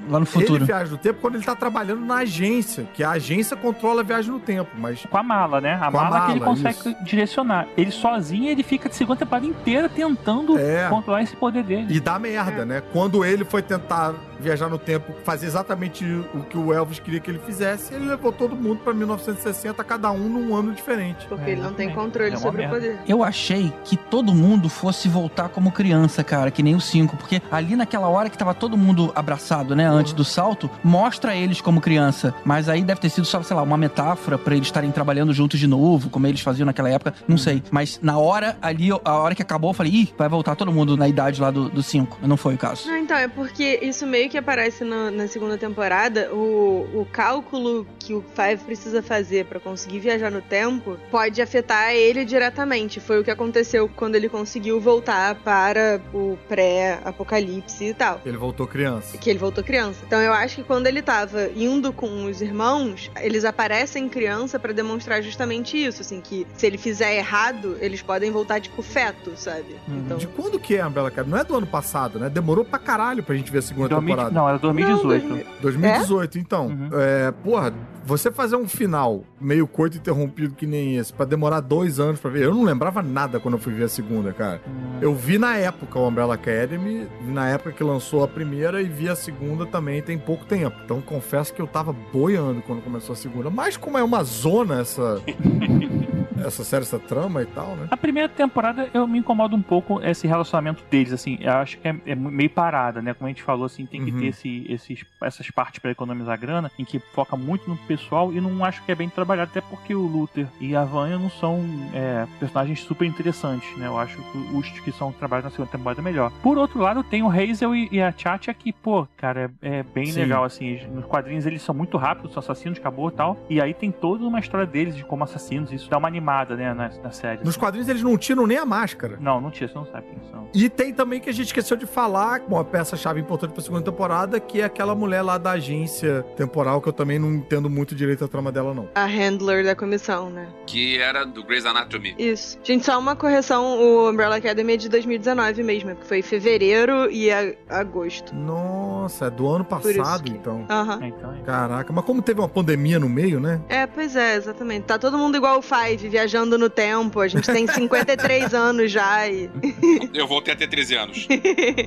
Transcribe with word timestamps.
Lá 0.09 0.21
no 0.21 0.27
futuro. 0.27 0.57
Ele 0.57 0.65
viaja 0.65 0.91
no 0.91 0.99
tempo 0.99 1.21
quando 1.21 1.37
ele 1.37 1.45
tá 1.45 1.55
trabalhando 1.57 2.05
na 2.05 2.17
agência, 2.19 2.87
que 2.95 3.03
a 3.03 3.11
agência 3.13 3.57
controla 3.57 4.01
a 4.01 4.05
viagem 4.05 4.31
no 4.31 4.39
tempo, 4.41 4.71
mas 4.79 5.05
Com 5.07 5.17
a 5.19 5.23
mala, 5.23 5.61
né? 5.61 5.75
A 5.81 5.91
Com 5.91 5.99
a 5.99 6.05
mala, 6.05 6.27
que 6.27 6.33
ele 6.33 6.41
mala, 6.41 6.53
consegue 6.57 6.79
isso. 6.79 7.05
direcionar. 7.05 7.67
Ele 7.77 7.91
sozinho, 7.91 8.49
ele 8.51 8.63
fica 8.63 8.89
de 8.89 8.95
segunda 8.95 9.19
temporada 9.19 9.47
inteira 9.47 9.89
tentando 9.89 10.59
É. 10.59 10.89
controlar 10.89 11.23
esse 11.23 11.35
poder 11.37 11.63
dele. 11.65 11.87
e 11.95 12.01
dá 12.01 12.19
merda, 12.19 12.65
né? 12.65 12.83
Quando 12.93 13.25
ele 13.25 13.45
foi 13.45 13.63
tentar 13.63 14.15
viajar 14.39 14.69
no 14.69 14.79
tempo, 14.79 15.13
fazer 15.25 15.47
exatamente 15.47 16.05
o 16.35 16.41
que 16.43 16.59
o 16.59 16.73
Elvis 16.73 16.99
queria 16.99 17.21
que 17.21 17.31
ele 17.31 17.39
fizesse, 17.39 17.95
ele 17.95 18.05
levou 18.05 18.31
todo 18.33 18.55
mundo 18.55 18.81
pra 18.85 18.93
1960, 18.93 19.83
cada 19.85 20.11
um 20.11 20.29
num 20.29 20.55
ano 20.55 20.73
diferente. 20.73 21.27
Porque 21.27 21.49
É, 21.51 21.53
ele 21.53 21.63
não 21.63 21.73
tem 21.73 21.87
exatamente. 21.87 21.95
controle 21.95 22.34
É 22.35 22.41
sobre 22.41 22.67
o 22.67 22.69
poder. 22.71 22.99
Eu 23.07 23.23
achei 23.25 23.73
que 23.85 23.97
todo 23.97 24.35
mundo 24.35 24.69
fosse 24.69 25.09
voltar 25.09 25.49
como 25.49 25.71
criança, 25.73 26.23
cara, 26.25 26.51
que 26.51 26.63
nem 26.63 26.75
o 26.75 26.81
5, 26.81 27.17
porque 27.17 27.41
ali 27.51 27.77
naquela 27.77 28.09
hora 28.09 28.29
que 28.31 28.37
tava 28.39 28.55
todo 28.55 28.77
mundo 28.77 29.13
abraçado, 29.15 29.75
né, 29.77 29.87
antes 29.87 30.13
do 30.13 30.25
salto, 30.25 30.71
mostra 30.83 31.35
eles 31.35 31.61
como 31.61 31.81
criança, 31.81 32.35
mas 32.45 32.69
aí 32.69 32.83
deve 32.83 33.01
ter 33.01 33.09
sido 33.09 33.25
só, 33.25 33.43
sei 33.43 33.57
lá, 33.57 33.63
uma 33.63 33.77
metáfora 33.77 34.37
pra 34.39 34.55
eles 34.55 34.69
estarem 34.69 34.91
trabalhando 34.91 35.33
juntos 35.33 35.59
de 35.59 35.67
novo, 35.67 36.11
como 36.11 36.27
eles 36.27 36.41
faziam 36.41 36.67
naquela 36.67 36.91
época, 36.91 37.15
não 37.27 37.37
sei. 37.39 37.63
Mas 37.71 37.99
na 38.03 38.19
hora 38.19 38.57
ali, 38.63 38.91
a 39.05 39.13
hora 39.19 39.35
que 39.35 39.43
acabou, 39.43 39.71
eu 39.71 39.75
falei, 39.75 39.93
ih, 39.93 40.15
vai 40.17 40.29
voltar 40.29 40.55
todo 40.57 40.73
mundo 40.73 40.97
na 40.97 41.09
idade 41.09 41.41
lá 41.41 41.51
do 41.51 41.83
5. 41.83 42.19
Não 42.23 42.37
foi 42.37 42.55
o 42.55 42.59
caso. 42.59 42.89
Não, 42.89 42.97
então, 42.97 43.17
é 43.17 43.29
porque 43.29 43.79
isso 43.83 44.07
meio 44.07 44.29
que 44.29 44.39
aparece 44.39 44.85
no- 44.85 45.11
na 45.11 45.27
segunda 45.29 45.57
temporada. 45.59 46.31
O, 46.33 46.89
o 47.01 47.07
cálculo 47.13 47.87
que 47.99 48.15
o 48.15 48.25
Five 48.35 48.65
precisa 48.65 49.03
fazer 49.03 49.47
pra 49.47 49.59
conseguir 49.61 49.99
viajar 50.01 50.31
no 50.31 50.41
tempo 50.41 50.97
pode 51.11 51.41
afetar 51.43 51.91
ele 51.93 52.24
diretamente. 52.25 53.01
Foi 53.01 53.21
o 53.21 53.25
que 53.25 53.31
aconteceu 53.31 53.89
quando 53.95 54.15
ele 54.15 54.29
conseguiu 54.29 54.81
voltar 54.81 55.35
para 55.37 56.01
o 56.13 56.39
pré-apocalipse 56.49 57.85
e 57.85 57.95
tal. 57.95 58.21
Ele 58.25 58.37
voltou 58.37 58.67
criança. 58.67 59.17
Que 59.19 59.31
ele 59.31 59.39
voltou 59.39 59.63
criança. 59.63 60.03
Então 60.07 60.21
eu 60.21 60.33
acho 60.33 60.57
que 60.57 60.63
quando 60.63 60.87
ele 60.87 61.03
tava 61.03 61.49
indo 61.55 61.93
com 61.93 62.25
os 62.27 62.41
irmãos, 62.41 63.11
eles 63.21 63.45
aparecem 63.45 64.09
criança 64.09 64.59
pra 64.59 64.73
demonstrar 64.73 65.23
justamente 65.23 65.77
isso, 65.83 66.03
assim, 66.03 66.21
que 66.21 66.47
se 66.55 66.67
ele 66.67 66.79
fizer 66.79 67.17
errado, 67.17 67.77
eles 67.81 68.03
podem 68.03 68.31
voltar 68.31 68.61
tipo 68.61 68.83
feto, 68.83 69.33
sabe? 69.37 69.77
Então 69.89 70.17
De 70.17 70.27
quando 70.27 70.59
que 70.59 70.77
é 70.77 70.81
a 70.81 70.89
Umbrella 70.89 71.09
Academy? 71.09 71.33
Não 71.33 71.39
é 71.39 71.45
do 71.45 71.57
ano 71.57 71.67
passado, 71.67 72.19
né? 72.19 72.29
Demorou 72.29 72.65
pra 72.65 72.79
caralho 72.79 73.23
pra 73.23 73.35
gente 73.35 73.51
ver 73.51 73.59
a 73.59 73.63
segunda 73.63 73.89
2000 73.89 74.15
temporada. 74.17 74.35
não, 74.35 74.49
era 74.49 74.59
2018. 74.59 75.27
Não, 75.29 75.41
2018, 75.61 76.39
então. 76.39 76.67
Uhum. 76.67 76.89
É, 76.95 77.31
porra, 77.33 77.73
você 78.05 78.31
fazer 78.31 78.57
um 78.57 78.69
final 78.69 79.25
meio 79.41 79.67
coito 79.67 79.97
interrompido 79.97 80.55
que 80.55 80.67
nem 80.67 80.97
esse, 80.97 81.13
pra 81.13 81.25
demorar 81.25 81.61
dois 81.61 81.99
anos 81.99 82.21
pra 82.21 82.31
ver. 82.31 82.45
Eu 82.45 82.55
não 82.55 82.63
lembrava 82.63 83.03
nada 83.03 83.41
quando 83.41 83.55
eu 83.55 83.61
fui 83.61 83.73
ver 83.73 83.85
a 83.85 83.89
segunda, 83.89 84.33
cara. 84.33 84.61
Eu 85.01 85.15
vi 85.15 85.39
na 85.39 85.57
época 85.57 85.99
o 85.99 86.07
Umbrella 86.07 86.35
Academy, 86.35 87.09
na 87.27 87.49
época 87.49 87.73
que 87.73 87.83
lançou 87.83 88.23
a 88.23 88.29
primeira, 88.29 88.83
e 88.83 88.89
vi 88.89 89.09
a 89.09 89.17
segunda 89.17 89.67
também 89.67 90.03
tem 90.03 90.19
pouco 90.19 90.45
tempo. 90.45 90.77
Então 90.85 91.01
confesso 91.01 91.53
que 91.53 91.61
eu 91.61 91.67
tava 91.67 91.93
boiando 91.93 92.63
quando 92.63 92.83
começou 92.83 93.15
a 93.15 93.17
segunda. 93.17 93.51
Mas 93.51 93.77
como 93.77 93.99
é 93.99 94.03
uma 94.03 94.23
zona 94.23 94.81
essa. 94.81 95.21
essa 96.45 96.65
série, 96.65 96.83
essa 96.83 96.99
trama 96.99 97.43
e 97.43 97.47
tal, 97.47 97.77
né? 97.77 97.87
A 97.91 97.97
primeira 97.97 98.29
temporada 98.29 98.89
eu 98.95 99.07
me 99.07 99.19
incomodo 99.19 99.55
um 99.57 99.63
pouco 99.63 100.01
esse 100.03 100.27
relacionamento 100.27 100.83
deles, 100.91 101.13
assim, 101.13 101.39
eu 101.41 101.53
acho 101.55 101.79
que 101.79 101.89
é, 101.89 101.97
é 102.07 102.15
meio 102.15 102.51
parada, 102.51 103.01
né? 103.03 103.15
Como 103.15 103.27
a 103.27 103.31
gente 103.31 103.43
falou, 103.43 103.65
assim, 103.67 103.87
tem 103.87 104.05
que 104.05 104.11
Uhum. 104.11 104.19
ter 104.21 104.27
esse, 104.27 104.67
esses, 104.69 105.05
essas 105.23 105.51
partes 105.51 105.79
pra 105.81 105.91
economizar 105.91 106.39
grana, 106.39 106.71
em 106.79 106.85
que 106.85 106.99
foca 106.99 107.37
muito 107.37 107.69
no 107.69 107.77
pessoal 107.77 108.33
e 108.33 108.41
não 108.41 108.65
acho 108.65 108.83
que 108.85 108.93
é 108.93 108.95
bem 108.95 109.09
trabalhado, 109.09 109.51
até 109.51 109.61
porque 109.61 109.95
o 109.95 110.07
Luther 110.07 110.47
e 110.61 110.75
a 110.77 110.85
Vanya 110.85 111.19
não 111.19 111.31
são 111.31 111.65
é, 111.93 112.27
personagens 112.39 112.81
super 112.81 113.05
interessantes, 113.07 113.77
né? 113.77 113.87
Eu 113.87 113.99
acho 113.99 114.17
que 114.17 114.39
os 114.57 114.69
que 114.81 114.93
são 114.93 115.13
trabalhados 115.13 115.51
na 115.53 115.57
segunda 115.57 115.71
temporada 115.73 116.01
é 116.01 116.05
melhor. 116.05 116.31
Por 116.43 116.59
outro 116.59 116.79
lado, 116.81 117.03
tem 117.03 117.23
o 117.23 117.31
Hazel 117.31 117.75
e, 117.75 117.89
e 117.91 118.01
a 118.03 118.13
Chacha 118.17 118.53
que, 118.55 118.73
pô, 118.73 119.07
cara, 119.17 119.51
é, 119.63 119.79
é 119.79 119.83
bem 119.83 120.07
Sim. 120.07 120.21
legal, 120.21 120.45
assim, 120.45 120.79
nos 120.93 121.05
quadrinhos 121.07 121.47
eles 121.47 121.63
são 121.63 121.75
muito 121.75 121.97
rápidos, 121.97 122.33
são 122.33 122.41
assassinos, 122.41 122.79
acabou 122.79 123.09
e 123.09 123.13
tal, 123.13 123.37
e 123.49 123.61
aí 123.61 123.73
tem 123.75 123.91
toda 123.91 124.25
uma 124.25 124.39
história 124.41 124.67
deles 124.67 124.95
de 124.97 125.05
como 125.05 125.25
assassinos, 125.25 125.73
isso 125.73 125.89
dá 125.91 125.99
uma 125.99 126.09
animada, 126.09 126.25
né, 126.57 126.75
na, 126.75 126.91
na 127.03 127.11
série. 127.11 127.39
Nos 127.41 127.51
assim. 127.51 127.61
quadrinhos 127.61 127.89
eles 127.89 128.03
não 128.03 128.17
tiram 128.19 128.47
nem 128.47 128.59
a 128.59 128.65
máscara. 128.65 129.17
Não, 129.21 129.41
não 129.41 129.51
tinha, 129.51 129.69
você 129.69 129.75
não 129.75 129.87
sabe 129.87 130.07
quem 130.09 130.31
são. 130.31 130.49
E 130.55 130.69
tem 130.69 130.93
também 130.93 131.21
que 131.21 131.29
a 131.31 131.33
gente 131.33 131.47
esqueceu 131.47 131.77
de 131.77 131.87
falar, 131.87 132.41
uma 132.49 132.65
peça-chave 132.65 133.21
importante 133.21 133.53
pra 133.53 133.63
segunda 133.63 133.83
temporada, 133.83 134.39
que 134.41 134.61
é 134.61 134.65
aquela 134.65 134.95
mulher 134.95 135.23
lá 135.23 135.37
da 135.39 135.53
agência 135.53 136.23
temporal, 136.37 136.81
que 136.81 136.89
eu 136.89 136.93
também 136.93 137.19
não 137.19 137.33
entendo 137.33 137.69
muito 137.71 137.95
direito 137.95 138.25
a 138.25 138.29
trama 138.29 138.51
dela, 138.53 138.73
não. 138.75 138.89
A 138.95 139.05
handler 139.07 139.65
da 139.65 139.75
comissão, 139.77 140.31
né? 140.31 140.49
Que 140.67 140.99
era 140.99 141.25
do 141.25 141.45
Grey's 141.45 141.67
Anatomy. 141.67 142.15
Isso. 142.19 142.59
Gente, 142.63 142.85
só 142.85 142.99
uma 142.99 143.15
correção: 143.17 143.65
o 143.81 144.09
Umbrella 144.11 144.37
Academy 144.37 144.75
é 144.75 144.77
de 144.77 144.89
2019 144.89 145.63
mesmo, 145.63 145.91
porque 145.91 146.07
foi 146.07 146.23
fevereiro 146.23 147.11
e 147.11 147.31
a- 147.31 147.53
agosto. 147.69 148.35
Nossa, 148.35 149.27
é 149.27 149.31
do 149.31 149.47
ano 149.49 149.65
passado, 149.65 150.25
que- 150.25 150.31
então. 150.33 150.65
Aham. 150.71 150.99
É, 151.03 151.09
então, 151.09 151.33
é. 151.35 151.39
Caraca, 151.43 151.93
mas 151.93 152.05
como 152.05 152.23
teve 152.23 152.41
uma 152.41 152.49
pandemia 152.49 152.99
no 152.99 153.09
meio, 153.09 153.41
né? 153.41 153.61
É, 153.69 153.87
pois 153.87 154.15
é, 154.17 154.37
exatamente. 154.37 154.85
Tá 154.85 154.99
todo 154.99 155.19
mundo 155.19 155.37
igual 155.37 155.59
o 155.59 155.63
Five, 155.63 156.09
viajando 156.19 156.57
no 156.57 156.71
tempo. 156.71 157.21
A 157.21 157.27
gente 157.27 157.51
tem 157.51 157.67
53 157.67 158.55
anos 158.55 158.91
já 158.93 159.27
e. 159.29 159.51
Eu 160.15 160.29
voltei 160.29 160.55
a 160.55 160.57
ter 160.57 160.69
13 160.69 160.95
anos. 160.95 161.27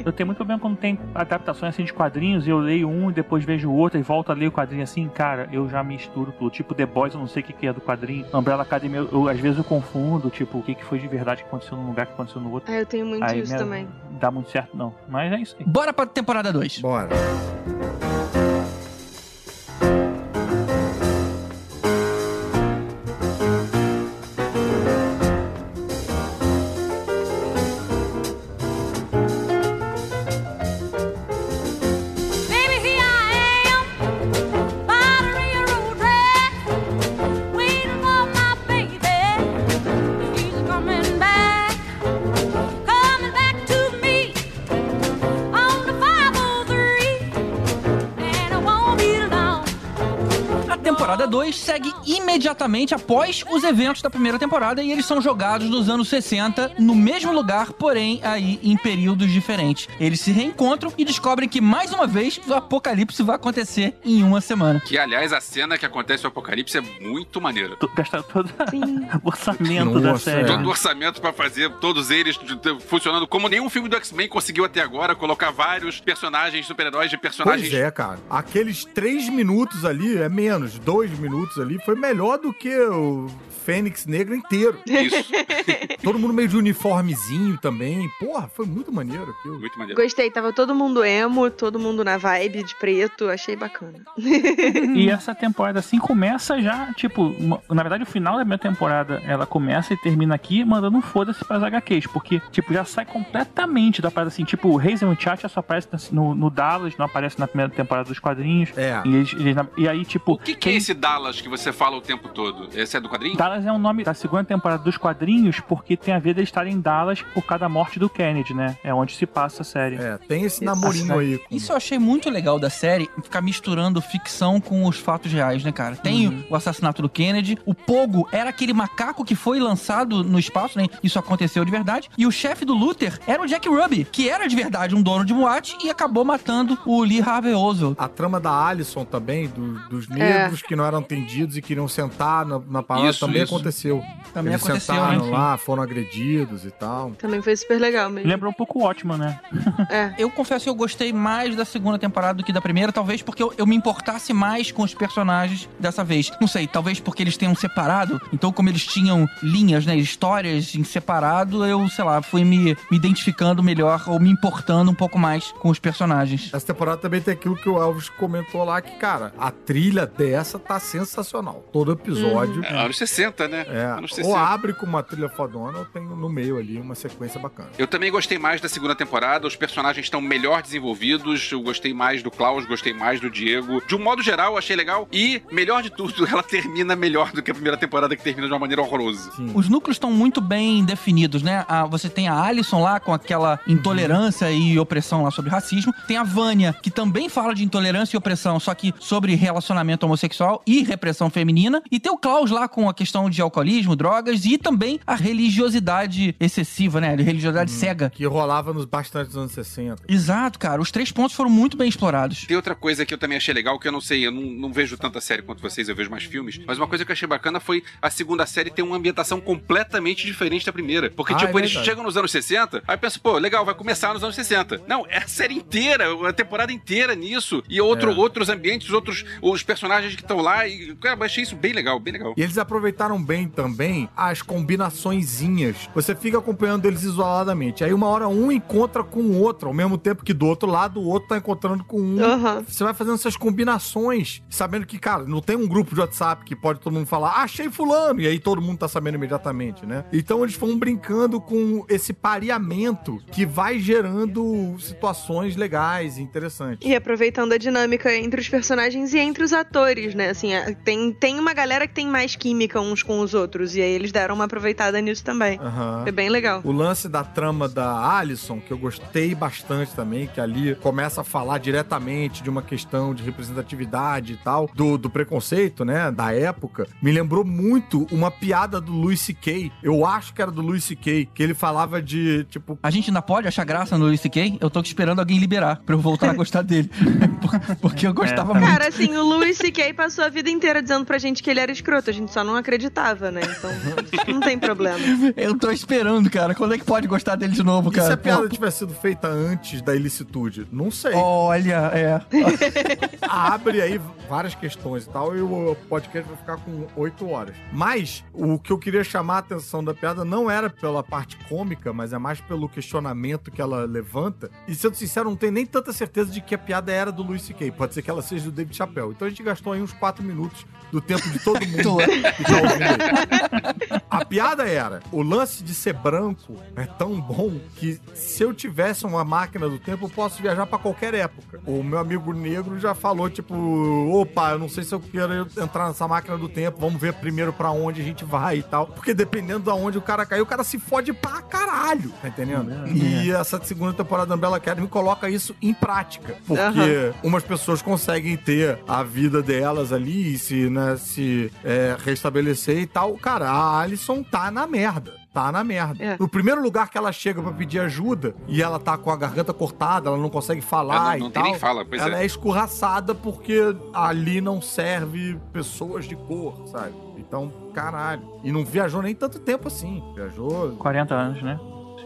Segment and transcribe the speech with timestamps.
[0.05, 3.13] Eu tenho muito problema quando tem adaptações assim de quadrinhos e eu leio um e
[3.13, 6.33] depois vejo o outro e volto a ler o quadrinho assim, cara, eu já misturo
[6.37, 6.51] tudo.
[6.51, 8.25] Tipo, The Boys, eu não sei o que é do quadrinho.
[8.33, 11.41] Umbrella Academy, eu, eu, às vezes eu confundo, tipo, o que, que foi de verdade
[11.43, 12.71] que aconteceu num lugar que aconteceu no outro.
[12.71, 13.87] Ah, eu tenho muito Aí isso me- também.
[14.19, 14.93] dá muito certo, não.
[15.07, 15.65] Mas é isso aí.
[15.65, 16.79] Bora pra temporada 2.
[16.79, 17.09] Bora.
[51.47, 51.91] 2 segue
[52.37, 56.93] imediatamente após os eventos da primeira temporada e eles são jogados nos anos 60 no
[56.93, 59.89] mesmo lugar, porém aí em períodos diferentes.
[59.99, 64.39] Eles se reencontram e descobrem que mais uma vez o apocalipse vai acontecer em uma
[64.39, 64.79] semana.
[64.81, 67.75] Que, aliás, a cena que acontece no Apocalipse é muito maneira.
[67.77, 68.49] Tô- Gastaram todo
[69.23, 70.41] o orçamento da série.
[70.43, 70.45] é.
[70.45, 72.37] Todo o orçamento pra fazer todos eles
[72.87, 77.69] funcionando como nenhum filme do X-Men conseguiu até agora, colocar vários personagens, super-heróis de personagens.
[77.69, 78.19] Pois é, cara.
[78.29, 83.27] Aqueles três minutos ali é menos dois minutos ali foi melhor do que o
[83.67, 84.79] Fênix Negra inteiro.
[84.85, 85.29] Isso.
[86.01, 88.09] Todo mundo meio de uniformezinho também.
[88.17, 89.59] Porra, foi muito maneiro aquilo.
[89.59, 90.01] Muito maneiro.
[90.01, 93.99] Gostei, tava todo mundo emo, todo mundo na vibe de preto, achei bacana.
[94.95, 99.21] E essa temporada assim começa já, tipo, uma- na verdade o final da minha temporada
[99.25, 104.01] ela começa e termina aqui mandando um foda-se pras HQs, porque, tipo, já sai completamente
[104.01, 107.47] da parada assim, tipo, o Hazel Chat só aparece no, no Dallas, não aparece na
[107.47, 108.69] primeira temporada dos quadrinhos.
[108.77, 109.01] É.
[109.05, 110.33] E, eles- eles- e aí, tipo.
[110.33, 112.69] O que, que é esse Dallas que você fala o tempo todo?
[112.73, 113.35] Esse é do quadrinho?
[113.37, 116.67] Dallas é o nome da segunda temporada dos quadrinhos porque tem a ver de estar
[116.67, 118.77] em Dallas por causa da morte do Kennedy, né?
[118.83, 119.95] É onde se passa a série.
[119.95, 121.37] É, tem esse namorinho aí.
[121.37, 125.63] com- Isso eu achei muito legal da série, ficar misturando ficção com os fatos reais,
[125.63, 125.95] né, cara?
[125.95, 130.77] Tem o assassinato do Kennedy, o Pogo era aquele macaco que foi lançado no espaço,
[130.77, 130.87] né?
[131.03, 132.09] Isso aconteceu de verdade.
[132.17, 135.23] E o chefe do Luther era o Jack Ruby, que era de verdade um dono
[135.25, 137.95] de boate e acabou matando o Lee Harvey Oswald.
[137.99, 142.45] A trama da Alison também, do- dos negros que não eram atendidos e queriam sentar
[142.45, 143.41] na, na parada, Isso, também.
[143.55, 144.03] Aconteceu.
[144.33, 145.31] Também Eles aconteceu, sentaram né?
[145.31, 147.11] lá, foram agredidos e tal.
[147.11, 148.29] Também foi super legal mesmo.
[148.29, 149.39] Lembrou um pouco o Ótimo, né?
[149.89, 150.13] É.
[150.17, 153.41] Eu confesso que eu gostei mais da segunda temporada do que da primeira, talvez porque
[153.41, 156.31] eu, eu me importasse mais com os personagens dessa vez.
[156.41, 158.21] Não sei, talvez porque eles tenham separado.
[158.33, 162.97] Então, como eles tinham linhas, né, histórias em separado, eu, sei lá, fui me, me
[162.97, 166.49] identificando melhor ou me importando um pouco mais com os personagens.
[166.53, 170.59] Essa temporada também tem aquilo que o Elvis comentou lá, que, cara, a trilha dessa
[170.59, 171.65] tá sensacional.
[171.71, 172.63] Todo episódio.
[172.63, 173.65] É, anos 60, né?
[173.69, 174.27] É, Anos 60.
[174.27, 177.69] ou abre com uma trilha fodona, ou tem no meio ali uma sequência bacana.
[177.77, 182.23] Eu também gostei mais da segunda temporada, os personagens estão melhor desenvolvidos, eu gostei mais
[182.23, 183.81] do Klaus, gostei mais do Diego.
[183.87, 185.07] De um modo geral, eu achei legal.
[185.11, 188.53] E, melhor de tudo, ela termina melhor do que a primeira temporada, que termina de
[188.53, 189.31] uma maneira horrorosa.
[189.31, 189.51] Sim.
[189.53, 191.65] Os núcleos estão muito bem definidos, né?
[191.67, 195.93] Ah, você tem a Alison lá com aquela intolerância e opressão lá sobre racismo.
[196.07, 200.61] Tem a Vânia, que também fala de intolerância e opressão, só que sobre relacionamento homossexual
[200.65, 201.81] e repressão feminina.
[201.91, 206.35] E tem o Klaus lá com a questão de alcoolismo, drogas e também a religiosidade
[206.39, 207.13] excessiva, né?
[207.13, 208.09] A religiosidade cega.
[208.09, 210.03] Que rolava nos bastante dos anos 60.
[210.07, 210.81] Exato, cara.
[210.81, 212.45] Os três pontos foram muito bem explorados.
[212.45, 214.71] Tem outra coisa que eu também achei legal, que eu não sei, eu não, não
[214.73, 217.27] vejo tanta série quanto vocês, eu vejo mais filmes, mas uma coisa que eu achei
[217.27, 221.09] bacana foi a segunda série ter uma ambientação completamente diferente da primeira.
[221.09, 224.13] Porque, Ah, tipo, é eles chegam nos anos 60, aí pensa, pô, legal, vai começar
[224.13, 224.81] nos anos 60.
[224.87, 228.15] Não, é a série inteira, a temporada inteira nisso, e outro, É.
[228.15, 231.99] outros ambientes, outros os personagens que estão lá, e, cara, eu achei isso bem legal,
[231.99, 232.33] bem legal.
[232.35, 235.89] E eles aproveitaram bem também as combinaçõezinhas.
[235.93, 237.83] Você fica acompanhando eles isoladamente.
[237.83, 240.99] Aí uma hora um encontra com o outro, ao mesmo tempo que do outro lado
[240.99, 242.23] o outro tá encontrando com um.
[242.23, 242.63] Aham.
[242.67, 246.55] Você vai fazendo essas combinações, sabendo que, cara, não tem um grupo de WhatsApp que
[246.55, 250.03] pode todo mundo falar, "Ah, achei fulano, e aí todo mundo tá sabendo imediatamente, né?
[250.11, 256.87] Então eles vão brincando com esse pareamento que vai gerando situações legais e interessantes.
[256.87, 260.29] E aproveitando a dinâmica entre os personagens e entre os atores, né?
[260.29, 260.49] Assim,
[260.83, 264.11] tem, tem uma galera que tem mais química uns com os outros, e aí eles
[264.11, 265.59] deram uma aproveitada nisso também.
[265.59, 266.01] Aham.
[266.03, 266.61] Foi bem legal.
[266.63, 271.23] O lance da trama da Alison, que eu gostei bastante também, que ali começa a
[271.23, 276.87] falar diretamente de uma questão de representatividade e tal, do, do preconceito, né, da época,
[277.01, 279.71] me lembrou muito uma piada do Louis C.K.
[279.83, 283.21] Eu acho que era do Louis C.K., que ele falava de, tipo, A gente ainda
[283.21, 284.57] pode achar graça no Luis C.K.?
[284.59, 286.89] Eu tô esperando alguém liberar pra eu voltar a gostar dele.
[287.81, 288.67] Porque eu gostava É, muito.
[288.71, 289.93] Cara, assim, o Louis C.K.
[289.93, 292.55] passou a vida inteira dizendo pra gente que ele era escroto, a gente só não
[292.55, 292.86] acreditava,
[293.31, 293.41] né?
[293.57, 293.71] Então,
[294.33, 294.99] não tem problema.
[295.35, 296.53] Eu tô esperando, cara.
[296.55, 298.07] Quando é que pode gostar dele de novo, e cara?
[298.07, 300.67] se a piada Pô, tivesse sido feita antes da ilicitude?
[300.71, 301.13] Não sei.
[301.13, 302.21] Olha, é.
[303.27, 307.55] abre aí várias questões e tal, e o podcast vai ficar com oito horas.
[307.71, 311.93] Mas o que eu queria chamar a atenção da piada não era pela parte cômica,
[311.93, 314.49] mas é mais pelo questionamento que ela levanta.
[314.67, 317.41] E sendo sincero, não tenho nem tanta certeza de que a piada era do Luis
[317.43, 317.71] C.K.
[317.71, 319.11] Pode ser que ela seja do David Chappelle.
[319.11, 321.99] Então a gente gastou aí uns quatro minutos do tempo de todo mundo
[324.09, 329.05] A piada era: o lance de ser branco é tão bom que se eu tivesse
[329.05, 331.59] uma máquina do tempo, eu posso viajar pra qualquer época.
[331.65, 333.53] O meu amigo negro já falou, tipo,
[334.13, 337.51] opa, eu não sei se eu quero entrar nessa máquina do tempo, vamos ver primeiro
[337.53, 338.87] pra onde a gente vai e tal.
[338.87, 342.71] Porque dependendo de onde o cara caiu, o cara se fode pra caralho, tá entendendo?
[342.87, 346.35] E essa segunda temporada da Umbrella Academy coloca isso em prática.
[346.45, 347.13] Porque Aham.
[347.23, 352.85] umas pessoas conseguem ter a vida delas ali e se, né, se é, restabelecer e
[352.87, 353.13] tal.
[353.17, 355.13] Cara, a Alison tá na merda.
[355.33, 356.03] Tá na merda.
[356.03, 356.17] É.
[356.19, 359.53] No primeiro lugar que ela chega pra pedir ajuda e ela tá com a garganta
[359.53, 361.51] cortada, ela não consegue falar Ela não- e não tem tal.
[361.51, 362.23] nem fala, pois ela é.
[362.23, 362.25] é.
[362.25, 363.61] escorraçada porque
[363.93, 366.93] ali não serve pessoas de cor, sabe?
[367.17, 368.23] Então, caralho.
[368.43, 370.01] E não viajou nem tanto tempo assim.
[370.15, 371.59] Viajou 40 anos, né?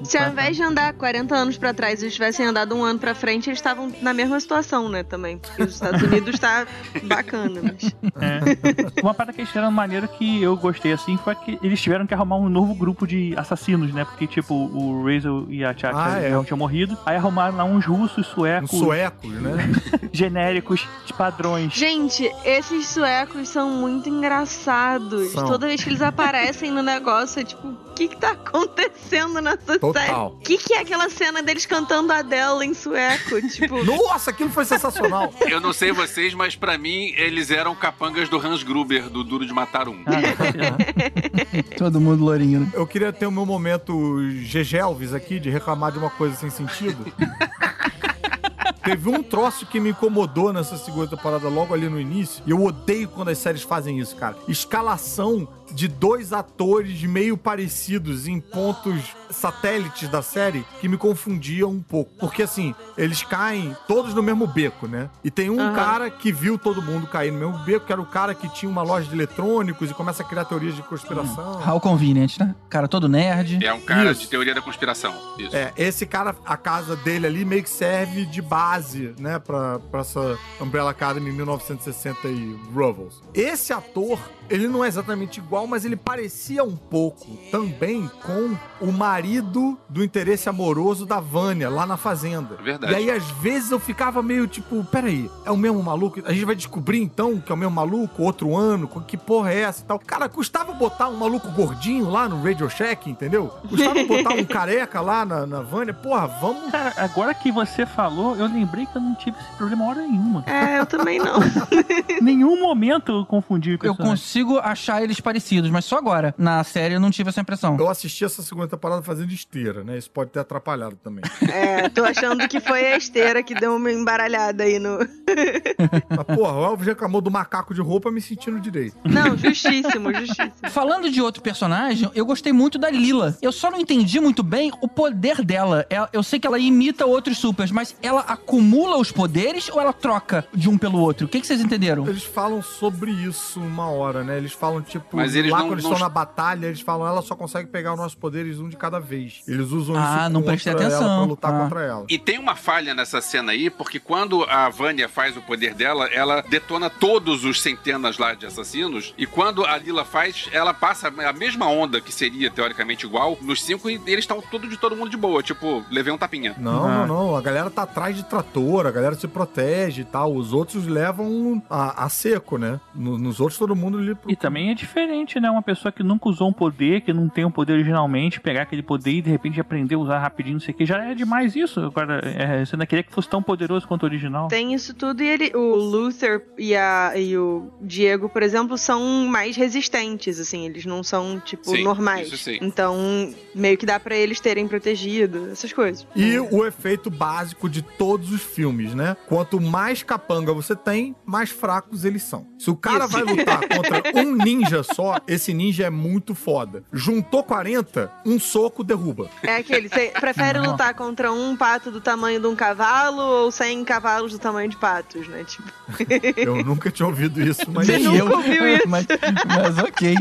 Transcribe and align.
Se 0.04 0.18
ao 0.18 0.30
invés 0.32 0.56
de 0.56 0.64
andar 0.64 0.94
40 0.94 1.36
anos 1.36 1.58
pra 1.58 1.74
trás, 1.74 2.02
eles 2.02 2.14
tivessem 2.14 2.46
andado 2.46 2.76
um 2.76 2.84
ano 2.84 3.00
pra 3.00 3.14
frente, 3.16 3.50
eles 3.50 3.60
estavam 3.60 3.92
na 4.02 4.14
mesma 4.14 4.40
situação, 4.40 4.90
né, 4.90 5.04
também. 5.04 5.38
Porque 5.38 5.64
os 5.64 5.74
Estados 5.74 6.02
Unidos 6.02 6.40
tá 6.40 6.66
bacana, 7.04 7.62
mas... 7.64 7.96
É. 8.22 9.02
Uma 9.02 9.14
parada 9.14 9.34
que 9.34 9.42
eles 9.42 9.50
fizeram 9.50 9.72
maneira 9.72 10.08
que 10.08 10.42
eu 10.42 10.56
gostei 10.58 10.92
assim 10.92 11.18
foi 11.18 11.36
que 11.36 11.60
eles 11.64 11.82
tiveram 11.82 12.06
que 12.06 12.14
arrumar 12.14 12.38
um 12.38 12.50
novo 12.50 12.74
grupo 12.74 13.06
de 13.08 13.34
assassinos, 13.38 13.94
né? 13.94 14.06
Porque, 14.06 14.28
tipo, 14.28 14.54
o 14.54 15.04
Razel 15.06 15.46
e 15.50 15.64
a 15.64 15.76
Chaka 15.76 16.14
Ah, 16.14 16.20
é. 16.20 16.30
não 16.32 16.44
tinham 16.44 16.58
morrido. 16.58 16.98
Aí 17.06 17.16
arrumaram 17.16 17.58
lá 17.58 17.64
uns 17.64 17.86
russos, 17.86 18.28
suecos, 18.28 18.72
suecos, 18.72 19.32
né? 19.32 19.54
genéricos, 20.12 20.88
de 21.06 21.14
padrões. 21.14 21.74
Gente, 21.74 22.30
esses 22.44 22.88
suecos 22.88 23.48
são 23.50 23.70
muito 23.70 24.10
engraçados. 24.10 25.32
São. 25.32 25.48
Toda 25.48 25.68
vez 25.68 25.84
que 25.84 25.90
eles 25.90 26.02
aparecem 26.02 26.72
no 26.72 26.82
negócio, 26.82 27.42
é 27.42 27.44
tipo, 27.44 27.76
que 28.02 28.16
que 28.16 28.18
tá 28.18 28.32
acontecendo 28.32 29.42
nessa 29.42 29.78
Total. 29.78 29.94
série? 29.94 30.14
O 30.14 30.40
que 30.40 30.58
que 30.58 30.74
é 30.74 30.80
aquela 30.80 31.10
cena 31.10 31.44
deles 31.44 31.66
cantando 31.66 32.12
Adele 32.12 32.66
em 32.66 32.74
sueco? 32.74 33.42
tipo, 33.48 33.84
Nossa, 33.84 34.32
aquilo 34.32 34.50
foi 34.50 34.66
sensacional. 34.66 35.34
Eu 35.42 35.60
não 35.60 35.74
sei 35.74 35.92
vocês, 35.92 36.34
mas 36.34 36.56
pra 36.56 36.78
mim 36.78 37.14
eles 37.16 37.52
eram 37.52 37.76
capangas 37.76 38.30
do 38.30 38.38
Hans 38.38 38.64
Gruber, 38.64 39.10
do 39.10 39.24
Duro 39.24 39.46
de 39.46 39.54
Matar 39.54 39.88
Um. 39.88 40.04
Ah, 40.06 40.12
lá. 40.12 41.78
Todo 41.78 42.00
mundo 42.02 42.24
lourinho, 42.24 42.62
né? 42.62 42.72
Eu 42.74 42.88
queria 42.88 43.14
ter 43.14 43.26
o 43.26 43.32
meu 43.32 43.46
momento 43.46 44.20
Gegelvis 44.42 45.14
aqui, 45.14 45.40
de 45.40 45.50
reclamar 45.50 45.92
de 45.92 46.00
uma 46.00 46.10
coisa 46.10 46.36
sem 46.36 46.50
sentido. 46.50 47.06
Teve 48.84 49.10
um 49.10 49.22
troço 49.22 49.68
que 49.68 49.80
me 49.80 49.92
incomodou 49.92 50.52
nessa 50.52 50.76
segunda 50.76 51.08
temporada 51.08 51.48
logo 51.48 51.72
ali 51.72 51.88
no 51.88 52.00
início, 52.00 52.44
e 52.48 52.52
eu 52.52 52.64
odeio 52.64 53.08
quando 53.08 53.30
as 53.30 53.38
séries 53.38 53.62
fazem 53.62 54.00
isso, 54.00 54.16
cara. 54.16 54.36
Escalação 54.48 55.48
de 55.74 55.88
dois 55.88 56.34
atores 56.34 57.02
meio 57.04 57.38
parecidos 57.38 58.28
em 58.28 58.40
pontos 58.40 59.16
satélites 59.30 60.10
da 60.10 60.22
série 60.22 60.66
que 60.80 60.88
me 60.88 60.98
confundiam 60.98 61.70
um 61.70 61.82
pouco. 61.82 62.12
Porque 62.20 62.44
assim, 62.44 62.76
eles 62.98 63.24
caem 63.24 63.76
todos 63.88 64.14
no 64.14 64.22
mesmo 64.22 64.46
beco, 64.46 64.88
né? 64.88 65.10
E 65.24 65.32
tem 65.32 65.50
um 65.50 65.60
Aham. 65.60 65.74
cara 65.76 66.10
que 66.10 66.32
viu 66.32 66.58
todo 66.58 66.82
mundo 66.82 67.08
cair 67.08 67.32
no 67.32 67.40
mesmo 67.40 67.58
beco, 67.64 67.86
que 67.86 67.92
era 67.92 68.02
o 68.02 68.06
cara 68.06 68.36
que 68.36 68.50
tinha 68.50 68.70
uma 68.70 68.82
loja 68.84 69.08
de 69.08 69.16
eletrônicos 69.16 69.90
e 69.90 69.94
começa 69.94 70.24
a 70.24 70.26
criar 70.26 70.46
teorias 70.46 70.76
de 70.76 70.82
conspiração. 70.84 71.62
How 71.66 71.80
convenient, 71.80 72.38
né? 72.40 72.54
Cara 72.70 72.88
todo 72.88 73.08
nerd. 73.08 73.64
É 73.66 73.74
um 73.74 73.82
cara 73.82 74.12
Isso. 74.12 74.22
de 74.22 74.28
teoria 74.28 74.54
da 74.54 74.62
conspiração. 74.62 75.14
Isso. 75.38 75.56
É, 75.56 75.72
esse 75.78 76.06
cara, 76.06 76.36
a 76.46 76.58
casa 76.58 76.96
dele 76.96 77.26
ali 77.28 77.46
meio 77.46 77.64
que 77.64 77.70
serve 77.70 78.26
de 78.26 78.42
base, 78.42 79.14
né, 79.20 79.40
pra, 79.40 79.80
pra 79.80 80.02
essa 80.02 80.38
Umbrella 80.60 80.92
Academy 80.92 81.32
1960 81.32 82.28
e 82.28 82.60
Ruvels. 82.74 83.22
Esse 83.34 83.72
ator, 83.74 84.20
ele 84.52 84.68
não 84.68 84.84
é 84.84 84.88
exatamente 84.88 85.40
igual, 85.40 85.66
mas 85.66 85.86
ele 85.86 85.96
parecia 85.96 86.64
um 86.64 86.76
pouco 86.76 87.26
também 87.50 88.10
com 88.24 88.56
o 88.86 88.92
marido 88.92 89.78
do 89.90 90.04
interesse 90.04 90.50
amoroso 90.50 91.06
da 91.06 91.20
Vânia, 91.20 91.70
lá 91.70 91.86
na 91.86 91.98
fazenda. 91.98 92.56
Verdade. 92.62 92.94
E 92.94 92.96
aí, 92.96 93.12
às 93.12 93.30
vezes, 93.32 93.72
eu 93.72 93.80
ficava 93.80 94.22
meio 94.22 94.48
tipo, 94.48 94.84
peraí, 94.86 95.30
é 95.46 95.52
o 95.52 95.58
mesmo 95.58 95.82
maluco? 95.82 96.22
A 96.26 96.34
gente 96.34 96.46
vai 96.46 96.56
descobrir, 96.56 97.02
então, 97.02 97.40
que 97.40 97.52
é 97.52 97.56
o 97.56 97.58
mesmo 97.58 97.74
maluco, 97.74 98.24
outro 98.24 98.56
ano, 98.56 98.88
que 99.08 99.18
porra 99.18 99.54
é 99.54 99.62
essa 99.62 99.82
e 99.82 99.86
tal. 99.86 100.00
Cara, 100.00 100.28
custava 100.28 100.74
botar 100.74 101.08
um 101.10 101.18
maluco 101.18 101.50
gordinho 101.52 102.10
lá 102.10 102.28
no 102.28 102.44
Radio 102.44 102.70
Shack, 102.70 103.10
entendeu? 103.10 103.48
Custava 103.70 104.04
botar 104.04 104.34
um 104.34 104.44
careca 104.46 105.00
lá 105.02 105.24
na, 105.24 105.46
na 105.46 105.62
Vânia. 105.62 105.94
Porra, 105.94 106.28
vamos... 106.28 106.72
Cara, 106.72 106.94
agora 106.98 107.34
que 107.34 107.52
você 107.52 107.86
falou, 107.86 108.36
eu 108.36 108.48
lembrei 108.48 108.86
que 108.86 108.98
eu 108.98 109.02
não 109.02 109.16
tive 109.16 109.38
esse 109.40 109.52
problema 109.58 109.86
hora 109.86 110.02
nenhuma. 110.02 110.44
é, 110.48 110.80
eu 110.80 110.86
também 110.86 111.20
não. 111.20 111.40
Nenhum 112.22 112.60
momento 112.60 113.12
eu 113.12 113.26
confundi 113.26 113.72
o 113.72 113.74
Eu 113.76 113.80
personagem. 113.80 114.16
Consigo 114.44 114.60
achar 114.60 115.04
eles 115.04 115.20
parecidos, 115.20 115.70
mas 115.70 115.86
só 115.86 115.98
agora. 115.98 116.34
Na 116.38 116.64
série 116.64 116.96
eu 116.96 117.00
não 117.00 117.12
tive 117.12 117.30
essa 117.30 117.42
impressão. 117.42 117.78
Eu 117.80 117.90
assisti 117.90 118.26
essa 118.26 118.42
segunda 118.42 118.68
temporada 118.68 119.02
fazendo 119.02 119.32
esteira, 119.32 119.84
né? 119.84 119.98
Isso 119.98 120.10
pode 120.10 120.32
ter 120.32 120.40
atrapalhado 120.40 120.98
também. 121.04 121.24
É, 121.52 121.90
tô 121.90 122.04
achando 122.06 122.48
que 122.48 122.60
foi 122.62 122.94
a 122.94 122.98
esteira 122.98 123.44
que 123.44 123.54
deu 123.54 123.76
uma 123.76 123.92
embaralhada 123.92 124.64
aí 124.64 124.80
no. 124.80 125.00
Mas, 126.10 126.36
porra, 126.38 126.54
o 126.54 126.64
Elvis 126.66 126.88
reclamou 126.88 127.20
do 127.22 127.30
macaco 127.30 127.74
de 127.74 127.82
roupa 127.82 128.10
me 128.10 128.22
sentindo 128.22 128.60
direito. 128.60 128.96
Não, 129.04 129.36
justíssimo, 129.38 130.14
justíssimo. 130.14 130.52
Falando 130.70 131.10
de 131.10 131.22
outro 131.22 131.42
personagem, 131.44 132.10
eu 132.16 132.26
gostei 132.26 132.54
muito 132.54 132.78
da 132.78 132.90
Lila. 132.90 133.38
Eu 133.42 133.52
só 133.52 133.70
não 133.70 133.80
entendi 133.80 134.20
muito 134.20 134.44
bem 134.44 134.72
o 134.82 134.88
poder 134.88 135.44
dela. 135.44 135.86
Ela- 135.90 136.10
Eu 136.14 136.24
sei 136.24 136.40
que 136.40 136.48
ela 136.48 136.58
imita 136.58 137.06
outros 137.06 137.38
supers, 137.38 137.72
mas 137.72 137.96
ela 138.02 138.22
acumula 138.22 138.98
os 138.98 139.12
poderes 139.12 139.70
ou 139.70 139.80
ela 139.82 139.94
troca 139.94 140.46
de 140.54 140.70
um 140.70 140.78
pelo 140.78 141.00
outro? 141.00 141.26
O 141.26 141.30
que, 141.30 141.42
que 141.42 141.48
vocês 141.48 141.60
entenderam? 141.62 142.08
Eles 142.08 142.24
falam 142.24 142.62
sobre 142.62 143.12
isso 143.12 143.60
uma 143.60 143.90
hora, 143.90 144.24
né? 144.24 144.31
Eles 144.38 144.54
falam, 144.54 144.82
tipo, 144.82 145.18
Mas 145.18 145.36
eles 145.36 145.52
lá 145.52 145.60
não- 145.60 145.66
quando 145.68 145.74
eles 145.74 145.84
não- 145.84 145.94
estão 145.94 146.08
na 146.08 146.14
batalha, 146.14 146.68
eles 146.68 146.82
falam, 146.82 147.08
ela 147.08 147.22
só 147.22 147.36
consegue 147.36 147.70
pegar 147.70 147.94
os 147.94 148.00
nossos 148.00 148.16
poderes 148.16 148.60
um 148.60 148.70
de 148.70 148.78
cada 148.78 149.00
vez. 149.00 149.42
Eles 149.48 149.72
usam 149.72 149.96
Ah, 149.98 150.22
isso 150.24 150.30
não 150.34 150.42
contra 150.42 150.52
prestei 150.54 150.74
ela 150.74 150.82
atenção. 150.82 151.18
pra 151.18 151.26
lutar 151.26 151.54
Ah. 151.54 151.60
contra 151.64 151.82
ela. 151.84 152.06
E 152.10 152.18
tem 152.18 152.38
uma 152.40 152.56
falha 152.56 152.94
nessa 152.94 153.22
cena 153.22 153.52
aí, 153.52 153.70
porque 153.70 154.00
quando 154.00 154.44
a 154.46 154.70
Vânia 154.70 155.08
faz 155.10 155.36
o 155.38 155.42
poder 155.42 155.74
dela, 155.74 156.06
ela 156.08 156.42
detona 156.42 156.90
todos 156.90 157.44
os 157.46 157.62
centenas 157.62 158.18
lá 158.18 158.34
de 158.34 158.46
assassinos. 158.46 159.14
E 159.18 159.26
quando 159.26 159.66
a 159.66 159.78
Lila 159.78 160.06
faz, 160.06 160.50
ela 160.52 160.74
passa 160.74 161.08
a 161.10 161.34
mesma 161.34 161.68
onda, 161.68 162.00
que 162.02 162.12
seria 162.14 162.50
teoricamente 162.50 163.06
igual, 163.06 163.38
nos 163.42 163.64
cinco, 163.64 163.90
e 163.90 163.96
eles 164.08 164.20
estão 164.24 164.42
tudo 164.42 164.68
de 164.68 164.78
todo 164.78 164.96
mundo 164.96 165.10
de 165.10 165.18
boa. 165.18 165.42
Tipo, 165.44 165.84
levei 165.92 166.12
um 166.14 166.18
tapinha. 166.18 166.56
Não, 166.58 166.86
Ah. 166.86 167.06
não, 167.06 167.08
não. 167.08 167.36
A 167.36 167.42
galera 167.42 167.70
tá 167.70 167.84
atrás 167.84 168.16
de 168.16 168.24
trator, 168.24 168.86
a 168.86 168.92
galera 168.92 169.16
se 169.16 169.28
protege 169.28 170.02
e 170.02 170.06
tal. 170.06 170.34
Os 170.36 170.54
outros 170.54 170.86
levam 170.88 171.62
a, 171.70 172.06
a 172.06 172.10
seco, 172.10 172.58
né? 172.58 172.80
No- 172.94 173.18
nos 173.18 173.40
outros 173.40 173.58
todo 173.58 173.76
mundo 173.76 174.00
ali. 174.12 174.34
E 174.34 174.36
também 174.36 174.70
é 174.72 174.74
diferente, 174.74 175.40
né? 175.40 175.50
Uma 175.50 175.62
pessoa 175.62 175.92
que 175.92 176.04
nunca 176.04 176.30
usou 176.30 176.50
um 176.50 176.54
poder, 176.54 177.02
que 177.02 177.14
não 177.14 177.30
tem 177.30 177.46
um 177.46 177.52
poder 177.52 177.74
originalmente, 177.74 178.40
pegar 178.40 178.64
aquele 178.64 178.84
poder 178.84 179.12
e 179.12 179.22
de 179.22 179.30
repente 179.30 179.60
aprender 179.60 179.96
a 179.96 180.00
usar 180.00 180.20
rapidinho, 180.20 180.54
não 180.54 180.60
sei 180.60 180.74
o 180.74 180.78
que, 180.78 180.86
já 180.86 181.04
é 181.04 181.14
demais 181.14 181.56
isso. 181.56 181.80
Agora, 181.80 182.20
é, 182.24 182.66
você 182.66 182.76
não 182.76 182.86
queria 182.86 183.04
que 183.04 183.12
fosse 183.14 183.30
tão 183.30 183.42
poderoso 183.42 183.88
quanto 183.88 184.04
o 184.04 184.06
original. 184.06 184.48
Tem 184.48 184.74
isso 184.74 184.94
tudo 184.94 185.22
e 185.22 185.28
ele, 185.28 185.52
o 185.56 185.76
Luther 185.76 186.46
e, 186.58 186.76
a, 186.76 187.14
e 187.16 187.38
o 187.38 187.72
Diego, 187.82 188.30
por 188.30 188.44
exemplo, 188.44 188.78
são 188.78 189.02
mais 189.28 189.56
resistentes, 189.56 190.40
assim, 190.40 190.66
eles 190.66 190.86
não 190.86 191.04
são, 191.04 191.40
tipo, 191.40 191.70
Sim, 191.70 191.84
normais. 191.84 192.28
isso 192.28 192.38
sim. 192.38 192.58
Então, 192.62 193.34
meio 193.56 193.78
que 193.78 193.86
dá 193.86 194.00
pra 194.00 194.16
eles 194.16 194.40
terem 194.40 194.68
protegido, 194.68 195.50
essas 195.52 195.72
coisas. 195.74 196.08
E 196.16 196.38
o 196.40 196.66
efeito 196.66 197.10
básico 197.10 197.70
de 197.70 197.82
todos 197.82 198.32
os 198.32 198.42
filmes, 198.42 198.94
né? 198.94 199.16
Quanto 199.28 199.60
mais 199.60 200.04
capanga 200.04 200.54
você 200.54 200.76
tem, 200.76 201.16
mais 201.26 201.50
fracos 201.50 202.06
eles 202.06 202.24
são. 202.24 202.48
Se 202.58 202.70
o 202.70 202.76
cara 202.76 203.06
Isso. 203.06 203.14
vai 203.14 203.24
lutar 203.24 203.60
contra 203.70 204.01
um 204.16 204.36
ninja 204.36 204.84
só, 204.84 205.20
esse 205.28 205.54
ninja 205.54 205.86
é 205.86 205.90
muito 205.90 206.34
foda. 206.36 206.84
Juntou 206.92 207.44
40, 207.44 208.12
um 208.26 208.40
soco 208.40 208.84
derruba. 208.84 209.30
É 209.44 209.58
aquele, 209.58 209.88
você 209.90 210.12
prefere 210.20 210.60
Não. 210.60 210.72
lutar 210.72 210.94
contra 210.94 211.32
um 211.32 211.56
pato 211.56 211.92
do 211.92 212.02
tamanho 212.02 212.40
de 212.40 212.48
um 212.48 212.56
cavalo 212.56 213.22
ou 213.22 213.52
100 213.52 213.84
cavalos 213.86 214.32
do 214.32 214.40
tamanho 214.40 214.70
de 214.70 214.78
patos, 214.78 215.28
né? 215.28 215.44
Tipo, 215.44 215.70
Eu 216.38 216.64
nunca 216.64 216.90
tinha 216.92 217.08
ouvido 217.08 217.42
isso, 217.42 217.70
mas. 217.72 217.88
Você 217.88 217.98
nunca 218.00 218.36
ouviu 218.36 218.68
isso? 218.76 218.88
mas, 218.88 219.06
mas 219.48 219.78
ok. 219.78 220.16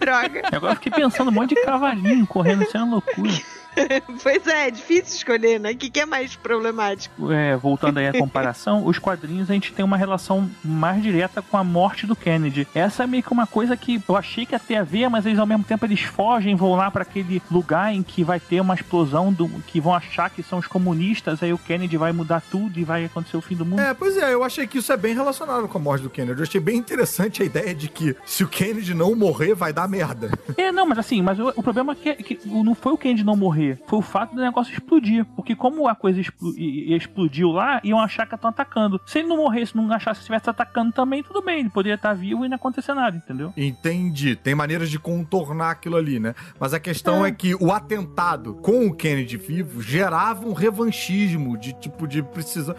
droga. 0.00 0.42
Agora 0.52 0.72
eu 0.72 0.76
fiquei 0.76 0.92
pensando 0.92 1.28
um 1.28 1.32
monte 1.34 1.54
de 1.54 1.62
cavalinho 1.64 2.26
correndo, 2.26 2.62
isso 2.62 2.76
é 2.76 2.82
uma 2.82 2.92
loucura. 2.94 3.32
Pois 4.22 4.46
é, 4.46 4.68
é 4.68 4.70
difícil 4.70 5.16
escolher, 5.16 5.58
né? 5.58 5.72
O 5.72 5.76
que, 5.76 5.90
que 5.90 6.00
é 6.00 6.06
mais 6.06 6.36
problemático? 6.36 7.32
É, 7.32 7.56
voltando 7.56 7.98
aí 7.98 8.08
à 8.08 8.12
comparação, 8.12 8.86
os 8.86 8.98
quadrinhos 8.98 9.50
a 9.50 9.54
gente 9.54 9.72
tem 9.72 9.84
uma 9.84 9.96
relação 9.96 10.48
mais 10.64 11.02
direta 11.02 11.42
com 11.42 11.56
a 11.56 11.64
morte 11.64 12.06
do 12.06 12.14
Kennedy. 12.14 12.66
Essa 12.74 13.04
é 13.04 13.06
meio 13.06 13.22
que 13.22 13.32
uma 13.32 13.46
coisa 13.46 13.76
que 13.76 14.02
eu 14.08 14.16
achei 14.16 14.46
que 14.46 14.54
ia 14.54 14.58
ter 14.58 14.76
a 14.76 14.84
ver, 14.84 15.08
mas 15.08 15.26
eles 15.26 15.38
ao 15.38 15.46
mesmo 15.46 15.64
tempo 15.64 15.84
eles 15.84 16.00
fogem, 16.00 16.54
vão 16.54 16.74
lá 16.74 16.90
para 16.90 17.02
aquele 17.02 17.42
lugar 17.50 17.94
em 17.94 18.02
que 18.02 18.22
vai 18.22 18.38
ter 18.38 18.60
uma 18.60 18.74
explosão, 18.74 19.32
do, 19.32 19.48
que 19.66 19.80
vão 19.80 19.94
achar 19.94 20.30
que 20.30 20.42
são 20.42 20.58
os 20.58 20.66
comunistas, 20.66 21.42
aí 21.42 21.52
o 21.52 21.58
Kennedy 21.58 21.96
vai 21.96 22.12
mudar 22.12 22.42
tudo 22.50 22.78
e 22.78 22.84
vai 22.84 23.04
acontecer 23.04 23.36
o 23.36 23.40
fim 23.40 23.56
do 23.56 23.64
mundo. 23.64 23.80
É, 23.80 23.94
pois 23.94 24.16
é, 24.16 24.32
eu 24.32 24.44
achei 24.44 24.66
que 24.66 24.78
isso 24.78 24.92
é 24.92 24.96
bem 24.96 25.14
relacionado 25.14 25.68
com 25.68 25.78
a 25.78 25.80
morte 25.80 26.02
do 26.02 26.10
Kennedy. 26.10 26.40
Eu 26.40 26.44
achei 26.44 26.60
bem 26.60 26.76
interessante 26.76 27.42
a 27.42 27.46
ideia 27.46 27.74
de 27.74 27.88
que 27.88 28.16
se 28.24 28.44
o 28.44 28.48
Kennedy 28.48 28.94
não 28.94 29.14
morrer, 29.14 29.54
vai 29.54 29.72
dar 29.72 29.88
merda. 29.88 30.30
É, 30.56 30.70
não, 30.70 30.86
mas 30.86 30.98
assim, 30.98 31.22
mas 31.22 31.38
o, 31.38 31.48
o 31.56 31.62
problema 31.62 31.92
é 32.04 32.14
que, 32.14 32.36
que 32.36 32.48
não 32.48 32.74
foi 32.74 32.92
o 32.92 32.98
Kennedy 32.98 33.24
não 33.24 33.36
morrer, 33.36 33.61
foi 33.86 33.98
o 33.98 34.02
fato 34.02 34.34
do 34.34 34.40
negócio 34.40 34.72
explodir. 34.72 35.24
Porque 35.36 35.54
como 35.54 35.88
a 35.88 35.94
coisa 35.94 36.20
explo- 36.20 36.54
e- 36.56 36.92
e 36.92 36.96
explodiu 36.96 37.50
lá, 37.50 37.80
iam 37.84 37.98
achar 38.00 38.26
que 38.26 38.34
estão 38.34 38.50
atacando. 38.50 39.00
Se 39.06 39.18
ele 39.20 39.28
não 39.28 39.36
morresse, 39.36 39.76
não 39.76 39.90
achasse 39.92 40.18
que 40.20 40.22
estivesse 40.24 40.48
atacando 40.50 40.92
também, 40.92 41.22
tudo 41.22 41.42
bem, 41.42 41.60
ele 41.60 41.70
poderia 41.70 41.94
estar 41.94 42.12
vivo 42.14 42.44
e 42.44 42.48
não 42.48 42.56
acontecer 42.56 42.94
nada, 42.94 43.16
entendeu? 43.16 43.52
Entendi. 43.56 44.36
Tem 44.36 44.54
maneiras 44.54 44.90
de 44.90 44.98
contornar 44.98 45.70
aquilo 45.70 45.96
ali, 45.96 46.18
né? 46.18 46.34
Mas 46.58 46.74
a 46.74 46.80
questão 46.80 47.24
é, 47.24 47.30
que 47.32 47.54
o 47.54 47.72
atentado 47.72 48.54
com 48.54 48.86
o 48.86 48.94
Kennedy 48.94 49.36
vivo 49.36 49.80
gerava 49.82 50.46
um 50.46 50.52
revanchismo 50.52 51.56
de 51.58 51.72
tipo 51.74 52.06
de 52.06 52.22
precisa. 52.22 52.76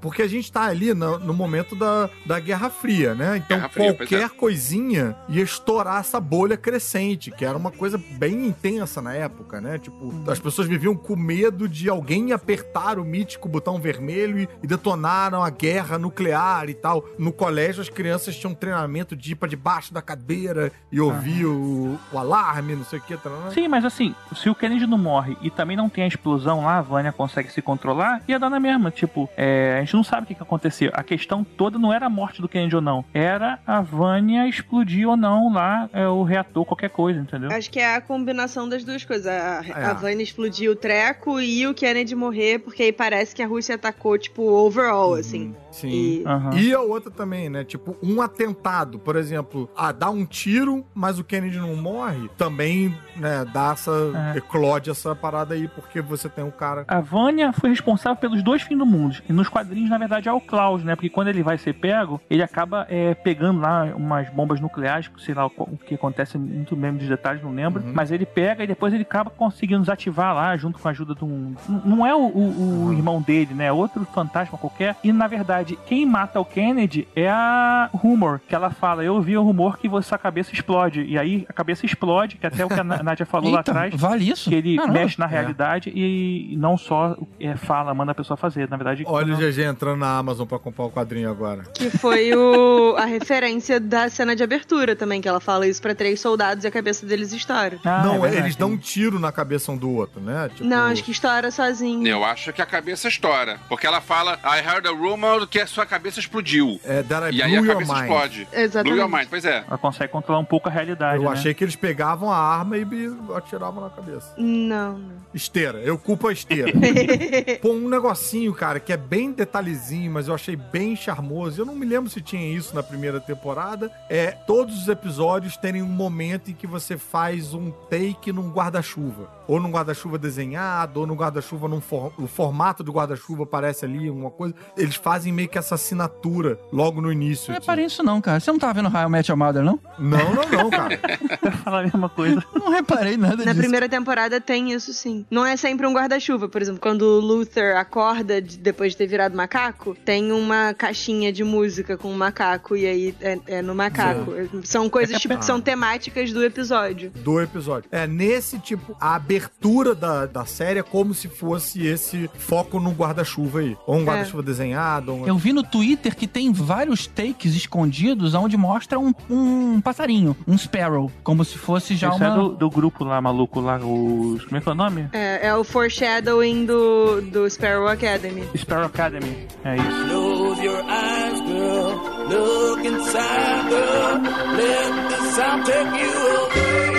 Porque 0.00 0.22
a 0.22 0.28
gente 0.28 0.50
tá 0.50 0.62
ali 0.64 0.94
no, 0.94 1.18
no 1.18 1.34
momento 1.34 1.74
da, 1.76 2.08
da 2.24 2.38
Guerra 2.40 2.70
Fria, 2.70 3.14
né? 3.14 3.36
Então 3.38 3.56
Guerra 3.58 3.68
Fria, 3.68 3.94
pois 3.94 4.08
qualquer 4.08 4.30
coisinha 4.30 5.16
ia 5.28 5.42
estourar 5.42 6.00
essa 6.00 6.20
bolha 6.20 6.56
crescente, 6.56 7.30
que 7.30 7.44
era 7.44 7.56
uma 7.56 7.70
coisa 7.70 8.00
bem 8.18 8.46
intensa 8.46 9.00
na 9.02 9.14
época, 9.14 9.60
né? 9.60 9.78
Tipo, 9.78 10.12
as 10.32 10.38
pessoas 10.40 10.66
viviam 10.68 10.94
com 10.96 11.16
medo 11.16 11.68
de 11.68 11.88
alguém 11.88 12.32
apertar 12.32 12.98
o 12.98 13.04
mítico 13.04 13.48
botão 13.48 13.78
vermelho 13.78 14.38
e, 14.40 14.48
e 14.62 14.66
detonaram 14.66 15.42
a 15.42 15.50
guerra 15.50 15.98
nuclear 15.98 16.68
e 16.68 16.74
tal. 16.74 17.04
No 17.18 17.32
colégio, 17.32 17.80
as 17.82 17.88
crianças 17.88 18.36
tinham 18.36 18.52
um 18.52 18.54
treinamento 18.54 19.14
de 19.16 19.32
ir 19.32 19.34
pra 19.34 19.48
debaixo 19.48 19.92
da 19.92 20.02
cadeira 20.02 20.70
e 20.90 21.00
ouvir 21.00 21.44
o, 21.46 21.98
o 22.12 22.18
alarme, 22.18 22.74
não 22.76 22.84
sei 22.84 22.98
o 22.98 23.02
que. 23.02 23.16
Tarana. 23.16 23.50
Sim, 23.50 23.68
mas 23.68 23.84
assim, 23.84 24.14
se 24.34 24.48
o 24.50 24.54
Kennedy 24.54 24.86
não 24.86 24.98
morre 24.98 25.36
e 25.40 25.50
também 25.50 25.76
não 25.76 25.88
tem 25.88 26.04
a 26.04 26.06
explosão 26.08 26.64
lá, 26.64 26.78
a 26.78 26.82
Vânia 26.82 27.12
consegue 27.12 27.50
se 27.50 27.62
controlar, 27.62 28.20
ia 28.28 28.38
dar 28.38 28.50
na 28.50 28.60
mesma. 28.60 28.90
Tipo, 28.90 29.28
é, 29.36 29.76
a 29.78 29.80
gente 29.80 29.94
não 29.94 30.04
sabe 30.04 30.24
o 30.24 30.26
que, 30.26 30.34
que 30.34 30.42
aconteceu. 30.42 30.90
A 30.94 31.02
questão 31.02 31.42
toda 31.44 31.78
não 31.78 31.92
era 31.92 32.06
a 32.06 32.10
morte 32.10 32.40
do 32.42 32.48
Kennedy 32.48 32.76
ou 32.76 32.82
não. 32.82 33.04
Era 33.14 33.58
a 33.66 33.80
Vânia 33.80 34.46
explodir 34.48 35.08
ou 35.08 35.16
não 35.16 35.52
lá 35.52 35.88
é, 35.92 36.06
o 36.08 36.22
reator, 36.22 36.64
qualquer 36.64 36.90
coisa, 36.90 37.20
entendeu? 37.20 37.50
Acho 37.50 37.70
que 37.70 37.78
é 37.80 37.94
a 37.96 38.00
combinação 38.00 38.68
das 38.68 38.84
duas 38.84 39.04
coisas. 39.04 39.26
A, 39.26 39.62
É. 39.66 39.84
a 39.84 39.92
Vânia 39.92 40.15
explodir 40.22 40.70
o 40.70 40.76
treco 40.76 41.40
e 41.40 41.66
o 41.66 41.74
Kennedy 41.74 42.14
morrer, 42.14 42.58
porque 42.58 42.84
aí 42.84 42.92
parece 42.92 43.34
que 43.34 43.42
a 43.42 43.46
Rússia 43.46 43.74
atacou, 43.74 44.16
tipo, 44.18 44.42
overall, 44.42 45.14
assim. 45.14 45.54
Sim. 45.76 45.88
E- 45.88 46.22
Aham. 46.26 46.50
E 46.56 46.74
a 46.74 46.80
outra 46.80 47.10
também, 47.10 47.48
né? 47.48 47.64
Tipo, 47.64 47.96
um 48.02 48.20
atentado, 48.22 48.98
por 48.98 49.16
exemplo, 49.16 49.68
a 49.76 49.92
dar 49.92 50.10
um 50.10 50.24
tiro, 50.24 50.84
mas 50.94 51.18
o 51.18 51.24
Kennedy 51.24 51.58
não 51.58 51.76
morre, 51.76 52.28
também, 52.36 52.94
né, 53.16 53.44
dá 53.52 53.72
essa. 53.72 53.90
É. 54.34 54.38
eclode 54.38 54.90
essa 54.90 55.14
parada 55.14 55.54
aí, 55.54 55.68
porque 55.68 56.00
você 56.00 56.28
tem 56.28 56.44
um 56.44 56.50
cara. 56.50 56.84
A 56.88 57.00
Vânia 57.00 57.52
foi 57.52 57.70
responsável 57.70 58.16
pelos 58.16 58.42
dois 58.42 58.62
fins 58.62 58.78
do 58.78 58.86
mundo. 58.86 59.16
E 59.28 59.32
nos 59.32 59.48
quadrinhos, 59.48 59.90
na 59.90 59.98
verdade, 59.98 60.28
é 60.28 60.32
o 60.32 60.40
Klaus, 60.40 60.82
né? 60.84 60.94
Porque 60.94 61.08
quando 61.10 61.28
ele 61.28 61.42
vai 61.42 61.58
ser 61.58 61.72
pego, 61.74 62.20
ele 62.30 62.42
acaba 62.42 62.86
é, 62.88 63.14
pegando 63.14 63.60
lá 63.60 63.84
umas 63.94 64.28
bombas 64.30 64.60
nucleares, 64.60 65.10
sei 65.18 65.34
lá 65.34 65.46
o, 65.46 65.76
que 65.84 65.94
acontece 65.94 66.36
muito 66.38 66.76
mesmo 66.76 66.98
de 66.98 67.08
detalhes, 67.08 67.42
não 67.42 67.52
lembro. 67.52 67.82
Uhum. 67.82 67.92
Mas 67.94 68.10
ele 68.10 68.24
pega 68.26 68.64
e 68.64 68.66
depois 68.66 68.92
ele 68.94 69.02
acaba 69.02 69.30
conseguindo 69.30 69.80
desativar 69.80 70.34
lá, 70.34 70.56
junto 70.56 70.78
com 70.78 70.88
a 70.88 70.90
ajuda 70.90 71.14
de 71.14 71.24
um. 71.24 71.54
Não 71.84 72.06
é 72.06 72.14
o, 72.14 72.20
o- 72.26 72.86
o 72.86 72.92
irmão 72.92 73.20
dele, 73.20 73.54
né? 73.54 73.66
É 73.66 73.72
outro 73.72 74.04
fantasma 74.14 74.56
qualquer. 74.58 74.96
E 75.02 75.12
na 75.12 75.26
verdade, 75.26 75.65
quem 75.74 76.06
mata 76.06 76.38
o 76.38 76.44
Kennedy 76.44 77.08
é 77.16 77.28
a 77.28 77.90
Rumor, 77.92 78.40
que 78.46 78.54
ela 78.54 78.70
fala: 78.70 79.02
Eu 79.02 79.14
ouvi 79.14 79.36
o 79.36 79.42
rumor 79.42 79.78
que 79.78 79.88
sua 80.02 80.18
cabeça 80.18 80.52
explode. 80.52 81.02
E 81.02 81.18
aí 81.18 81.46
a 81.48 81.52
cabeça 81.52 81.84
explode, 81.86 82.36
que 82.36 82.46
até 82.46 82.64
o 82.64 82.68
que 82.68 82.78
a 82.78 82.84
Na- 82.84 83.02
Nádia 83.02 83.24
falou 83.26 83.50
lá 83.50 83.58
Eita, 83.60 83.70
atrás. 83.72 83.94
vale 83.94 84.28
isso? 84.30 84.48
Que 84.50 84.56
ele 84.56 84.76
Caramba. 84.76 84.92
mexe 84.98 85.18
na 85.18 85.26
realidade 85.26 85.90
e 85.94 86.54
não 86.58 86.76
só 86.76 87.16
é, 87.40 87.56
fala, 87.56 87.92
manda 87.94 88.12
a 88.12 88.14
pessoa 88.14 88.36
fazer. 88.36 88.68
Na 88.68 88.76
verdade, 88.76 89.02
Olha 89.06 89.32
o 89.34 89.36
quando- 89.36 89.50
GG 89.52 89.62
entrando 89.64 89.98
na 89.98 90.18
Amazon 90.18 90.46
pra 90.46 90.58
comprar 90.58 90.84
o 90.84 90.90
quadrinho 90.90 91.30
agora. 91.30 91.62
Que 91.74 91.90
foi 91.90 92.34
o, 92.34 92.94
a 92.98 93.04
referência 93.06 93.80
da 93.80 94.08
cena 94.08 94.36
de 94.36 94.42
abertura 94.42 94.94
também, 94.94 95.20
que 95.20 95.28
ela 95.28 95.40
fala 95.40 95.66
isso 95.66 95.80
pra 95.80 95.94
três 95.94 96.20
soldados 96.20 96.64
e 96.64 96.66
a 96.66 96.70
cabeça 96.70 97.06
deles 97.06 97.32
estoura. 97.32 97.78
Ah, 97.84 98.02
não, 98.04 98.16
é 98.16 98.20
verdade. 98.20 98.42
eles 98.42 98.56
dão 98.56 98.70
um 98.70 98.76
tiro 98.76 99.18
na 99.18 99.32
cabeça 99.32 99.72
um 99.72 99.76
do 99.76 99.90
outro, 99.90 100.20
né? 100.20 100.48
Tipo, 100.54 100.64
Não, 100.68 100.86
acho 100.86 101.02
que 101.02 101.10
estoura 101.10 101.50
sozinho. 101.50 102.06
Eu 102.06 102.24
acho 102.24 102.52
que 102.52 102.60
a 102.60 102.66
cabeça 102.66 103.08
estoura. 103.08 103.58
Porque 103.68 103.86
ela 103.86 104.00
fala, 104.00 104.38
I 104.44 104.58
heard 104.66 104.86
a 104.86 104.90
rumor 104.92 105.46
que 105.56 105.62
a 105.62 105.66
sua 105.66 105.86
cabeça 105.86 106.20
explodiu. 106.20 106.78
É, 106.84 107.02
that 107.02 107.34
I 107.34 107.38
E 107.38 107.42
aí 107.42 107.56
a 107.56 107.66
cabeça 107.66 107.92
mind. 107.92 108.02
explode. 108.02 108.48
Exatamente. 108.52 108.92
Blew 108.92 108.96
your 109.02 109.08
mind, 109.08 109.26
pois 109.28 109.44
é. 109.44 109.64
Ela 109.66 109.78
consegue 109.78 110.12
controlar 110.12 110.38
um 110.38 110.44
pouco 110.44 110.68
a 110.68 110.72
realidade. 110.72 111.16
Eu 111.16 111.22
né? 111.22 111.30
achei 111.30 111.54
que 111.54 111.64
eles 111.64 111.74
pegavam 111.74 112.30
a 112.30 112.36
arma 112.36 112.76
e 112.76 112.84
me 112.84 113.16
atiravam 113.34 113.82
na 113.82 113.90
cabeça. 113.90 114.34
Não, 114.36 114.98
não. 114.98 115.16
Esteira, 115.32 115.78
eu 115.78 115.96
culpo 115.96 116.28
a 116.28 116.32
esteira. 116.32 116.72
Pô, 117.62 117.70
um 117.72 117.88
negocinho, 117.88 118.52
cara, 118.52 118.78
que 118.78 118.92
é 118.92 118.96
bem 118.96 119.32
detalhezinho, 119.32 120.12
mas 120.12 120.28
eu 120.28 120.34
achei 120.34 120.56
bem 120.56 120.94
charmoso. 120.94 121.62
Eu 121.62 121.66
não 121.66 121.74
me 121.74 121.86
lembro 121.86 122.10
se 122.10 122.20
tinha 122.20 122.54
isso 122.54 122.74
na 122.74 122.82
primeira 122.82 123.18
temporada. 123.18 123.90
É 124.10 124.32
todos 124.32 124.82
os 124.82 124.88
episódios 124.88 125.56
terem 125.56 125.82
um 125.82 125.86
momento 125.86 126.50
em 126.50 126.54
que 126.54 126.66
você 126.66 126.98
faz 126.98 127.54
um 127.54 127.70
take 127.70 128.32
num 128.32 128.50
guarda-chuva. 128.50 129.35
Ou 129.48 129.60
num 129.60 129.70
guarda-chuva 129.70 130.18
desenhado, 130.18 131.00
ou 131.00 131.06
num 131.06 131.14
guarda-chuva 131.14 131.68
num 131.68 131.80
for... 131.80 132.12
o 132.18 132.26
formato 132.26 132.82
do 132.82 132.92
guarda-chuva 132.92 133.44
aparece 133.44 133.84
ali, 133.84 134.10
uma 134.10 134.30
coisa. 134.30 134.54
Eles 134.76 134.96
fazem 134.96 135.32
meio 135.32 135.48
que 135.48 135.58
essa 135.58 135.74
assinatura 135.74 136.58
logo 136.72 137.00
no 137.00 137.10
início. 137.12 137.52
Não 137.52 137.76
isso 137.86 138.02
não, 138.02 138.20
cara. 138.20 138.40
Você 138.40 138.50
não 138.50 138.58
tava 138.58 138.74
vendo 138.74 138.88
How 138.94 139.06
I 139.06 139.08
Met 139.10 139.30
Your 139.30 139.38
Mother, 139.38 139.62
não? 139.62 139.78
Não, 139.98 140.34
não, 140.34 140.48
não, 140.50 140.70
cara. 140.70 140.98
Eu 141.42 141.52
falar 141.52 141.80
a 141.80 141.82
mesma 141.82 142.08
coisa. 142.08 142.42
Não 142.54 142.70
reparei 142.70 143.16
nada 143.16 143.36
Na 143.36 143.44
disso. 143.52 143.58
primeira 143.58 143.88
temporada 143.88 144.40
tem 144.40 144.72
isso 144.72 144.92
sim. 144.92 145.24
Não 145.30 145.44
é 145.46 145.56
sempre 145.56 145.86
um 145.86 145.92
guarda-chuva, 145.92 146.48
por 146.48 146.60
exemplo, 146.60 146.80
quando 146.80 147.02
o 147.02 147.20
Luther 147.20 147.76
acorda 147.76 148.40
de- 148.42 148.58
depois 148.58 148.92
de 148.92 148.98
ter 148.98 149.06
virado 149.06 149.36
macaco, 149.36 149.94
tem 150.04 150.32
uma 150.32 150.74
caixinha 150.74 151.32
de 151.32 151.44
música 151.44 151.96
com 151.96 152.10
um 152.10 152.16
macaco 152.16 152.76
e 152.76 152.86
aí 152.86 153.14
é, 153.20 153.38
é 153.46 153.62
no 153.62 153.74
macaco. 153.74 154.32
São 154.64 154.88
coisas 154.90 155.20
tipo 155.20 155.36
que 155.38 155.44
são 155.44 155.60
temáticas 155.60 156.32
do 156.32 156.44
episódio. 156.44 157.10
do 157.10 157.40
episódio. 157.40 157.88
É, 157.92 158.06
nesse 158.06 158.58
tipo, 158.58 158.96
a 159.00 159.18
abertura 159.36 159.94
da, 159.94 160.26
da 160.26 160.44
série 160.44 160.80
é 160.80 160.82
como 160.82 161.12
se 161.14 161.28
fosse 161.28 161.86
esse 161.86 162.28
foco 162.38 162.80
num 162.80 162.92
guarda-chuva 162.92 163.60
aí. 163.60 163.76
Ou 163.86 163.96
um 163.96 164.04
guarda-chuva 164.04 164.42
desenhado. 164.42 165.12
um- 165.12 165.26
Eu 165.26 165.36
vi 165.36 165.52
no 165.52 165.62
Twitter 165.62 166.14
que 166.16 166.26
tem 166.26 166.52
vários 166.52 167.06
takes 167.06 167.54
escondidos 167.54 168.34
onde 168.34 168.56
mostra 168.56 168.98
um, 168.98 169.12
um 169.30 169.80
passarinho, 169.80 170.36
um 170.46 170.56
sparrow, 170.56 171.10
como 171.22 171.44
se 171.44 171.58
fosse 171.58 171.94
já 171.96 172.08
Isso 172.08 172.16
uma... 172.18 172.26
é 172.26 172.34
do, 172.34 172.48
do 172.50 172.70
grupo 172.70 173.04
lá, 173.04 173.20
maluco, 173.20 173.60
lá, 173.60 173.76
os... 173.76 174.44
Como 174.44 174.56
é 174.56 174.60
que 174.60 174.68
é 174.68 174.72
o 174.72 174.74
nome? 174.74 175.08
É, 175.12 175.46
é 175.48 175.54
o 175.54 175.62
foreshadowing 175.64 176.64
do, 176.66 177.20
do 177.22 177.48
Sparrow 177.50 177.88
Academy. 177.88 178.44
Sparrow 178.56 178.86
Academy. 178.86 179.46
É 179.64 179.76
isso. 179.76 180.06
Close 180.08 180.62
your 180.64 180.82
eyes, 180.88 181.40
girl. 181.40 182.16
Look 182.28 182.86
inside, 182.86 183.68
girl. 183.68 184.22
Let 184.56 185.10
the 185.10 185.30
sound 185.32 185.64
take 185.64 186.00
you 186.00 186.10
away. 186.10 186.95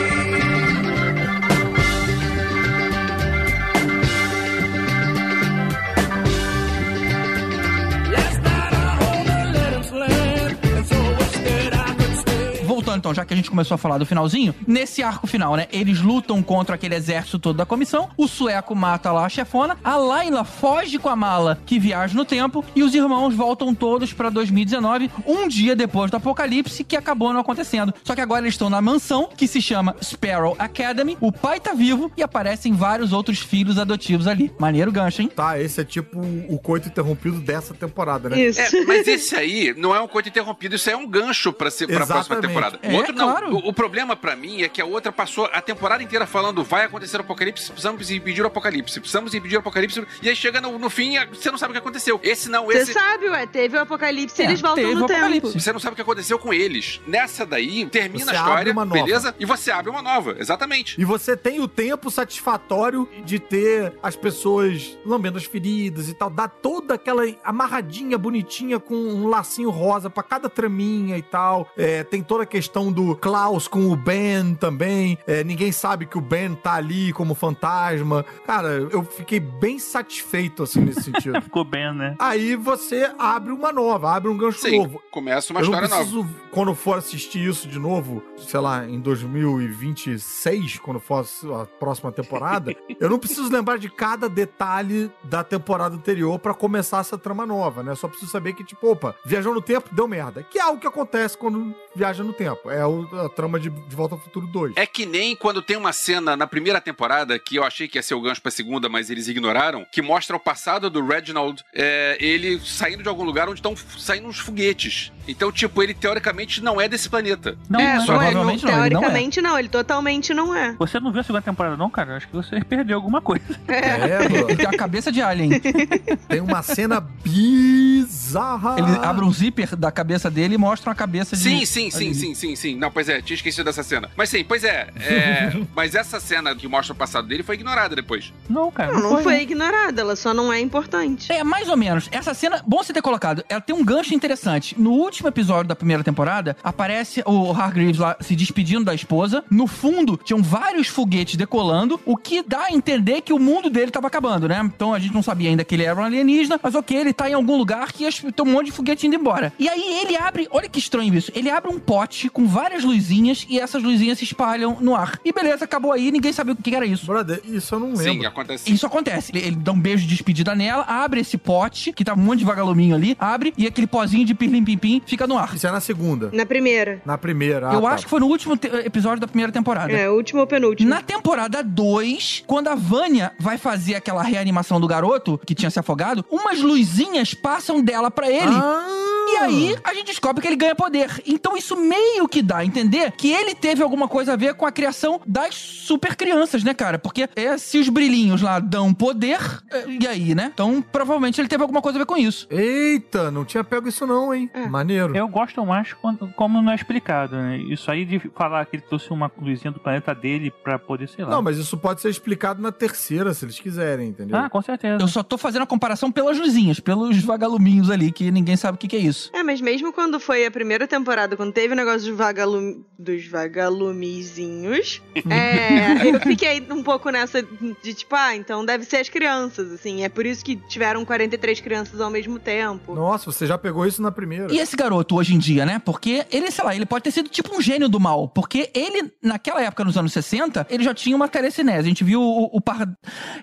Então, 12.97 13.13
já 13.13 13.25
que 13.25 13.33
a 13.33 13.37
gente 13.37 13.49
começou 13.49 13.75
a 13.75 13.77
falar 13.77 13.97
do 13.97 14.05
finalzinho, 14.05 14.53
nesse 14.65 15.03
arco 15.03 15.27
final, 15.27 15.55
né? 15.55 15.67
Eles 15.71 16.01
lutam 16.01 16.41
contra 16.43 16.75
aquele 16.75 16.95
exército 16.95 17.39
todo 17.39 17.57
da 17.57 17.65
comissão, 17.65 18.09
o 18.17 18.27
sueco 18.27 18.75
mata 18.75 19.11
lá 19.11 19.25
a 19.25 19.29
chefona, 19.29 19.77
a 19.83 19.95
Layla 19.95 20.43
foge 20.43 20.97
com 20.97 21.09
a 21.09 21.15
mala 21.15 21.59
que 21.65 21.79
viaja 21.79 22.15
no 22.15 22.25
tempo 22.25 22.63
e 22.75 22.83
os 22.83 22.93
irmãos 22.93 23.33
voltam 23.33 23.73
todos 23.73 24.13
pra 24.13 24.29
2019, 24.29 25.09
um 25.25 25.47
dia 25.47 25.75
depois 25.75 26.11
do 26.11 26.17
apocalipse 26.17 26.83
que 26.83 26.95
acabou 26.95 27.33
não 27.33 27.41
acontecendo. 27.41 27.93
Só 28.03 28.15
que 28.15 28.21
agora 28.21 28.41
eles 28.41 28.53
estão 28.53 28.69
na 28.69 28.81
mansão 28.81 29.29
que 29.35 29.47
se 29.47 29.61
chama 29.61 29.95
Sparrow 30.01 30.55
Academy, 30.59 31.17
o 31.19 31.31
pai 31.31 31.59
tá 31.59 31.73
vivo 31.73 32.11
e 32.17 32.23
aparecem 32.23 32.73
vários 32.73 33.13
outros 33.13 33.39
filhos 33.39 33.77
adotivos 33.77 34.27
ali. 34.27 34.51
Maneiro 34.59 34.91
gancho, 34.91 35.21
hein? 35.21 35.31
Tá, 35.33 35.59
esse 35.59 35.81
é 35.81 35.83
tipo 35.83 36.19
o 36.49 36.57
coito 36.59 36.87
interrompido 36.87 37.39
dessa 37.39 37.73
temporada, 37.73 38.29
né? 38.29 38.39
Isso. 38.39 38.59
É, 38.59 38.85
mas 38.85 39.07
esse 39.07 39.35
aí 39.35 39.73
não 39.77 39.95
é 39.95 40.01
um 40.01 40.07
coito 40.07 40.29
interrompido, 40.29 40.75
isso 40.75 40.89
aí 40.89 40.95
é 40.95 40.97
um 40.97 41.07
gancho 41.07 41.51
pra, 41.53 41.69
ser, 41.69 41.87
pra 41.87 42.05
próxima 42.05 42.37
temporada. 42.37 42.79
É, 42.87 42.93
O 42.93 42.95
outro 42.97 43.13
não. 43.13 43.31
claro. 43.31 43.55
O, 43.55 43.69
o 43.69 43.73
problema 43.73 44.15
pra 44.15 44.35
mim 44.35 44.61
é 44.61 44.69
que 44.69 44.81
a 44.81 44.85
outra 44.85 45.11
passou 45.11 45.49
a 45.51 45.61
temporada 45.61 46.01
inteira 46.03 46.25
falando 46.25 46.63
vai 46.63 46.85
acontecer 46.85 47.17
o 47.17 47.21
apocalipse, 47.21 47.71
precisamos 47.71 48.09
impedir 48.11 48.41
o 48.43 48.47
apocalipse, 48.47 48.99
precisamos 48.99 49.33
impedir 49.33 49.55
o 49.57 49.59
apocalipse, 49.59 50.05
e 50.21 50.29
aí 50.29 50.35
chega 50.35 50.61
no, 50.61 50.77
no 50.79 50.89
fim 50.89 51.15
você 51.31 51.49
não 51.51 51.57
sabe 51.57 51.71
o 51.71 51.73
que 51.73 51.79
aconteceu. 51.79 52.19
Esse 52.23 52.49
não, 52.49 52.65
Você 52.65 52.77
esse. 52.79 52.93
sabe, 52.93 53.29
ué, 53.29 53.45
teve 53.45 53.77
o 53.77 53.81
apocalipse 53.81 54.41
e 54.41 54.45
É, 54.45 54.47
eles 54.49 54.61
voltam 54.61 54.93
no 54.95 55.05
tempo. 55.07 55.47
Você 55.51 55.71
não 55.71 55.79
sabe 55.79 55.93
o 55.93 55.95
que 55.95 56.01
aconteceu 56.01 56.37
com 56.39 56.53
eles. 56.53 56.99
Nessa 57.07 57.45
daí, 57.45 57.85
termina 57.87 58.25
Você 58.25 58.31
a 58.31 58.39
história, 58.39 58.71
uma 58.71 58.85
nova. 58.85 59.03
beleza? 59.03 59.35
E 59.39 59.45
você 59.45 59.71
abre 59.71 59.89
uma 59.89 60.01
nova, 60.01 60.35
exatamente. 60.39 60.99
E 60.99 61.05
você 61.05 61.35
tem 61.35 61.59
o 61.59 61.67
tempo 61.67 62.09
satisfatório 62.11 63.07
de 63.25 63.39
ter 63.39 63.93
as 64.01 64.15
pessoas 64.15 64.97
lambendo 65.05 65.37
as 65.37 65.45
feridas 65.45 66.07
e 66.09 66.13
tal. 66.13 66.29
Dá 66.29 66.47
toda 66.47 66.93
aquela 66.95 67.23
amarradinha 67.43 68.17
bonitinha 68.17 68.79
com 68.79 68.95
um 68.95 69.27
lacinho 69.27 69.69
rosa 69.69 70.09
pra 70.09 70.23
cada 70.23 70.49
traminha 70.49 71.17
e 71.17 71.21
tal. 71.21 71.69
É, 71.77 72.03
tem 72.03 72.21
toda 72.21 72.43
a 72.43 72.45
questão 72.45 72.76
do 72.91 73.15
Klaus 73.15 73.67
com 73.67 73.91
o 73.91 73.95
Ben 73.95 74.53
também. 74.55 75.17
É, 75.25 75.43
ninguém 75.43 75.71
sabe 75.71 76.05
que 76.05 76.17
o 76.17 76.21
Ben 76.21 76.53
tá 76.55 76.73
ali 76.73 77.11
como 77.13 77.33
fantasma. 77.33 78.23
Cara, 78.45 78.67
eu 78.91 79.03
fiquei 79.03 79.39
bem 79.39 79.79
satisfeito 79.79 80.63
assim 80.63 80.81
nesse 80.81 81.01
sentido. 81.11 81.41
Ficou 81.41 81.63
bem, 81.63 81.93
né? 81.93 82.15
Aí 82.19 82.55
você 82.55 83.11
abre 83.17 83.51
uma 83.51 83.71
nova, 83.73 84.15
abre 84.15 84.29
um 84.29 84.37
gancho 84.37 84.59
Sim, 84.59 84.79
novo. 84.79 85.01
começa 85.11 85.51
uma 85.51 85.59
eu 85.61 85.65
não 85.65 85.73
história 85.73 85.87
nova. 85.89 86.01
preciso, 86.11 86.27
quando 86.51 86.75
for 86.75 86.97
assistir 86.97 87.47
isso 87.47 87.67
de 87.67 87.79
novo, 87.79 88.21
sei 88.37 88.59
lá, 88.59 88.85
em 88.85 88.99
2026, 88.99 90.79
quando 90.79 90.99
for 90.99 91.25
a 91.59 91.65
próxima 91.65 92.11
temporada, 92.11 92.75
eu 92.99 93.09
não 93.09 93.19
preciso 93.19 93.51
lembrar 93.51 93.77
de 93.77 93.89
cada 93.89 94.29
detalhe 94.29 95.11
da 95.23 95.43
temporada 95.43 95.95
anterior 95.95 96.37
pra 96.39 96.53
começar 96.53 96.99
essa 96.99 97.17
trama 97.17 97.45
nova, 97.45 97.83
né? 97.83 97.95
Só 97.95 98.07
preciso 98.07 98.31
saber 98.31 98.53
que, 98.53 98.63
tipo, 98.63 98.91
opa, 98.91 99.15
viajou 99.25 99.53
no 99.53 99.61
tempo, 99.61 99.89
deu 99.93 100.07
merda. 100.07 100.43
Que 100.43 100.59
é 100.59 100.61
algo 100.61 100.79
que 100.79 100.87
acontece 100.87 101.37
quando 101.37 101.73
viaja 101.95 102.23
no 102.23 102.33
tempo. 102.33 102.66
É 102.69 102.81
a 103.25 103.29
trama 103.29 103.59
de, 103.59 103.69
de 103.69 103.95
Volta 103.95 104.15
ao 104.15 104.19
Futuro 104.19 104.47
2. 104.47 104.73
É 104.75 104.85
que 104.85 105.05
nem 105.05 105.35
quando 105.35 105.61
tem 105.61 105.77
uma 105.77 105.93
cena 105.93 106.35
na 106.35 106.47
primeira 106.47 106.81
temporada, 106.81 107.37
que 107.39 107.55
eu 107.55 107.63
achei 107.63 107.87
que 107.87 107.97
ia 107.97 108.03
ser 108.03 108.15
o 108.15 108.21
gancho 108.21 108.41
pra 108.41 108.51
segunda, 108.51 108.89
mas 108.89 109.09
eles 109.09 109.27
ignoraram, 109.27 109.85
que 109.91 110.01
mostra 110.01 110.35
o 110.35 110.39
passado 110.39 110.89
do 110.89 111.05
Reginald, 111.05 111.63
é, 111.73 112.17
ele 112.19 112.59
saindo 112.59 113.03
de 113.03 113.09
algum 113.09 113.23
lugar 113.23 113.47
onde 113.47 113.59
estão 113.59 113.75
saindo 113.97 114.27
uns 114.27 114.39
foguetes. 114.39 115.11
Então, 115.27 115.51
tipo, 115.51 115.83
ele 115.83 115.93
teoricamente 115.93 116.63
não 116.63 116.79
é 116.79 116.87
desse 116.87 117.09
planeta. 117.09 117.57
Não, 117.69 117.79
é, 117.79 117.97
mas 117.97 118.07
não 118.07 118.15
é, 118.15 118.17
provavelmente 118.17 118.65
não, 118.65 118.71
ele 118.71 118.77
não 118.77 118.85
é. 118.85 118.89
teoricamente 118.89 119.41
não, 119.41 119.59
ele 119.59 119.69
totalmente 119.69 120.33
não 120.33 120.55
é. 120.55 120.75
você 120.79 120.99
não 120.99 121.11
viu 121.11 121.21
a 121.21 121.23
segunda 121.23 121.41
temporada, 121.41 121.75
não, 121.75 121.89
cara? 121.89 122.15
Acho 122.15 122.27
que 122.27 122.33
você 122.33 122.63
perdeu 122.63 122.95
alguma 122.97 123.21
coisa. 123.21 123.45
É, 123.67 124.25
Ele 124.25 124.41
mano. 124.41 124.55
tem 124.55 124.65
uma 124.65 124.77
cabeça 124.77 125.11
de 125.11 125.21
alien. 125.21 125.49
Tem 126.27 126.41
uma 126.41 126.61
cena 126.61 126.99
bizarra. 127.23 128.75
Ele 128.77 129.05
abre 129.05 129.23
um 129.25 129.31
zíper 129.31 129.75
da 129.75 129.91
cabeça 129.91 130.29
dele 130.31 130.55
e 130.55 130.57
mostra 130.57 130.89
uma 130.89 130.95
cabeça 130.95 131.35
de. 131.35 131.43
Sim, 131.43 131.65
sim, 131.65 131.91
sim, 131.91 132.13
sim, 132.13 132.33
sim, 132.33 132.55
sim. 132.57 132.75
Não, 132.75 132.91
pois 132.91 133.07
é, 133.07 133.21
tinha 133.21 133.35
esquecido 133.35 133.65
dessa 133.65 133.83
cena. 133.83 134.09
Mas 134.15 134.29
sim, 134.29 134.43
pois 134.43 134.63
é. 134.63 134.87
é, 134.99 135.53
mas 135.75 135.95
essa 135.95 136.19
cena 136.19 136.55
que 136.55 136.67
mostra 136.67 136.93
o 136.93 136.95
passado 136.95 137.27
dele 137.27 137.43
foi 137.43 137.55
ignorada 137.55 137.95
depois. 137.95 138.33
Não, 138.49 138.71
cara. 138.71 138.91
Não, 138.91 139.13
não 139.13 139.23
foi 139.23 139.35
né? 139.35 139.43
ignorada, 139.43 140.01
ela 140.01 140.15
só 140.15 140.33
não 140.33 140.51
é 140.51 140.59
importante. 140.59 141.31
É, 141.31 141.43
mais 141.43 141.69
ou 141.69 141.77
menos. 141.77 142.09
Essa 142.11 142.33
cena, 142.33 142.61
bom 142.65 142.83
você 142.83 142.91
ter 142.91 143.01
colocado, 143.01 143.43
ela 143.47 143.61
tem 143.61 143.75
um 143.75 143.85
gancho 143.85 144.13
interessante. 144.13 144.75
No 144.79 144.91
último 144.91 145.29
episódio 145.29 145.69
da 145.69 145.75
primeira 145.75 146.03
temporada, 146.03 146.57
aparece 146.63 147.23
o 147.25 147.51
Hargreaves 147.51 147.99
lá 147.99 148.17
se 148.19 148.35
despedindo 148.35 148.85
da 148.85 148.93
esposa. 148.93 149.43
No 149.49 149.67
fundo, 149.67 150.19
tinham 150.23 150.41
vários 150.41 150.87
foguetes 150.87 151.35
decolando, 151.35 151.99
o 152.05 152.17
que 152.17 152.41
dá 152.41 152.65
a 152.65 152.71
entender 152.71 153.21
que 153.21 153.33
o 153.33 153.39
mundo 153.39 153.69
dele 153.69 153.91
tava 153.91 154.07
acabando, 154.07 154.47
né? 154.47 154.61
Então 154.63 154.93
a 154.93 154.99
gente 154.99 155.13
não 155.13 155.23
sabia 155.23 155.49
ainda 155.49 155.63
que 155.63 155.75
ele 155.75 155.83
era 155.83 155.99
um 155.99 156.03
alienígena, 156.03 156.59
mas 156.61 156.75
ok, 156.75 156.97
ele 156.97 157.13
tá 157.13 157.29
em 157.29 157.33
algum 157.33 157.57
lugar 157.57 157.91
que 157.91 158.09
tem 158.11 158.45
um 158.45 158.51
monte 158.51 158.67
de 158.67 158.71
foguete 158.71 159.05
indo 159.05 159.15
embora. 159.15 159.53
E 159.59 159.69
aí 159.69 160.01
ele 160.01 160.15
abre, 160.15 160.47
olha 160.51 160.69
que 160.69 160.79
estranho 160.79 161.13
isso, 161.13 161.31
ele 161.35 161.49
abre 161.49 161.71
um 161.71 161.79
pote 161.79 162.29
com 162.29 162.46
várias 162.47 162.83
luzinhas 162.83 163.45
e 163.49 163.59
essas 163.59 163.83
luzinhas 163.83 164.17
se 164.17 164.23
espalham 164.23 164.77
no 164.79 164.95
ar. 164.95 165.19
E 165.23 165.31
beleza, 165.31 165.65
acabou 165.65 165.91
aí, 165.91 166.11
ninguém 166.11 166.33
sabia 166.33 166.53
o 166.53 166.55
que 166.55 166.75
era 166.75 166.85
isso. 166.85 167.05
Brother, 167.05 167.41
isso 167.45 167.75
eu 167.75 167.79
não 167.79 167.95
Sim, 167.95 168.03
lembro. 168.03 168.27
acontece. 168.27 168.71
Isso 168.71 168.85
acontece. 168.85 169.31
Ele, 169.33 169.47
ele 169.47 169.55
dá 169.55 169.71
um 169.71 169.79
beijo 169.79 170.03
de 170.03 170.09
despedida 170.09 170.55
nela, 170.55 170.83
abre 170.83 171.21
esse 171.21 171.37
pote, 171.37 171.91
que 171.93 172.03
tá 172.03 172.13
um 172.13 172.17
monte 172.17 172.39
de 172.39 172.45
vagaluminho 172.45 172.95
ali, 172.95 173.15
abre, 173.19 173.53
e 173.57 173.67
aquele 173.67 173.87
pozinho 173.87 174.25
de 174.25 174.33
pirlim-pim-pim 174.33 175.01
fica 175.05 175.27
no 175.27 175.37
ar. 175.37 175.55
Isso 175.55 175.67
é 175.67 175.71
na 175.71 175.79
segunda. 175.79 176.29
Na 176.33 176.45
primeira. 176.45 177.01
Na 177.05 177.17
primeira. 177.17 177.73
Eu 177.73 177.85
ah, 177.85 177.91
acho 177.91 178.05
que 178.05 178.09
foi 178.09 178.19
no 178.19 178.27
último 178.27 178.57
episódio 178.85 179.19
da 179.19 179.27
primeira 179.27 179.51
temporada. 179.51 179.91
É, 179.91 180.09
último 180.09 180.41
ou 180.41 180.47
penúltimo. 180.47 180.89
Na 180.89 181.01
temporada 181.01 181.63
2, 181.63 182.43
quando 182.47 182.67
a 182.67 182.75
Vânia 182.75 183.31
vai 183.39 183.57
fazer 183.57 183.95
aquela 183.95 184.23
reanimação 184.23 184.79
do 184.79 184.87
garoto, 184.87 185.39
que 185.45 185.55
tinha 185.55 185.69
se 185.69 185.79
afogado, 185.79 186.25
umas 186.29 186.61
luzinhas 186.61 187.33
passam 187.33 187.81
dela 187.81 188.09
pra 188.09 188.29
ele. 188.29 188.53
Ah! 188.53 189.07
E 189.29 189.35
aí, 189.37 189.77
a 189.83 189.93
gente 189.93 190.07
descobre 190.07 190.41
que 190.41 190.47
ele 190.47 190.55
ganha 190.55 190.73
poder. 190.73 191.21
Então, 191.25 191.57
isso 191.57 191.75
meio 191.75 192.26
que 192.27 192.41
dá 192.41 192.57
a 192.57 192.65
entender 192.65 193.11
que 193.11 193.31
ele 193.31 193.55
teve 193.55 193.83
alguma 193.83 194.07
coisa 194.07 194.33
a 194.33 194.35
ver 194.35 194.53
com 194.53 194.65
a 194.65 194.71
criação 194.71 195.21
das 195.25 195.55
super 195.55 196.15
crianças, 196.15 196.63
né, 196.63 196.73
cara? 196.73 196.99
Porque 196.99 197.29
é, 197.35 197.57
se 197.57 197.77
os 197.77 197.89
brilhinhos 197.89 198.41
lá 198.41 198.59
dão 198.59 198.93
poder, 198.93 199.39
é, 199.71 199.85
e 199.87 200.07
aí, 200.07 200.35
né? 200.35 200.51
Então, 200.53 200.81
provavelmente 200.81 201.39
ele 201.39 201.47
teve 201.47 201.61
alguma 201.61 201.81
coisa 201.81 201.97
a 201.97 201.99
ver 201.99 202.05
com 202.05 202.17
isso. 202.17 202.47
Eita, 202.49 203.31
não 203.31 203.45
tinha 203.45 203.63
pego 203.63 203.87
isso 203.87 204.05
não, 204.05 204.33
hein? 204.33 204.49
É. 204.53 204.67
Maneiro. 204.67 205.15
Eu 205.15 205.27
gosto 205.27 205.65
mais 205.65 205.93
quando, 205.93 206.27
como 206.35 206.61
não 206.61 206.71
é 206.71 206.75
explicado, 206.75 207.35
né? 207.35 207.57
Isso 207.57 207.89
aí 207.91 208.05
de 208.05 208.19
falar 208.35 208.65
que 208.65 208.75
ele 208.75 208.83
trouxe 208.83 209.11
uma 209.11 209.31
luzinha 209.39 209.71
do 209.71 209.79
planeta 209.79 210.13
dele 210.13 210.51
pra 210.63 210.77
poder, 210.79 211.07
sei 211.09 211.25
lá. 211.25 211.31
Não, 211.31 211.41
mas 211.41 211.57
isso 211.57 211.77
pode 211.77 212.01
ser 212.01 212.09
explicado 212.09 212.61
na 212.61 212.71
terceira, 212.71 213.33
se 213.33 213.45
eles 213.45 213.59
quiserem, 213.59 214.09
entendeu? 214.09 214.37
Ah, 214.37 214.49
com 214.49 214.61
certeza. 214.61 215.01
Eu 215.01 215.07
só 215.07 215.23
tô 215.23 215.37
fazendo 215.37 215.63
a 215.63 215.67
comparação 215.67 216.11
pelas 216.11 216.37
luzinhas, 216.37 216.79
pelos 216.79 217.21
vagaluminhos 217.23 217.89
ali, 217.89 218.11
que 218.11 218.31
ninguém 218.31 218.55
sabe 218.55 218.75
o 218.75 218.79
que, 218.79 218.87
que 218.87 218.95
é 218.95 218.99
isso. 218.99 219.29
É, 219.33 219.43
mas 219.43 219.61
mesmo 219.61 219.91
quando 219.93 220.19
foi 220.19 220.45
a 220.45 220.51
primeira 220.51 220.87
temporada, 220.87 221.35
quando 221.35 221.51
teve 221.51 221.73
o 221.73 221.75
negócio 221.75 222.07
dos, 222.07 222.16
vagalu... 222.17 222.85
dos 222.97 223.27
vagalumizinhos, 223.27 225.01
é, 225.29 226.09
eu 226.09 226.19
fiquei 226.19 226.65
um 226.69 226.83
pouco 226.83 227.09
nessa 227.09 227.41
de 227.83 227.93
tipo, 227.93 228.15
ah, 228.15 228.35
então 228.35 228.65
deve 228.65 228.83
ser 228.83 228.97
as 228.97 229.09
crianças, 229.09 229.71
assim. 229.71 230.03
É 230.03 230.09
por 230.09 230.25
isso 230.25 230.43
que 230.43 230.55
tiveram 230.55 231.05
43 231.05 231.61
crianças 231.61 232.01
ao 232.01 232.09
mesmo 232.09 232.39
tempo. 232.39 232.93
Nossa, 232.93 233.31
você 233.31 233.45
já 233.45 233.57
pegou 233.57 233.85
isso 233.85 234.01
na 234.01 234.11
primeira. 234.11 234.51
E 234.53 234.59
esse 234.59 234.75
garoto 234.75 235.15
hoje 235.15 235.35
em 235.35 235.37
dia, 235.37 235.65
né? 235.65 235.79
Porque 235.83 236.25
ele, 236.31 236.51
sei 236.51 236.65
lá, 236.65 236.75
ele 236.75 236.85
pode 236.85 237.03
ter 237.03 237.11
sido 237.11 237.29
tipo 237.29 237.55
um 237.55 237.61
gênio 237.61 237.87
do 237.87 237.99
mal. 237.99 238.27
Porque 238.27 238.69
ele, 238.73 239.11
naquela 239.21 239.61
época, 239.61 239.85
nos 239.85 239.97
anos 239.97 240.11
60, 240.11 240.67
ele 240.69 240.83
já 240.83 240.93
tinha 240.93 241.15
uma 241.15 241.27
telecinese. 241.27 241.79
A 241.79 241.89
gente 241.89 242.03
viu 242.03 242.21
o, 242.21 242.49
o 242.57 242.59
par... 242.59 242.87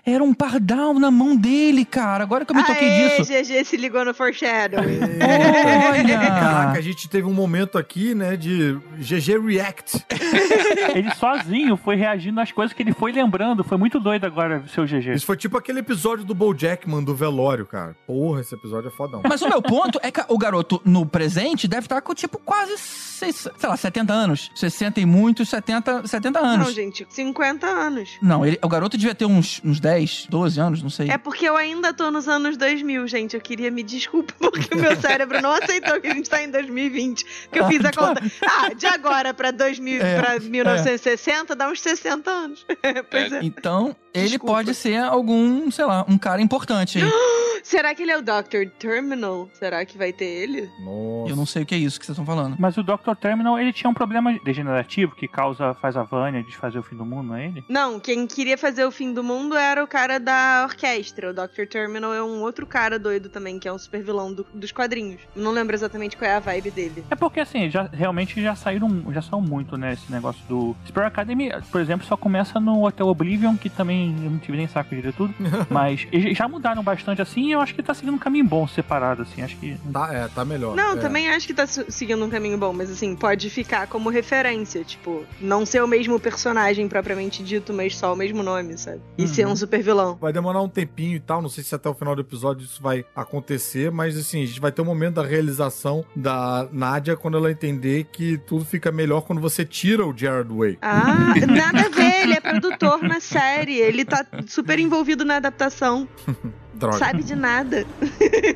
Era 0.05 0.23
um 0.23 0.33
pardal 0.33 0.93
na 0.99 1.09
mão 1.09 1.35
dele, 1.35 1.85
cara. 1.85 2.23
Agora 2.23 2.45
que 2.45 2.51
eu 2.51 2.55
me 2.55 2.63
toquei 2.63 2.89
Aê, 2.89 3.17
disso. 3.17 3.31
GG 3.31 3.65
se 3.65 3.77
ligou 3.77 4.03
no 4.03 4.13
foreshadowing. 4.13 4.99
Olha! 5.91 6.19
Caraca, 6.19 6.79
a 6.79 6.81
gente 6.81 7.07
teve 7.07 7.27
um 7.27 7.33
momento 7.33 7.77
aqui, 7.77 8.13
né, 8.13 8.35
de 8.35 8.64
GG 8.73 9.37
React. 9.45 10.05
Ele 10.95 11.11
sozinho 11.15 11.75
foi 11.77 11.95
reagindo 11.95 12.39
às 12.39 12.51
coisas 12.51 12.73
que 12.73 12.81
ele 12.81 12.93
foi 12.93 13.11
lembrando. 13.11 13.63
Foi 13.63 13.77
muito 13.77 13.99
doido 13.99 14.25
agora, 14.25 14.63
seu 14.73 14.85
GG. 14.85 15.13
Isso 15.13 15.25
foi 15.25 15.35
tipo 15.37 15.57
aquele 15.57 15.79
episódio 15.79 16.23
do 16.25 16.33
BoJackman 16.33 17.03
do 17.03 17.15
velório, 17.15 17.65
cara. 17.65 17.95
Porra, 18.07 18.41
esse 18.41 18.53
episódio 18.55 18.87
é 18.87 18.91
fodão. 18.91 19.21
Mas 19.27 19.41
o 19.41 19.49
meu 19.49 19.61
ponto 19.61 19.99
é 20.01 20.11
que 20.11 20.23
o 20.29 20.37
garoto 20.37 20.81
no 20.85 21.05
presente 21.05 21.67
deve 21.67 21.85
estar 21.85 22.01
com, 22.01 22.13
tipo, 22.13 22.37
quase, 22.39 22.77
seis- 22.77 23.47
sei 23.57 23.69
lá, 23.69 23.75
70 23.77 24.13
anos. 24.13 24.51
60 24.55 24.99
e 25.01 25.05
muitos, 25.05 25.49
70, 25.49 26.07
70 26.07 26.39
anos. 26.39 26.67
Não, 26.67 26.73
gente, 26.73 27.05
50 27.09 27.67
anos. 27.67 28.17
Não, 28.21 28.45
ele, 28.45 28.57
o 28.61 28.67
garoto 28.69 28.97
devia 28.97 29.15
ter 29.15 29.25
uns, 29.25 29.61
uns 29.63 29.79
10, 29.79 30.27
12 30.29 30.59
anos, 30.59 30.81
não 30.83 30.89
sei. 30.89 31.09
É 31.09 31.17
porque 31.17 31.45
eu 31.47 31.57
ainda 31.57 31.93
tô 31.93 32.09
nos 32.11 32.27
anos 32.27 32.55
2000, 32.57 33.07
gente. 33.07 33.35
Eu 33.35 33.41
queria 33.41 33.69
me 33.71 33.83
desculpar 33.83 34.35
porque 34.39 34.73
o 34.73 34.77
meu 34.77 34.95
cérebro 34.95 35.41
não 35.41 35.51
aceitou 35.51 35.99
que 35.99 36.07
a 36.07 36.13
gente 36.13 36.29
tá 36.29 36.41
em 36.43 36.49
2020. 36.51 37.25
Que 37.51 37.59
eu 37.59 37.67
fiz 37.67 37.83
a 37.83 37.91
conta. 37.91 38.21
Ah, 38.47 38.54
de 38.75 38.85
agora 38.85 39.33
pra, 39.33 39.51
2000, 39.51 40.01
É, 40.01 40.19
pra 40.19 40.39
1960 40.39 41.55
dá 41.55 41.69
uns 41.69 41.81
60 41.81 42.29
anos. 42.29 42.65
pois 43.09 43.31
é. 43.31 43.39
Então, 43.43 43.95
ele 44.15 44.29
Desculpa. 44.29 44.53
pode 44.53 44.73
ser 44.73 44.97
algum, 45.03 45.69
sei 45.71 45.85
lá, 45.85 46.05
um 46.07 46.17
cara 46.17 46.41
importante 46.41 46.99
aí. 46.99 47.03
Será 47.63 47.95
que 47.95 48.03
ele 48.03 48.11
é 48.11 48.17
o 48.17 48.21
Dr. 48.21 48.69
Terminal? 48.77 49.49
Será 49.53 49.83
que 49.85 49.97
vai 49.97 50.13
ter 50.13 50.25
ele? 50.25 50.69
Nossa. 50.83 51.31
Eu 51.31 51.35
não 51.35 51.47
sei 51.47 51.63
o 51.63 51.65
que 51.65 51.73
é 51.73 51.77
isso 51.79 51.99
que 51.99 52.05
vocês 52.05 52.15
estão 52.15 52.23
falando. 52.25 52.55
Mas 52.59 52.77
o 52.77 52.83
Dr. 52.83 53.15
Terminal, 53.19 53.57
ele 53.57 53.73
tinha 53.73 53.89
um 53.89 53.93
problema 53.93 54.37
degenerativo 54.45 55.15
que 55.15 55.27
causa, 55.27 55.73
faz 55.81 55.97
a 55.97 56.03
Vânia 56.03 56.43
desfazer 56.43 56.77
o 56.77 56.83
fim 56.83 56.95
do 56.95 57.03
mundo, 57.03 57.29
não 57.29 57.35
é 57.35 57.45
ele? 57.47 57.63
Não, 57.67 57.99
quem 57.99 58.27
queria 58.27 58.55
fazer 58.55 58.85
o 58.85 58.91
fim 58.91 59.11
do 59.11 59.23
mundo 59.23 59.57
era 59.57 59.83
o 59.83 59.87
cara 59.87 60.19
da 60.19 60.61
orquestra. 60.69 61.31
O 61.31 61.33
Dr. 61.33 61.65
Terminal 61.67 62.13
é 62.13 62.21
um 62.21 62.41
outro 62.43 62.67
cara 62.67 62.99
doido 62.99 63.29
também, 63.29 63.57
que 63.57 63.67
é 63.67 63.73
um 63.73 63.79
super 63.79 64.03
vilão 64.03 64.31
do- 64.31 64.45
dos 64.53 64.71
quadrinhos. 64.71 65.19
Não 65.35 65.51
lembro 65.51 65.75
exatamente 65.75 66.15
qual 66.15 66.29
é 66.29 66.35
a 66.35 66.39
vibe 66.39 66.69
dele. 66.69 67.03
É 67.09 67.15
porque, 67.15 67.39
assim, 67.39 67.67
já, 67.71 67.89
realmente 67.91 68.39
já 68.43 68.53
saíram, 68.55 69.11
já 69.11 69.23
saiu 69.23 69.41
muito, 69.41 69.75
né, 69.75 69.93
esse 69.93 70.11
negócio 70.11 70.41
do... 70.47 70.75
Spare 70.87 71.07
Academy, 71.07 71.49
por 71.71 71.81
exemplo, 71.81 72.05
só 72.05 72.15
começa 72.15 72.59
no 72.59 72.85
Hotel 72.85 73.07
Oblivion, 73.07 73.55
que 73.57 73.71
também 73.71 74.04
eu 74.23 74.31
não 74.31 74.37
tive 74.39 74.57
nem 74.57 74.67
saco 74.67 74.95
de 74.95 75.01
ler 75.01 75.13
tudo, 75.13 75.33
mas 75.69 76.07
já 76.33 76.47
mudaram 76.47 76.83
bastante, 76.83 77.21
assim, 77.21 77.47
e 77.47 77.51
eu 77.51 77.61
acho 77.61 77.73
que 77.73 77.81
tá 77.83 77.93
seguindo 77.93 78.15
um 78.15 78.19
caminho 78.19 78.45
bom 78.45 78.67
separado, 78.67 79.21
assim, 79.23 79.41
acho 79.41 79.55
que... 79.57 79.77
Tá, 79.91 80.09
é, 80.13 80.27
tá 80.27 80.43
melhor. 80.43 80.75
Não, 80.75 80.93
é. 80.93 80.95
também 80.97 81.29
acho 81.29 81.47
que 81.47 81.53
tá 81.53 81.65
seguindo 81.67 82.23
um 82.23 82.29
caminho 82.29 82.57
bom, 82.57 82.73
mas 82.73 82.91
assim, 82.91 83.15
pode 83.15 83.49
ficar 83.49 83.87
como 83.87 84.09
referência, 84.09 84.83
tipo, 84.83 85.25
não 85.39 85.65
ser 85.65 85.81
o 85.83 85.87
mesmo 85.87 86.19
personagem 86.19 86.87
propriamente 86.87 87.43
dito, 87.43 87.73
mas 87.73 87.95
só 87.97 88.13
o 88.13 88.15
mesmo 88.15 88.43
nome, 88.43 88.77
sabe? 88.77 89.01
E 89.17 89.21
Uhum. 89.23 89.27
ser 89.27 89.47
um 89.47 89.55
super 89.55 89.81
vilão. 89.81 90.17
Vai 90.19 90.31
demorar 90.33 90.61
um 90.61 90.69
tempinho 90.69 91.15
e 91.15 91.19
tal, 91.19 91.41
não 91.41 91.49
sei 91.49 91.63
se 91.63 91.73
até 91.73 91.89
o 91.89 91.93
final 91.93 92.15
do 92.15 92.21
episódio 92.21 92.63
isso 92.65 92.81
vai 92.81 93.05
acontecer, 93.15 93.91
mas 93.91 94.17
assim, 94.17 94.43
a 94.43 94.45
gente 94.45 94.59
vai 94.59 94.71
ter 94.71 94.81
um 94.81 94.85
momento 94.85 95.15
da 95.15 95.23
realização 95.23 96.03
da 96.15 96.67
Nadia 96.71 97.15
quando 97.15 97.37
ela 97.37 97.51
entender 97.51 98.05
que 98.11 98.37
tudo 98.39 98.65
fica 98.65 98.91
melhor 98.91 99.21
quando 99.21 99.41
você 99.41 99.63
tira 99.65 100.05
o 100.05 100.15
Jared 100.15 100.51
Way. 100.51 100.77
Ah, 100.81 101.33
nada 101.47 101.85
a 101.85 101.89
ver, 101.89 102.23
ele 102.23 102.33
é 102.33 102.39
produtor 102.39 103.01
na 103.03 103.19
série, 103.19 103.77
ele 103.77 103.94
tá 104.03 104.25
super 104.47 104.79
envolvido 104.79 105.23
na 105.23 105.35
adaptação, 105.37 106.07
Droga. 106.73 106.97
sabe 106.97 107.23
de 107.23 107.35
nada. 107.35 107.85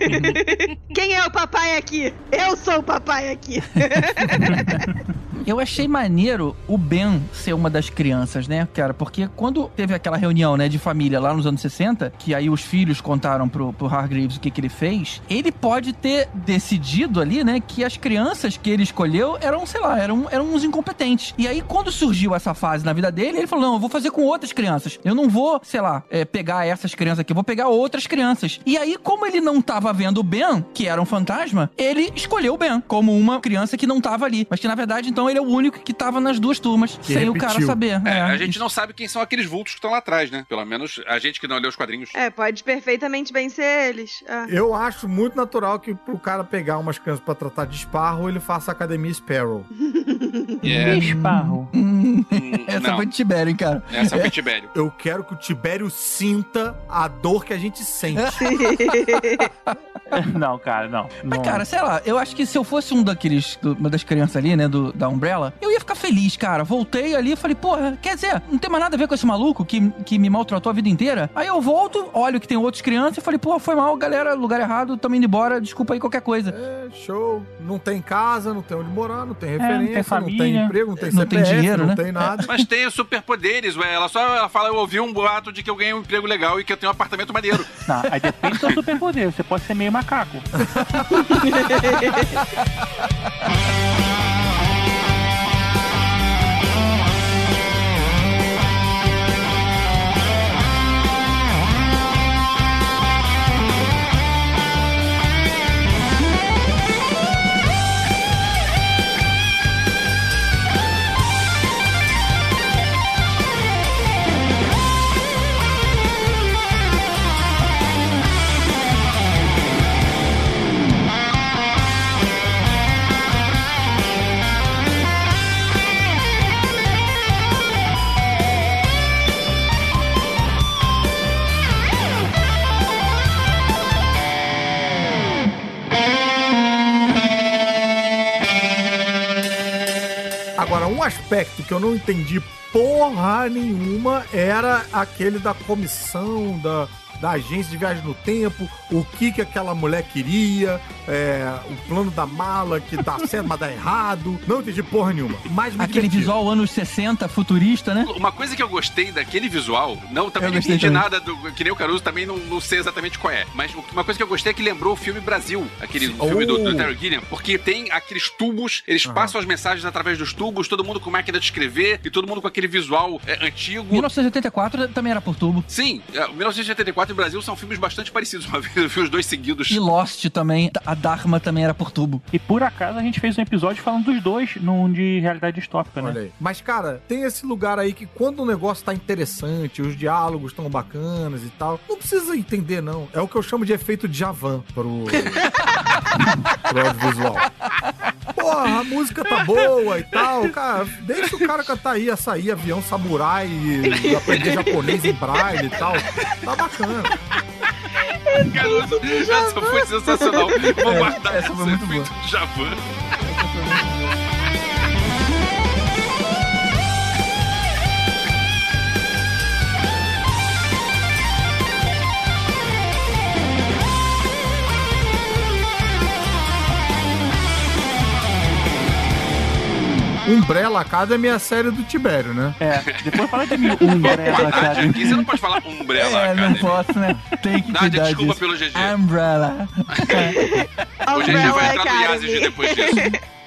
Quem 0.93 1.13
é 1.13 1.25
o 1.25 1.31
papai 1.31 1.77
aqui? 1.77 2.13
Eu 2.31 2.57
sou 2.57 2.79
o 2.79 2.83
papai 2.83 3.31
aqui. 3.31 3.63
Eu 5.49 5.59
achei 5.59 5.87
maneiro 5.87 6.55
o 6.67 6.77
Ben 6.77 7.23
ser 7.33 7.53
uma 7.53 7.71
das 7.71 7.89
crianças, 7.89 8.47
né, 8.47 8.67
cara? 8.71 8.93
Porque 8.93 9.27
quando 9.35 9.67
teve 9.75 9.95
aquela 9.95 10.15
reunião, 10.15 10.55
né, 10.55 10.69
de 10.69 10.77
família 10.77 11.19
lá 11.19 11.33
nos 11.33 11.47
anos 11.47 11.59
60, 11.59 12.13
que 12.19 12.35
aí 12.35 12.51
os 12.51 12.61
filhos 12.61 13.01
contaram 13.01 13.49
pro, 13.49 13.73
pro 13.73 13.87
Hargreaves 13.87 14.37
o 14.37 14.39
que, 14.39 14.51
que 14.51 14.61
ele 14.61 14.69
fez, 14.69 15.23
ele 15.27 15.51
pode 15.51 15.91
ter 15.91 16.29
decidido 16.35 17.19
ali, 17.19 17.43
né, 17.43 17.59
que 17.59 17.83
as 17.83 17.97
crianças 17.97 18.57
que 18.57 18.69
ele 18.69 18.83
escolheu 18.83 19.39
eram, 19.41 19.65
sei 19.65 19.81
lá, 19.81 19.97
eram, 19.97 20.27
eram 20.29 20.53
uns 20.53 20.63
incompetentes. 20.63 21.33
E 21.35 21.47
aí, 21.47 21.63
quando 21.63 21.91
surgiu 21.91 22.35
essa 22.35 22.53
fase 22.53 22.85
na 22.85 22.93
vida 22.93 23.11
dele, 23.11 23.39
ele 23.39 23.47
falou: 23.47 23.65
não, 23.65 23.73
eu 23.73 23.79
vou 23.79 23.89
fazer 23.89 24.11
com 24.11 24.21
outras 24.21 24.53
crianças. 24.53 24.99
Eu 25.03 25.15
não 25.15 25.27
vou, 25.27 25.59
sei 25.63 25.81
lá, 25.81 26.03
é, 26.11 26.25
pegar 26.25 26.67
essas 26.67 26.93
crianças 26.93 27.21
aqui, 27.21 27.31
eu 27.31 27.35
vou 27.35 27.43
pegar 27.43 27.69
outras 27.69 28.05
crianças. 28.05 28.59
E 28.67 28.77
aí, 28.77 28.95
como 29.01 29.25
ele 29.25 29.41
não 29.41 29.63
tava 29.63 29.91
vendo 29.91 30.19
o 30.19 30.23
Ben, 30.23 30.63
que 30.75 30.87
era 30.87 31.01
um 31.01 31.05
fantasma, 31.05 31.71
ele 31.75 32.11
escolheu 32.15 32.53
o 32.53 32.57
Ben 32.57 32.79
como 32.87 33.17
uma 33.17 33.39
criança 33.39 33.75
que 33.75 33.87
não 33.87 33.99
tava 33.99 34.25
ali. 34.25 34.45
Mas 34.47 34.59
que 34.59 34.67
na 34.67 34.75
verdade, 34.75 35.09
então, 35.09 35.27
ele 35.27 35.38
é 35.39 35.41
o 35.41 35.45
único 35.45 35.79
que 35.79 35.93
tava 35.93 36.19
nas 36.21 36.39
duas 36.39 36.59
turmas, 36.59 36.97
Que 37.01 37.13
sem 37.13 37.29
o 37.29 37.33
cara 37.33 37.53
repetiu. 37.53 37.67
saber. 37.67 38.01
É, 38.05 38.19
É, 38.19 38.21
a 38.21 38.37
gente 38.37 38.59
não 38.59 38.69
sabe 38.69 38.93
quem 38.93 39.07
são 39.07 39.21
aqueles 39.21 39.45
vultos 39.45 39.73
que 39.73 39.79
estão 39.79 39.91
lá 39.91 39.97
atrás, 39.97 40.29
né? 40.29 40.45
Pelo 40.47 40.63
menos 40.65 41.01
a 41.07 41.17
gente 41.19 41.39
que 41.39 41.47
não 41.47 41.57
lê 41.57 41.67
os 41.67 41.75
quadrinhos. 41.75 42.09
É, 42.13 42.29
pode 42.29 42.63
perfeitamente 42.63 43.31
bem 43.33 43.49
ser 43.49 43.89
eles. 43.89 44.23
Ah. 44.27 44.45
Eu 44.49 44.73
acho 44.75 45.07
muito 45.07 45.35
natural 45.35 45.79
que 45.79 45.93
pro 45.95 46.17
cara 46.19 46.43
pegar 46.43 46.77
umas 46.77 46.97
crianças 46.99 47.23
pra 47.23 47.33
tratar 47.35 47.65
de 47.65 47.77
Sparrow, 47.77 48.29
ele 48.29 48.39
faça 48.39 48.71
a 48.71 48.73
Academia 48.73 49.13
Sparrow. 49.13 49.65
É, 50.61 50.97
Esparro. 50.97 51.69
Hum, 51.73 52.23
hum, 52.31 52.65
Essa 52.67 52.79
não, 52.89 52.95
foi 52.97 53.05
de 53.05 53.13
Tibério, 53.15 53.49
hein, 53.49 53.55
cara. 53.55 53.83
essa 53.91 54.17
foi 54.19 54.29
Tibério. 54.29 54.69
Eu 54.75 54.91
quero 54.91 55.23
que 55.23 55.33
o 55.33 55.37
Tibério 55.37 55.89
sinta 55.89 56.77
a 56.87 57.07
dor 57.07 57.45
que 57.45 57.53
a 57.53 57.57
gente 57.57 57.79
sente. 57.83 58.21
Não, 60.33 60.57
cara, 60.57 60.87
não. 60.87 61.07
Mas, 61.23 61.37
não. 61.37 61.45
cara, 61.45 61.63
sei 61.65 61.79
lá, 61.81 62.01
eu 62.03 62.17
acho 62.17 62.35
que 62.35 62.43
se 62.45 62.57
eu 62.57 62.63
fosse 62.63 62.93
um 62.95 63.03
daqueles, 63.03 63.57
do- 63.61 63.73
uma 63.73 63.89
das 63.91 64.03
crianças 64.03 64.35
ali, 64.37 64.55
né, 64.55 64.67
do, 64.67 64.91
da 64.91 65.07
Umbrella, 65.07 65.28
eu 65.61 65.71
ia 65.71 65.79
ficar 65.79 65.95
feliz, 65.95 66.37
cara. 66.37 66.63
Voltei 66.63 67.15
ali 67.15 67.33
e 67.33 67.35
falei, 67.35 67.55
porra, 67.55 67.97
quer 68.01 68.15
dizer, 68.15 68.41
não 68.49 68.57
tem 68.57 68.69
mais 68.69 68.83
nada 68.83 68.95
a 68.95 68.99
ver 68.99 69.07
com 69.07 69.13
esse 69.13 69.25
maluco 69.25 69.65
que, 69.65 69.89
que 70.05 70.17
me 70.17 70.29
maltratou 70.29 70.69
a 70.69 70.73
vida 70.73 70.89
inteira. 70.89 71.29
Aí 71.35 71.47
eu 71.47 71.61
volto, 71.61 72.09
olho 72.13 72.39
que 72.39 72.47
tem 72.47 72.57
outras 72.57 72.81
crianças 72.81 73.17
e 73.17 73.21
falei, 73.21 73.37
pô, 73.37 73.59
foi 73.59 73.75
mal, 73.75 73.95
galera, 73.97 74.33
lugar 74.33 74.59
errado, 74.59 74.97
tamo 74.97 75.15
indo 75.15 75.25
embora, 75.25 75.59
desculpa 75.59 75.93
aí 75.93 75.99
qualquer 75.99 76.21
coisa. 76.21 76.51
É, 76.51 76.87
show. 76.93 77.43
Não 77.59 77.77
tem 77.77 78.01
casa, 78.01 78.53
não 78.53 78.61
tem 78.61 78.77
onde 78.77 78.89
morar, 78.89 79.25
não 79.25 79.33
tem 79.33 79.51
não 79.51 79.57
tem 79.57 79.67
referência, 79.67 79.87
não 79.87 79.93
tem, 79.93 80.03
família, 80.03 80.63
emprego, 80.63 80.89
não 80.89 80.97
tem 80.97 81.11
não 81.11 81.25
tem 81.25 81.39
CPF, 81.39 81.55
dinheiro, 81.55 81.77
não 81.79 81.87
né? 81.87 81.95
tem 81.95 82.11
nada. 82.11 82.45
Mas 82.47 82.65
tem 82.65 82.85
os 82.85 82.93
superpoderes, 82.93 83.75
ué. 83.75 83.93
Ela 83.93 84.07
só 84.07 84.35
ela 84.35 84.49
fala, 84.49 84.69
eu 84.69 84.75
ouvi 84.75 84.99
um 84.99 85.11
boato 85.11 85.51
de 85.51 85.63
que 85.63 85.69
eu 85.69 85.75
ganhei 85.75 85.93
um 85.93 85.99
emprego 85.99 86.27
legal 86.27 86.59
e 86.59 86.63
que 86.63 86.73
eu 86.73 86.77
tenho 86.77 86.89
um 86.89 86.93
apartamento 86.93 87.33
maneiro. 87.33 87.65
Não, 87.87 88.01
aí 88.09 88.19
depende 88.19 88.55
do 88.55 88.59
seu 88.59 88.71
superpoder. 88.71 89.31
Você 89.31 89.43
pode 89.43 89.63
ser 89.63 89.73
meio 89.73 89.91
macaco. 89.91 90.37
aspecto 141.29 141.61
que 141.61 141.71
eu 141.71 141.79
não 141.79 141.93
entendi 141.93 142.41
porra 142.73 143.47
nenhuma 143.47 144.25
era 144.33 144.83
aquele 144.91 145.37
da 145.37 145.53
comissão, 145.53 146.57
da, 146.59 146.87
da 147.19 147.31
agência 147.31 147.71
de 147.71 147.77
viagem 147.77 148.03
no 148.03 148.13
tempo, 148.13 148.69
o 148.91 149.03
que 149.03 149.31
que 149.31 149.41
aquela 149.41 149.75
mulher 149.75 150.03
queria, 150.03 150.81
é, 151.07 151.59
o 151.69 151.75
plano 151.87 152.11
da 152.11 152.25
mala 152.25 152.79
que 152.79 152.97
dá 152.97 153.19
certo, 153.27 153.47
mas 153.47 153.59
dá 153.59 153.71
errado. 153.71 154.39
Não 154.47 154.61
entendi 154.61 154.83
porra 154.83 155.13
nenhuma. 155.13 155.37
Mas 155.49 155.73
Aquele 155.73 156.07
divertido. 156.07 156.19
visual 156.19 156.49
anos 156.49 156.71
60, 156.71 157.27
futurista, 157.27 157.93
né? 157.93 158.05
Uma 158.15 158.31
coisa 158.31 158.55
que 158.55 158.63
eu 158.63 158.69
gostei 158.69 159.11
daquele 159.11 159.49
visual, 159.49 159.97
não 160.11 160.29
também 160.29 160.51
não 160.51 160.59
entendi 160.59 160.89
nada 160.89 161.19
do. 161.19 161.35
Que 161.53 161.63
nem 161.63 161.73
o 161.73 161.75
Caruso 161.75 162.03
também 162.03 162.25
não, 162.25 162.37
não, 162.37 162.59
sei 162.59 162.79
exatamente 162.79 163.17
qual 163.17 163.33
é. 163.33 163.45
Mas 163.53 163.73
uma 163.91 164.03
coisa 164.03 164.17
que 164.17 164.23
eu 164.23 164.27
gostei 164.27 164.51
é 164.51 164.53
que 164.53 164.61
lembrou 164.61 164.93
o 164.93 164.95
filme 164.95 165.19
Brasil, 165.19 165.67
aquele 165.81 166.07
Sim. 166.07 166.13
filme 166.13 166.43
oh. 166.43 166.47
do, 166.47 166.57
do 166.57 166.69
oh. 166.71 166.75
Terry 166.75 166.97
Gilliam, 166.97 167.21
porque 167.29 167.57
tem 167.57 167.91
aqueles 167.91 168.29
tubos, 168.29 168.83
eles 168.87 169.05
uhum. 169.05 169.13
passam 169.13 169.39
as 169.39 169.45
mensagens 169.45 169.85
através 169.85 170.17
dos 170.17 170.33
tubos, 170.33 170.67
todo 170.67 170.83
mundo 170.83 170.99
com 170.99 171.09
máquina 171.09 171.39
de 171.39 171.45
escrever 171.45 171.99
e 172.03 172.09
todo 172.09 172.27
mundo 172.27 172.41
com 172.41 172.47
aquele 172.47 172.67
visual 172.67 173.19
é, 173.25 173.45
antigo. 173.45 173.91
1984 173.91 174.87
também 174.89 175.11
era 175.11 175.21
por 175.21 175.35
tubo. 175.35 175.63
Sim, 175.67 176.01
é, 176.13 176.27
1984 176.27 177.08
Gato 177.09 177.15
Brasil 177.15 177.41
são 177.41 177.55
filmes 177.55 177.79
bastante 177.79 178.11
parecidos. 178.11 178.45
Uma 178.47 178.59
vez 178.61 178.75
eu 178.75 178.87
vi 178.87 178.99
os 179.01 179.09
dois 179.09 179.25
seguidos. 179.25 179.69
E 179.71 179.79
Lost 179.79 180.25
também. 180.29 180.71
A 180.85 180.93
Dharma 180.93 181.39
também 181.39 181.63
era 181.63 181.73
por 181.73 181.91
tubo. 181.91 182.21
E 182.31 182.37
por 182.37 182.61
acaso 182.61 182.99
a 182.99 183.01
gente 183.01 183.19
fez 183.19 183.37
um 183.37 183.41
episódio 183.41 183.81
falando 183.81 184.05
dos 184.05 184.21
dois, 184.21 184.55
num 184.57 184.91
de 184.91 185.19
realidade 185.19 185.59
distópica, 185.59 186.01
né? 186.01 186.09
Olha 186.09 186.19
né? 186.19 186.25
Aí. 186.27 186.31
Mas, 186.39 186.61
cara, 186.61 187.01
tem 187.07 187.23
esse 187.23 187.45
lugar 187.45 187.79
aí 187.79 187.93
que 187.93 188.05
quando 188.05 188.41
o 188.41 188.45
negócio 188.45 188.85
tá 188.85 188.93
interessante, 188.93 189.81
os 189.81 189.97
diálogos 189.97 190.51
estão 190.51 190.69
bacanas 190.69 191.43
e 191.43 191.49
tal, 191.49 191.79
não 191.87 191.97
precisa 191.97 192.35
entender, 192.35 192.81
não. 192.81 193.07
É 193.13 193.19
o 193.19 193.27
que 193.27 193.35
eu 193.35 193.41
chamo 193.41 193.65
de 193.65 193.73
efeito 193.73 194.11
Javan 194.11 194.63
pro. 194.73 195.05
pro 196.69 196.87
audiovisual. 196.87 197.35
Porra, 198.35 198.79
a 198.79 198.83
música 198.83 199.23
tá 199.23 199.43
boa 199.43 199.99
e 199.99 200.03
tal, 200.03 200.49
cara. 200.49 200.85
Deixa 201.01 201.35
o 201.35 201.39
cara 201.39 201.63
cantar 201.63 201.93
aí, 201.93 202.09
açaí, 202.09 202.51
avião, 202.51 202.81
samurai, 202.81 203.49
aprender 204.17 204.53
japonês 204.53 205.05
em 205.05 205.13
braille 205.13 205.67
e 205.67 205.69
tal. 205.69 205.93
Tá 206.43 206.55
bacana. 206.55 206.98
Caruso, 208.53 208.99
essa 209.03 209.61
foi 209.61 209.85
sensacional. 209.85 210.47
Vou 210.49 210.93
É, 210.93 210.97
guardar 210.97 211.35
essa 211.35 211.53
foi 211.53 211.65
muito 211.65 211.85
de 212.21 212.29
Javan. 212.31 212.75
Umbrella 230.29 230.81
Academy 230.81 231.27
é 231.27 231.31
a 231.31 231.39
série 231.39 231.71
do 231.71 231.83
Tibério, 231.83 232.33
né? 232.33 232.53
É, 232.59 232.79
depois 233.03 233.29
fala 233.29 233.47
de 233.47 233.57
mim. 233.57 233.69
Umbrella, 233.81 234.37
Aqui 234.47 234.51
cara. 234.51 234.91
você 234.91 235.05
não 235.15 235.23
pode 235.25 235.41
falar 235.41 235.61
Umbrella, 235.65 236.19
é, 236.21 236.35
cara. 236.35 236.49
não 236.49 236.53
posso, 236.55 236.99
né? 236.99 237.15
Tem 237.41 237.61
que 237.61 237.71
Nádia, 237.71 238.03
desculpa 238.03 238.33
disso. 238.33 238.39
pelo 238.39 238.53
GG. 238.57 238.73
Umbrella. 238.95 239.67
O 241.09 241.21
GG 241.21 241.31
vai 241.33 241.49
Umbrella 241.49 241.75
entrar 241.75 241.93
no 241.93 242.01
Yazid 242.01 242.25
Academy. 242.25 242.39
depois 242.41 242.75
disso. 242.75 242.95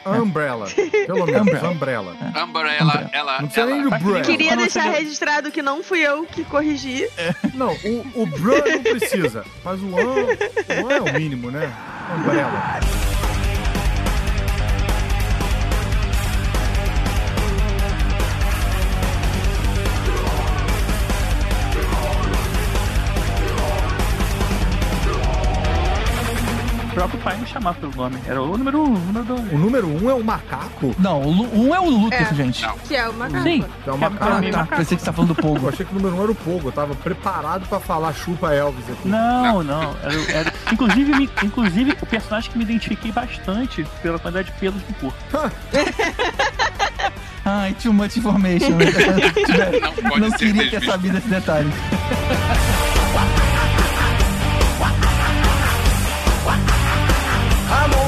Umbrella. 0.05 0.67
Pelo 1.07 1.27
menos, 1.27 1.41
Umbrella. 1.43 1.71
Umbrella. 1.71 2.17
Umbrella, 2.45 3.11
ela. 3.13 3.33
Não 3.41 3.47
precisa 3.49 3.67
nem 3.67 3.81
ela... 3.81 3.91
do 3.91 3.97
Umbrella. 3.97 4.21
Queria 4.23 4.57
deixar 4.57 4.91
registrado 4.91 5.51
que 5.53 5.63
não 5.63 5.83
fui 5.85 6.01
eu 6.01 6.25
que 6.25 6.43
corrigi. 6.45 7.07
Não, 7.55 7.73
o, 7.73 8.23
o 8.23 8.27
Bru 8.27 8.53
não 8.57 8.83
precisa. 8.83 9.45
Mas 9.65 9.81
o 9.81 9.97
An, 9.97 10.83
o 10.83 10.89
An 10.89 10.93
é 10.93 11.01
o 11.01 11.15
mínimo, 11.15 11.51
né? 11.53 11.73
Umbrella. 12.19 12.81
Próprio 26.93 27.21
pai 27.21 27.37
me 27.39 27.47
chamava 27.47 27.79
pelo 27.79 27.95
nome. 27.95 28.17
Era 28.27 28.41
o 28.43 28.57
número 28.57 28.81
um, 28.83 28.95
o 28.95 28.99
número 28.99 29.25
dois. 29.25 29.53
O 29.53 29.59
número 29.59 29.87
um 29.89 30.11
é 30.11 30.15
o 30.15 30.23
macaco? 30.25 30.95
Não, 30.99 31.21
o 31.23 31.67
um 31.69 31.75
é 31.75 31.81
o 31.81 31.89
Lucas, 31.89 32.31
É. 32.31 32.35
gente. 32.35 32.63
Não. 32.63 32.77
Que 32.79 32.97
é 32.97 33.09
o 33.09 33.13
macaco. 33.15 33.43
Sim. 33.43 33.65
É 33.87 33.91
o 33.93 33.99
macaco. 33.99 34.25
Ah, 34.33 34.41
mim, 34.41 34.51
tá. 34.51 34.59
macaco. 34.59 34.77
Pensei 34.77 34.97
que 34.97 35.03
você 35.03 35.07
tá 35.07 35.13
falando 35.13 35.35
do 35.35 35.41
Eu 35.41 35.43
Pogo. 35.55 35.69
achei 35.69 35.85
que 35.87 35.93
o 35.93 35.95
número 35.97 36.17
um 36.17 36.23
era 36.23 36.33
o 36.33 36.35
Pogo. 36.35 36.69
Eu 36.69 36.73
tava 36.73 36.95
preparado 36.95 37.67
pra 37.69 37.81
falar 37.81 38.13
chupa 38.13 38.53
Elvis 38.53 38.85
aqui. 38.91 39.09
Não, 39.09 39.63
não. 39.63 39.95
Era, 40.03 40.33
era- 40.33 40.53
inclusive, 40.73 41.15
me- 41.17 41.31
inclusive, 41.43 41.97
o 42.01 42.07
personagem 42.07 42.51
que 42.51 42.59
me 42.59 42.65
identifiquei 42.65 43.11
bastante 43.13 43.87
pela 44.03 44.19
quantidade 44.19 44.51
de 44.53 44.59
pelos 44.59 44.81
no 44.83 44.95
corpo. 44.95 45.17
Ai, 47.45 47.75
too 47.83 47.93
much 47.93 48.17
information. 48.17 48.71
Não 50.11 50.19
não 50.19 50.31
queria 50.31 50.71
ter 50.71 50.85
sabido 50.85 51.19
esse 51.19 51.29
detalhe. 51.29 51.69
Amor. 57.73 58.02